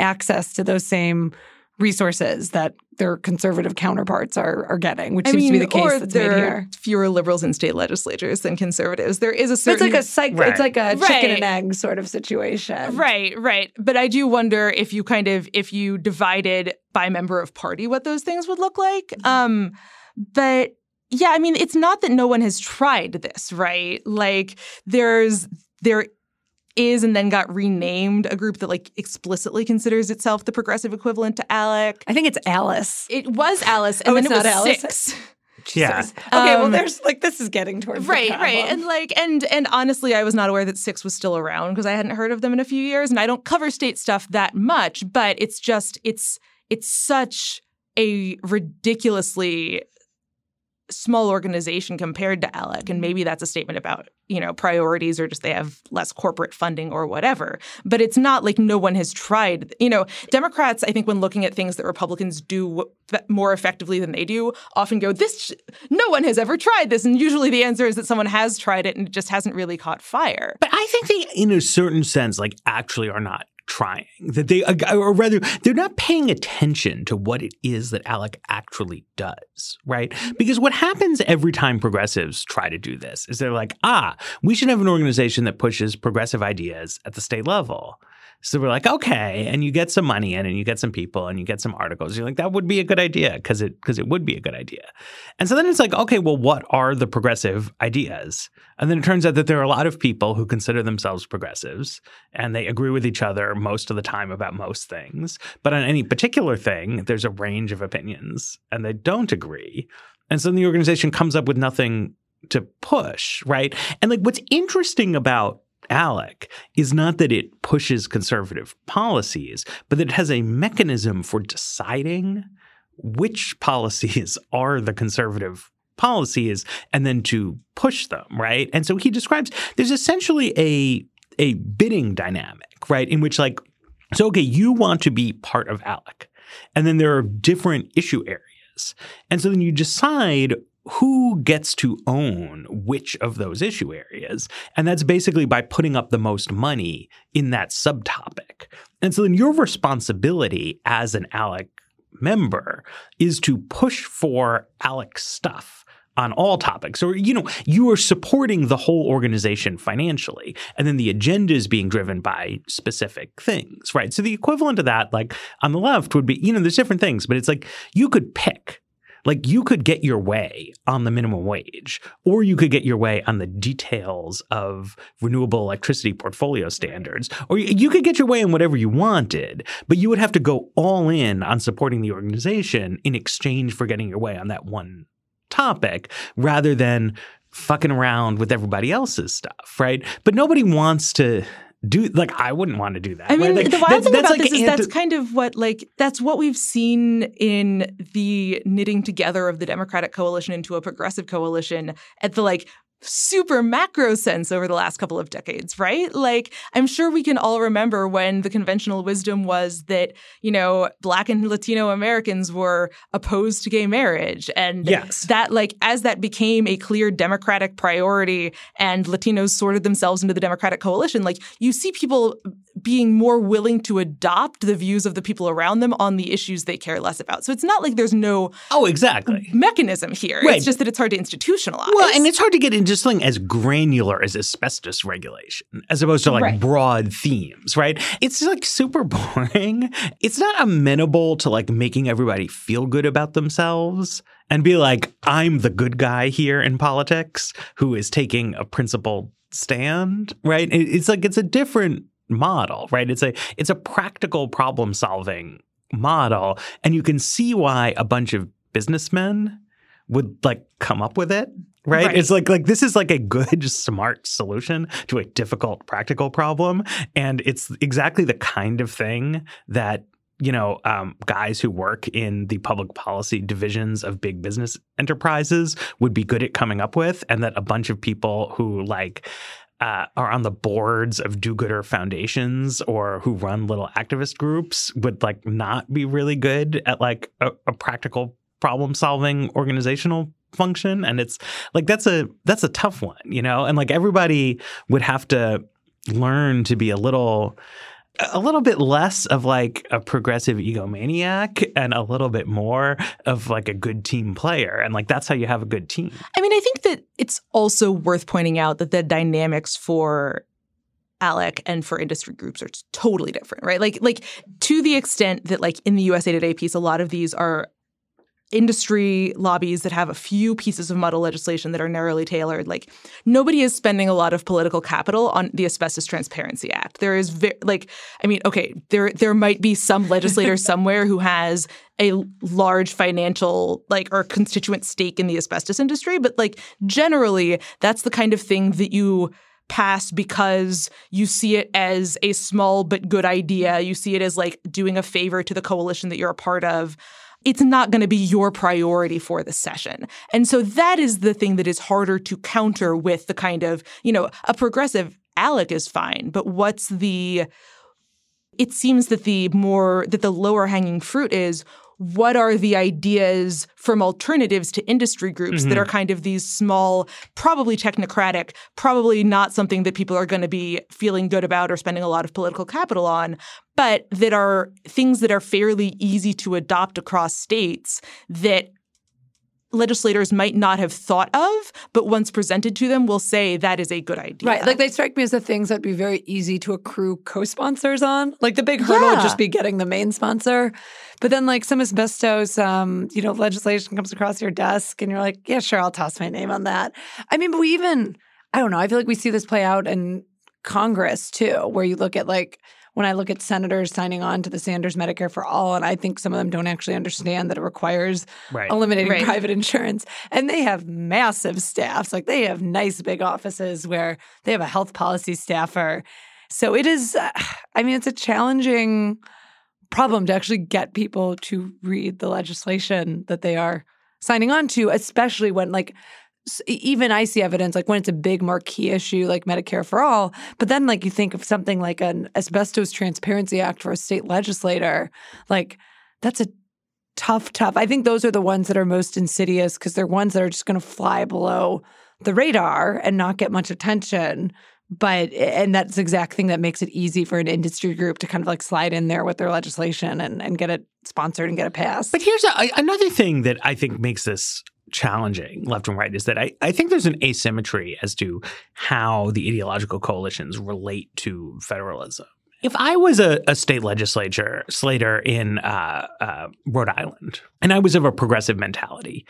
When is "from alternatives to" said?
363.76-364.86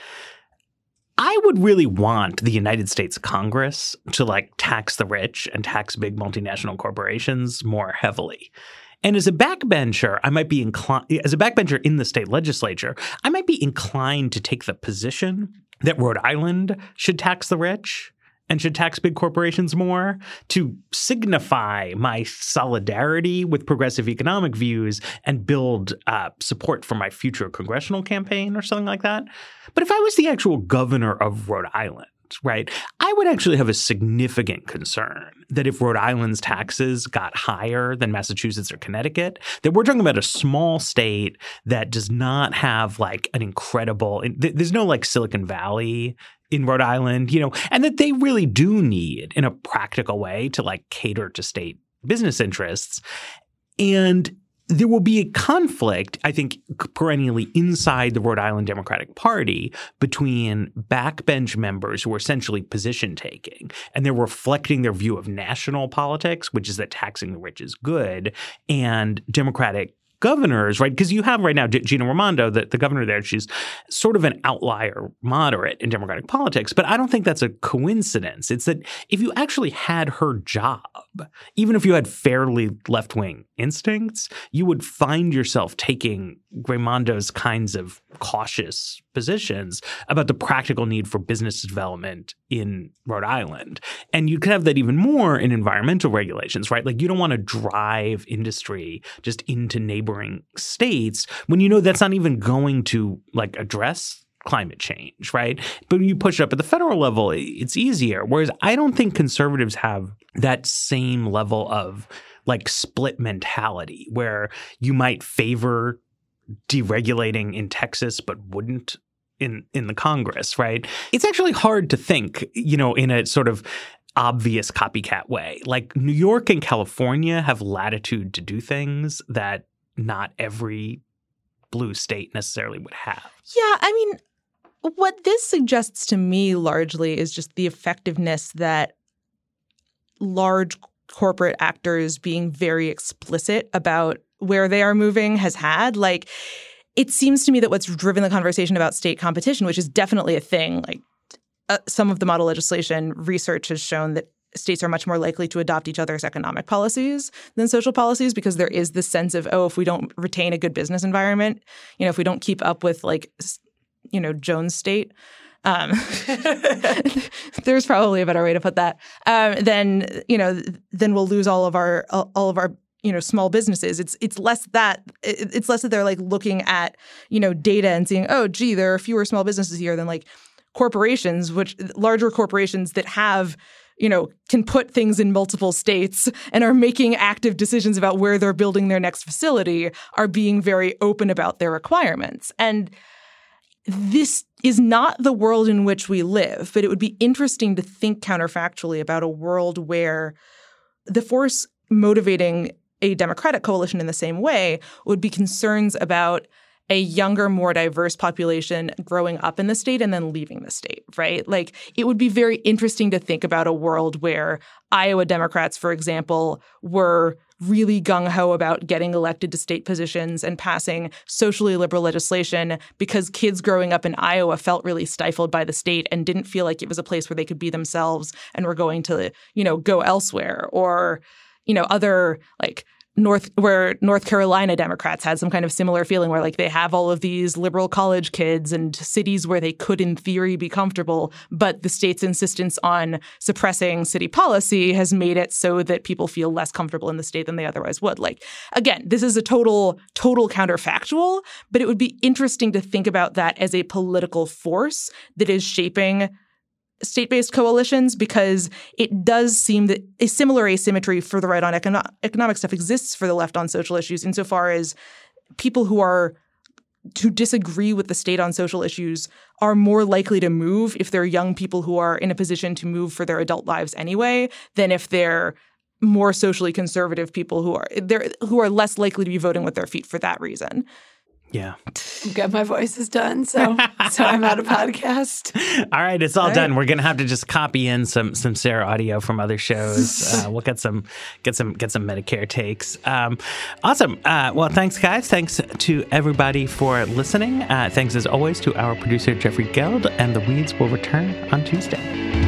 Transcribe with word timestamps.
I 1.18 1.38
would 1.44 1.58
really 1.58 1.84
want 1.84 2.42
the 2.42 2.52
United 2.52 2.88
States 2.88 3.18
Congress 3.18 3.96
to 4.12 4.24
like 4.24 4.52
tax 4.56 4.96
the 4.96 5.04
rich 5.04 5.48
and 5.52 5.64
tax 5.64 5.96
big 5.96 6.16
multinational 6.16 6.78
corporations 6.78 7.64
more 7.64 7.92
heavily. 7.92 8.50
And 9.02 9.16
as 9.16 9.26
a 9.26 9.32
backbencher, 9.32 10.18
I 10.24 10.30
might 10.30 10.48
be 10.48 10.60
inclined, 10.60 11.06
as 11.24 11.32
a 11.32 11.36
backbencher 11.36 11.80
in 11.82 11.96
the 11.96 12.04
state 12.04 12.28
legislature, 12.28 12.96
I 13.22 13.30
might 13.30 13.46
be 13.46 13.62
inclined 13.62 14.32
to 14.32 14.40
take 14.40 14.64
the 14.64 14.74
position 14.74 15.52
that 15.82 15.98
Rhode 15.98 16.18
Island 16.18 16.76
should 16.96 17.18
tax 17.18 17.48
the 17.48 17.56
rich 17.56 18.12
and 18.48 18.60
should 18.60 18.74
tax 18.74 18.98
big 18.98 19.14
corporations 19.14 19.76
more 19.76 20.18
to 20.48 20.74
signify 20.92 21.92
my 21.96 22.22
solidarity 22.24 23.44
with 23.44 23.66
progressive 23.66 24.08
economic 24.08 24.56
views 24.56 25.00
and 25.24 25.46
build 25.46 25.92
uh, 26.06 26.30
support 26.40 26.84
for 26.84 26.94
my 26.94 27.10
future 27.10 27.50
congressional 27.50 28.02
campaign 28.02 28.56
or 28.56 28.62
something 28.62 28.86
like 28.86 29.02
that. 29.02 29.24
But 29.74 29.82
if 29.82 29.92
I 29.92 29.98
was 30.00 30.16
the 30.16 30.28
actual 30.28 30.56
governor 30.56 31.12
of 31.12 31.48
Rhode 31.48 31.66
Island, 31.74 32.08
right, 32.42 32.70
I 33.00 33.12
would 33.16 33.26
actually 33.26 33.56
have 33.56 33.68
a 33.68 33.74
significant 33.74 34.66
concern 34.66 35.30
that 35.50 35.66
if 35.66 35.80
Rhode 35.80 35.96
Island's 35.96 36.40
taxes 36.40 37.06
got 37.06 37.36
higher 37.36 37.96
than 37.96 38.12
Massachusetts 38.12 38.72
or 38.72 38.76
Connecticut, 38.76 39.38
that 39.62 39.72
we're 39.72 39.84
talking 39.84 40.00
about 40.00 40.18
a 40.18 40.22
small 40.22 40.78
state 40.78 41.38
that 41.66 41.90
does 41.90 42.10
not 42.10 42.54
have 42.54 42.98
like 42.98 43.28
an 43.34 43.42
incredible, 43.42 44.22
there's 44.36 44.72
no 44.72 44.84
like 44.84 45.04
Silicon 45.04 45.46
Valley 45.46 46.16
in 46.50 46.64
Rhode 46.64 46.80
Island, 46.80 47.32
you 47.32 47.40
know, 47.40 47.52
and 47.70 47.84
that 47.84 47.98
they 47.98 48.12
really 48.12 48.46
do 48.46 48.82
need 48.82 49.32
in 49.36 49.44
a 49.44 49.50
practical 49.50 50.18
way 50.18 50.48
to 50.50 50.62
like 50.62 50.88
cater 50.90 51.28
to 51.30 51.42
state 51.42 51.78
business 52.06 52.40
interests. 52.40 53.00
And 53.78 54.34
there 54.68 54.88
will 54.88 55.00
be 55.00 55.18
a 55.18 55.24
conflict, 55.24 56.18
I 56.24 56.32
think, 56.32 56.58
perennially 56.94 57.48
inside 57.54 58.14
the 58.14 58.20
Rhode 58.20 58.38
Island 58.38 58.66
Democratic 58.66 59.14
Party 59.14 59.72
between 59.98 60.70
backbench 60.76 61.56
members 61.56 62.02
who 62.02 62.12
are 62.12 62.18
essentially 62.18 62.62
position 62.62 63.16
taking 63.16 63.70
and 63.94 64.04
they're 64.04 64.12
reflecting 64.12 64.82
their 64.82 64.92
view 64.92 65.16
of 65.16 65.26
national 65.26 65.88
politics, 65.88 66.52
which 66.52 66.68
is 66.68 66.76
that 66.76 66.90
taxing 66.90 67.32
the 67.32 67.38
rich 67.38 67.60
is 67.60 67.74
good, 67.74 68.34
and 68.68 69.22
Democratic 69.30 69.94
governors, 70.20 70.80
right? 70.80 70.90
Because 70.90 71.12
you 71.12 71.22
have 71.22 71.40
right 71.40 71.54
now 71.54 71.66
Gina 71.66 72.04
Raimondo, 72.04 72.50
the, 72.50 72.66
the 72.66 72.78
governor 72.78 73.06
there, 73.06 73.22
she's 73.22 73.46
sort 73.88 74.16
of 74.16 74.24
an 74.24 74.40
outlier 74.44 75.12
moderate 75.22 75.80
in 75.80 75.90
Democratic 75.90 76.26
politics, 76.26 76.72
but 76.72 76.84
I 76.86 76.96
don't 76.96 77.10
think 77.10 77.24
that's 77.24 77.42
a 77.42 77.48
coincidence. 77.48 78.50
It's 78.50 78.64
that 78.64 78.78
if 79.08 79.20
you 79.20 79.32
actually 79.36 79.70
had 79.70 80.08
her 80.08 80.34
job 80.38 80.82
even 81.56 81.76
if 81.76 81.84
you 81.84 81.94
had 81.94 82.08
fairly 82.08 82.70
left 82.88 83.16
wing 83.16 83.44
instincts, 83.56 84.28
you 84.52 84.66
would 84.66 84.84
find 84.84 85.34
yourself 85.34 85.76
taking 85.76 86.38
Raimondo's 86.62 87.30
kinds 87.30 87.74
of 87.74 88.00
cautious 88.18 89.00
positions 89.14 89.80
about 90.08 90.28
the 90.28 90.34
practical 90.34 90.86
need 90.86 91.08
for 91.08 91.18
business 91.18 91.62
development 91.62 92.34
in 92.50 92.90
Rhode 93.06 93.24
Island. 93.24 93.80
And 94.12 94.30
you 94.30 94.38
could 94.38 94.52
have 94.52 94.64
that 94.64 94.78
even 94.78 94.96
more 94.96 95.38
in 95.38 95.52
environmental 95.52 96.10
regulations, 96.10 96.70
right? 96.70 96.86
Like 96.86 97.02
you 97.02 97.08
don't 97.08 97.18
want 97.18 97.32
to 97.32 97.38
drive 97.38 98.24
industry 98.28 99.02
just 99.22 99.42
into 99.42 99.80
neighboring 99.80 100.42
states 100.56 101.26
when 101.46 101.60
you 101.60 101.68
know 101.68 101.80
that's 101.80 102.00
not 102.00 102.14
even 102.14 102.38
going 102.38 102.84
to 102.84 103.20
like 103.34 103.56
address 103.56 104.24
climate 104.48 104.78
change, 104.78 105.34
right? 105.34 105.60
But 105.90 105.98
when 105.98 106.08
you 106.08 106.16
push 106.16 106.40
it 106.40 106.42
up 106.42 106.52
at 106.52 106.56
the 106.56 106.64
federal 106.64 106.98
level, 106.98 107.30
it's 107.30 107.76
easier. 107.76 108.24
Whereas 108.24 108.50
I 108.62 108.76
don't 108.76 108.96
think 108.96 109.14
conservatives 109.14 109.74
have 109.74 110.10
that 110.36 110.64
same 110.64 111.26
level 111.26 111.70
of 111.70 112.08
like 112.46 112.66
split 112.66 113.20
mentality 113.20 114.06
where 114.10 114.48
you 114.80 114.94
might 114.94 115.22
favor 115.22 116.00
deregulating 116.66 117.54
in 117.54 117.68
Texas 117.68 118.20
but 118.20 118.38
wouldn't 118.46 118.96
in 119.38 119.66
in 119.74 119.86
the 119.86 119.92
Congress, 119.94 120.58
right? 120.58 120.86
It's 121.12 121.26
actually 121.26 121.52
hard 121.52 121.90
to 121.90 121.98
think, 121.98 122.46
you 122.54 122.78
know, 122.78 122.94
in 122.94 123.10
a 123.10 123.26
sort 123.26 123.48
of 123.48 123.62
obvious 124.16 124.70
copycat 124.70 125.28
way. 125.28 125.60
Like 125.66 125.94
New 125.94 126.10
York 126.10 126.48
and 126.48 126.62
California 126.62 127.42
have 127.42 127.60
latitude 127.60 128.32
to 128.32 128.40
do 128.40 128.62
things 128.62 129.20
that 129.28 129.66
not 129.98 130.32
every 130.38 131.02
blue 131.70 131.92
state 131.92 132.32
necessarily 132.32 132.78
would 132.78 132.94
have. 132.94 133.30
Yeah, 133.54 133.76
I 133.80 133.92
mean, 133.92 134.18
what 134.82 135.24
this 135.24 135.44
suggests 135.44 136.06
to 136.06 136.16
me 136.16 136.54
largely 136.54 137.18
is 137.18 137.32
just 137.32 137.54
the 137.54 137.66
effectiveness 137.66 138.52
that 138.52 138.92
large 140.20 140.78
corporate 141.10 141.56
actors 141.58 142.18
being 142.18 142.50
very 142.50 142.88
explicit 142.88 143.68
about 143.72 144.18
where 144.38 144.68
they 144.68 144.82
are 144.82 144.94
moving 144.94 145.36
has 145.36 145.54
had. 145.54 145.96
Like, 145.96 146.28
it 146.96 147.10
seems 147.10 147.44
to 147.44 147.52
me 147.52 147.60
that 147.60 147.70
what's 147.70 147.86
driven 147.86 148.22
the 148.22 148.30
conversation 148.30 148.76
about 148.76 148.94
state 148.94 149.18
competition, 149.18 149.66
which 149.66 149.78
is 149.78 149.88
definitely 149.88 150.36
a 150.36 150.40
thing, 150.40 150.82
like 150.86 151.00
uh, 151.68 151.78
some 151.86 152.10
of 152.10 152.18
the 152.18 152.26
model 152.26 152.46
legislation 152.46 153.12
research 153.14 153.68
has 153.68 153.80
shown 153.80 154.14
that 154.14 154.30
states 154.56 154.82
are 154.82 154.88
much 154.88 155.06
more 155.06 155.18
likely 155.18 155.46
to 155.48 155.58
adopt 155.58 155.88
each 155.88 155.98
other's 155.98 156.24
economic 156.24 156.66
policies 156.66 157.30
than 157.56 157.68
social 157.68 157.92
policies 157.92 158.32
because 158.32 158.56
there 158.56 158.68
is 158.68 158.92
this 158.92 159.06
sense 159.06 159.34
of 159.34 159.46
oh 159.52 159.66
if 159.66 159.76
we 159.76 159.84
don't 159.84 160.10
retain 160.16 160.54
a 160.54 160.58
good 160.58 160.72
business 160.72 161.04
environment 161.04 161.62
you 161.98 162.06
know 162.06 162.08
if 162.08 162.16
we 162.16 162.24
don't 162.24 162.40
keep 162.40 162.64
up 162.64 162.82
with 162.82 163.04
like 163.04 163.30
you 164.10 164.20
know 164.20 164.32
Jones 164.32 164.74
State. 164.74 165.12
Um, 165.64 165.92
there's 167.64 167.86
probably 167.86 168.20
a 168.20 168.26
better 168.26 168.42
way 168.42 168.52
to 168.52 168.60
put 168.60 168.76
that. 168.76 168.98
Um, 169.26 169.56
then 169.62 170.22
you 170.28 170.38
know, 170.38 170.60
then 170.92 171.14
we'll 171.14 171.26
lose 171.26 171.46
all 171.46 171.66
of 171.66 171.74
our 171.74 172.06
all 172.10 172.48
of 172.48 172.58
our 172.58 172.74
you 173.02 173.12
know 173.12 173.20
small 173.20 173.50
businesses. 173.50 174.00
It's 174.00 174.16
it's 174.20 174.38
less 174.38 174.66
that 174.72 175.02
it's 175.22 175.68
less 175.68 175.82
that 175.82 175.90
they're 175.90 176.04
like 176.04 176.20
looking 176.20 176.62
at 176.62 176.96
you 177.28 177.40
know 177.40 177.54
data 177.54 177.88
and 177.88 178.08
seeing 178.08 178.26
oh 178.28 178.48
gee 178.48 178.74
there 178.74 178.94
are 178.94 178.98
fewer 178.98 179.24
small 179.24 179.44
businesses 179.44 179.78
here 179.78 179.96
than 179.96 180.06
like 180.06 180.26
corporations, 180.74 181.52
which 181.52 181.76
larger 181.96 182.30
corporations 182.30 182.92
that 182.92 183.06
have 183.06 183.56
you 183.98 184.08
know, 184.08 184.28
can 184.48 184.64
put 184.64 184.90
things 184.90 185.18
in 185.18 185.32
multiple 185.32 185.72
states 185.72 186.28
and 186.52 186.62
are 186.62 186.72
making 186.72 187.16
active 187.16 187.56
decisions 187.56 187.96
about 187.96 188.18
where 188.18 188.38
they're 188.38 188.52
building 188.52 188.86
their 188.86 189.00
next 189.00 189.24
facility 189.24 189.90
are 190.16 190.28
being 190.28 190.62
very 190.62 190.94
open 191.00 191.30
about 191.30 191.58
their 191.58 191.72
requirements. 191.72 192.52
And 192.60 192.90
this 193.88 194.44
is 194.62 194.78
not 194.78 195.16
the 195.22 195.32
world 195.32 195.68
in 195.68 195.84
which 195.84 196.08
we 196.08 196.22
live, 196.22 196.70
but 196.74 196.84
it 196.84 196.88
would 196.88 196.98
be 196.98 197.16
interesting 197.20 197.74
to 197.76 197.82
think 197.82 198.20
counterfactually 198.20 199.00
about 199.00 199.22
a 199.22 199.28
world 199.28 199.78
where 199.78 200.34
the 201.06 201.22
force 201.22 201.66
motivating 201.90 202.72
a 203.00 203.14
Democratic 203.14 203.62
coalition 203.62 204.00
in 204.00 204.06
the 204.06 204.12
same 204.12 204.40
way 204.40 204.80
would 205.06 205.20
be 205.20 205.30
concerns 205.30 205.96
about 206.00 206.46
a 206.90 206.98
younger, 206.98 207.48
more 207.48 207.72
diverse 207.72 208.16
population 208.16 208.90
growing 209.04 209.38
up 209.38 209.60
in 209.60 209.66
the 209.66 209.74
state 209.74 210.00
and 210.00 210.12
then 210.12 210.32
leaving 210.32 210.62
the 210.62 210.70
state, 210.70 211.04
right? 211.16 211.46
Like 211.46 211.72
it 211.96 212.06
would 212.06 212.18
be 212.18 212.28
very 212.28 212.56
interesting 212.56 213.10
to 213.10 213.18
think 213.18 213.44
about 213.44 213.66
a 213.66 213.72
world 213.72 214.22
where 214.22 214.58
Iowa 214.90 215.24
Democrats, 215.24 215.76
for 215.76 215.92
example, 215.92 216.62
were 216.82 217.36
really 217.60 218.00
gung 218.00 218.28
ho 218.28 218.52
about 218.52 218.86
getting 218.86 219.14
elected 219.14 219.50
to 219.52 219.58
state 219.58 219.84
positions 219.84 220.44
and 220.44 220.58
passing 220.58 221.10
socially 221.26 221.76
liberal 221.76 222.02
legislation 222.02 222.78
because 222.98 223.30
kids 223.30 223.60
growing 223.60 223.92
up 223.92 224.06
in 224.06 224.14
Iowa 224.16 224.56
felt 224.56 224.84
really 224.84 225.04
stifled 225.04 225.50
by 225.50 225.64
the 225.64 225.72
state 225.72 226.08
and 226.12 226.24
didn't 226.24 226.44
feel 226.44 226.64
like 226.64 226.82
it 226.82 226.88
was 226.88 226.98
a 226.98 227.02
place 227.02 227.28
where 227.28 227.34
they 227.34 227.44
could 227.44 227.58
be 227.58 227.70
themselves 227.70 228.32
and 228.54 228.66
were 228.66 228.74
going 228.74 229.02
to, 229.04 229.32
you 229.54 229.64
know, 229.64 229.76
go 229.76 230.00
elsewhere 230.00 230.68
or, 230.72 231.20
you 231.66 231.74
know, 231.74 231.84
other 231.84 232.38
like 232.60 232.84
North 233.18 233.50
where 233.56 233.96
North 234.00 234.24
Carolina 234.24 234.76
Democrats 234.76 235.24
had 235.24 235.38
some 235.38 235.50
kind 235.50 235.64
of 235.64 235.72
similar 235.72 236.04
feeling 236.04 236.30
where 236.30 236.40
like 236.40 236.56
they 236.56 236.68
have 236.68 236.94
all 236.94 237.10
of 237.10 237.20
these 237.20 237.56
liberal 237.56 237.88
college 237.88 238.32
kids 238.32 238.72
and 238.72 238.94
cities 238.94 239.46
where 239.46 239.60
they 239.60 239.72
could 239.72 240.00
in 240.00 240.14
theory 240.14 240.56
be 240.56 240.68
comfortable, 240.68 241.32
but 241.50 241.82
the 241.82 241.88
state's 241.88 242.22
insistence 242.22 242.78
on 242.82 243.18
suppressing 243.40 244.04
city 244.04 244.28
policy 244.28 244.92
has 244.92 245.12
made 245.12 245.36
it 245.36 245.52
so 245.52 245.82
that 245.82 246.04
people 246.04 246.28
feel 246.28 246.52
less 246.52 246.70
comfortable 246.70 247.10
in 247.10 247.16
the 247.16 247.22
state 247.22 247.46
than 247.46 247.56
they 247.56 247.66
otherwise 247.66 248.00
would. 248.00 248.18
Like 248.18 248.44
again, 248.74 249.02
this 249.04 249.22
is 249.22 249.36
a 249.36 249.42
total 249.42 249.98
total 250.14 250.48
counterfactual, 250.48 251.42
but 251.70 251.82
it 251.82 251.88
would 251.88 251.98
be 251.98 252.18
interesting 252.22 252.72
to 252.72 252.80
think 252.80 253.06
about 253.06 253.34
that 253.34 253.58
as 253.58 253.74
a 253.74 253.82
political 253.84 254.46
force 254.46 255.10
that 255.36 255.50
is 255.50 255.64
shaping 255.64 256.28
state 257.02 257.30
based 257.30 257.52
coalitions 257.52 258.16
because 258.16 258.70
it 258.96 259.24
does 259.24 259.58
seem 259.58 259.86
that 259.86 260.02
a 260.20 260.26
similar 260.26 260.66
asymmetry 260.66 261.20
for 261.20 261.40
the 261.40 261.46
right 261.46 261.62
on 261.62 261.72
econo- 261.72 262.08
economic 262.22 262.56
stuff 262.56 262.72
exists 262.72 263.14
for 263.14 263.26
the 263.26 263.34
left 263.34 263.56
on 263.56 263.68
social 263.68 263.96
issues 263.96 264.24
insofar 264.24 264.70
as 264.70 264.94
people 265.56 265.84
who 265.84 266.00
are 266.00 266.34
to 267.14 267.30
disagree 267.30 267.92
with 267.92 268.08
the 268.08 268.14
state 268.14 268.40
on 268.40 268.52
social 268.52 268.82
issues 268.82 269.28
are 269.60 269.74
more 269.74 270.04
likely 270.04 270.40
to 270.40 270.50
move 270.50 270.96
if 270.98 271.10
they're 271.10 271.24
young 271.24 271.54
people 271.54 271.82
who 271.82 271.98
are 271.98 272.18
in 272.18 272.30
a 272.30 272.34
position 272.34 272.74
to 272.74 272.86
move 272.86 273.12
for 273.12 273.24
their 273.24 273.38
adult 273.38 273.66
lives 273.66 273.94
anyway 273.96 274.48
than 274.74 274.92
if 274.92 275.08
they're 275.08 275.54
more 276.00 276.32
socially 276.32 276.72
conservative 276.72 277.32
people 277.32 277.62
who 277.62 277.74
are 277.74 277.86
who 278.46 278.60
are 278.60 278.70
less 278.70 278.98
likely 278.98 279.24
to 279.24 279.30
be 279.30 279.38
voting 279.38 279.64
with 279.64 279.74
their 279.74 279.86
feet 279.86 280.06
for 280.06 280.18
that 280.18 280.40
reason. 280.40 280.84
Yeah. 281.50 281.74
Good. 282.34 282.52
My 282.52 282.62
voice 282.62 282.98
is 282.98 283.08
done, 283.08 283.44
so 283.46 283.76
so 284.10 284.24
I'm 284.24 284.44
out 284.44 284.58
of 284.58 284.66
podcast. 284.66 285.56
All 285.92 286.00
right, 286.00 286.20
it's 286.22 286.36
all, 286.36 286.42
all 286.42 286.48
right. 286.48 286.54
done. 286.54 286.74
We're 286.74 286.84
gonna 286.84 287.02
have 287.02 287.16
to 287.18 287.24
just 287.24 287.48
copy 287.48 287.86
in 287.88 288.04
some 288.04 288.34
some 288.34 288.54
Sarah 288.54 288.84
audio 288.84 289.20
from 289.20 289.40
other 289.40 289.56
shows. 289.56 290.34
uh, 290.44 290.50
we'll 290.50 290.60
get 290.60 290.78
some 290.78 291.04
get 291.42 291.54
some 291.56 291.72
get 291.72 291.90
some 291.90 292.06
Medicare 292.06 292.48
takes. 292.48 292.98
Um, 293.06 293.38
awesome. 293.82 294.18
Uh, 294.24 294.52
well, 294.54 294.68
thanks, 294.68 294.98
guys. 294.98 295.28
Thanks 295.28 295.60
to 295.78 296.04
everybody 296.10 296.66
for 296.66 297.06
listening. 297.06 297.62
Uh, 297.62 297.88
thanks 297.90 298.14
as 298.14 298.26
always 298.26 298.60
to 298.60 298.74
our 298.74 298.94
producer 298.96 299.34
Jeffrey 299.34 299.64
Geld, 299.72 300.06
and 300.06 300.36
the 300.36 300.40
Weeds 300.40 300.74
will 300.74 300.88
return 300.88 301.34
on 301.52 301.64
Tuesday. 301.64 302.47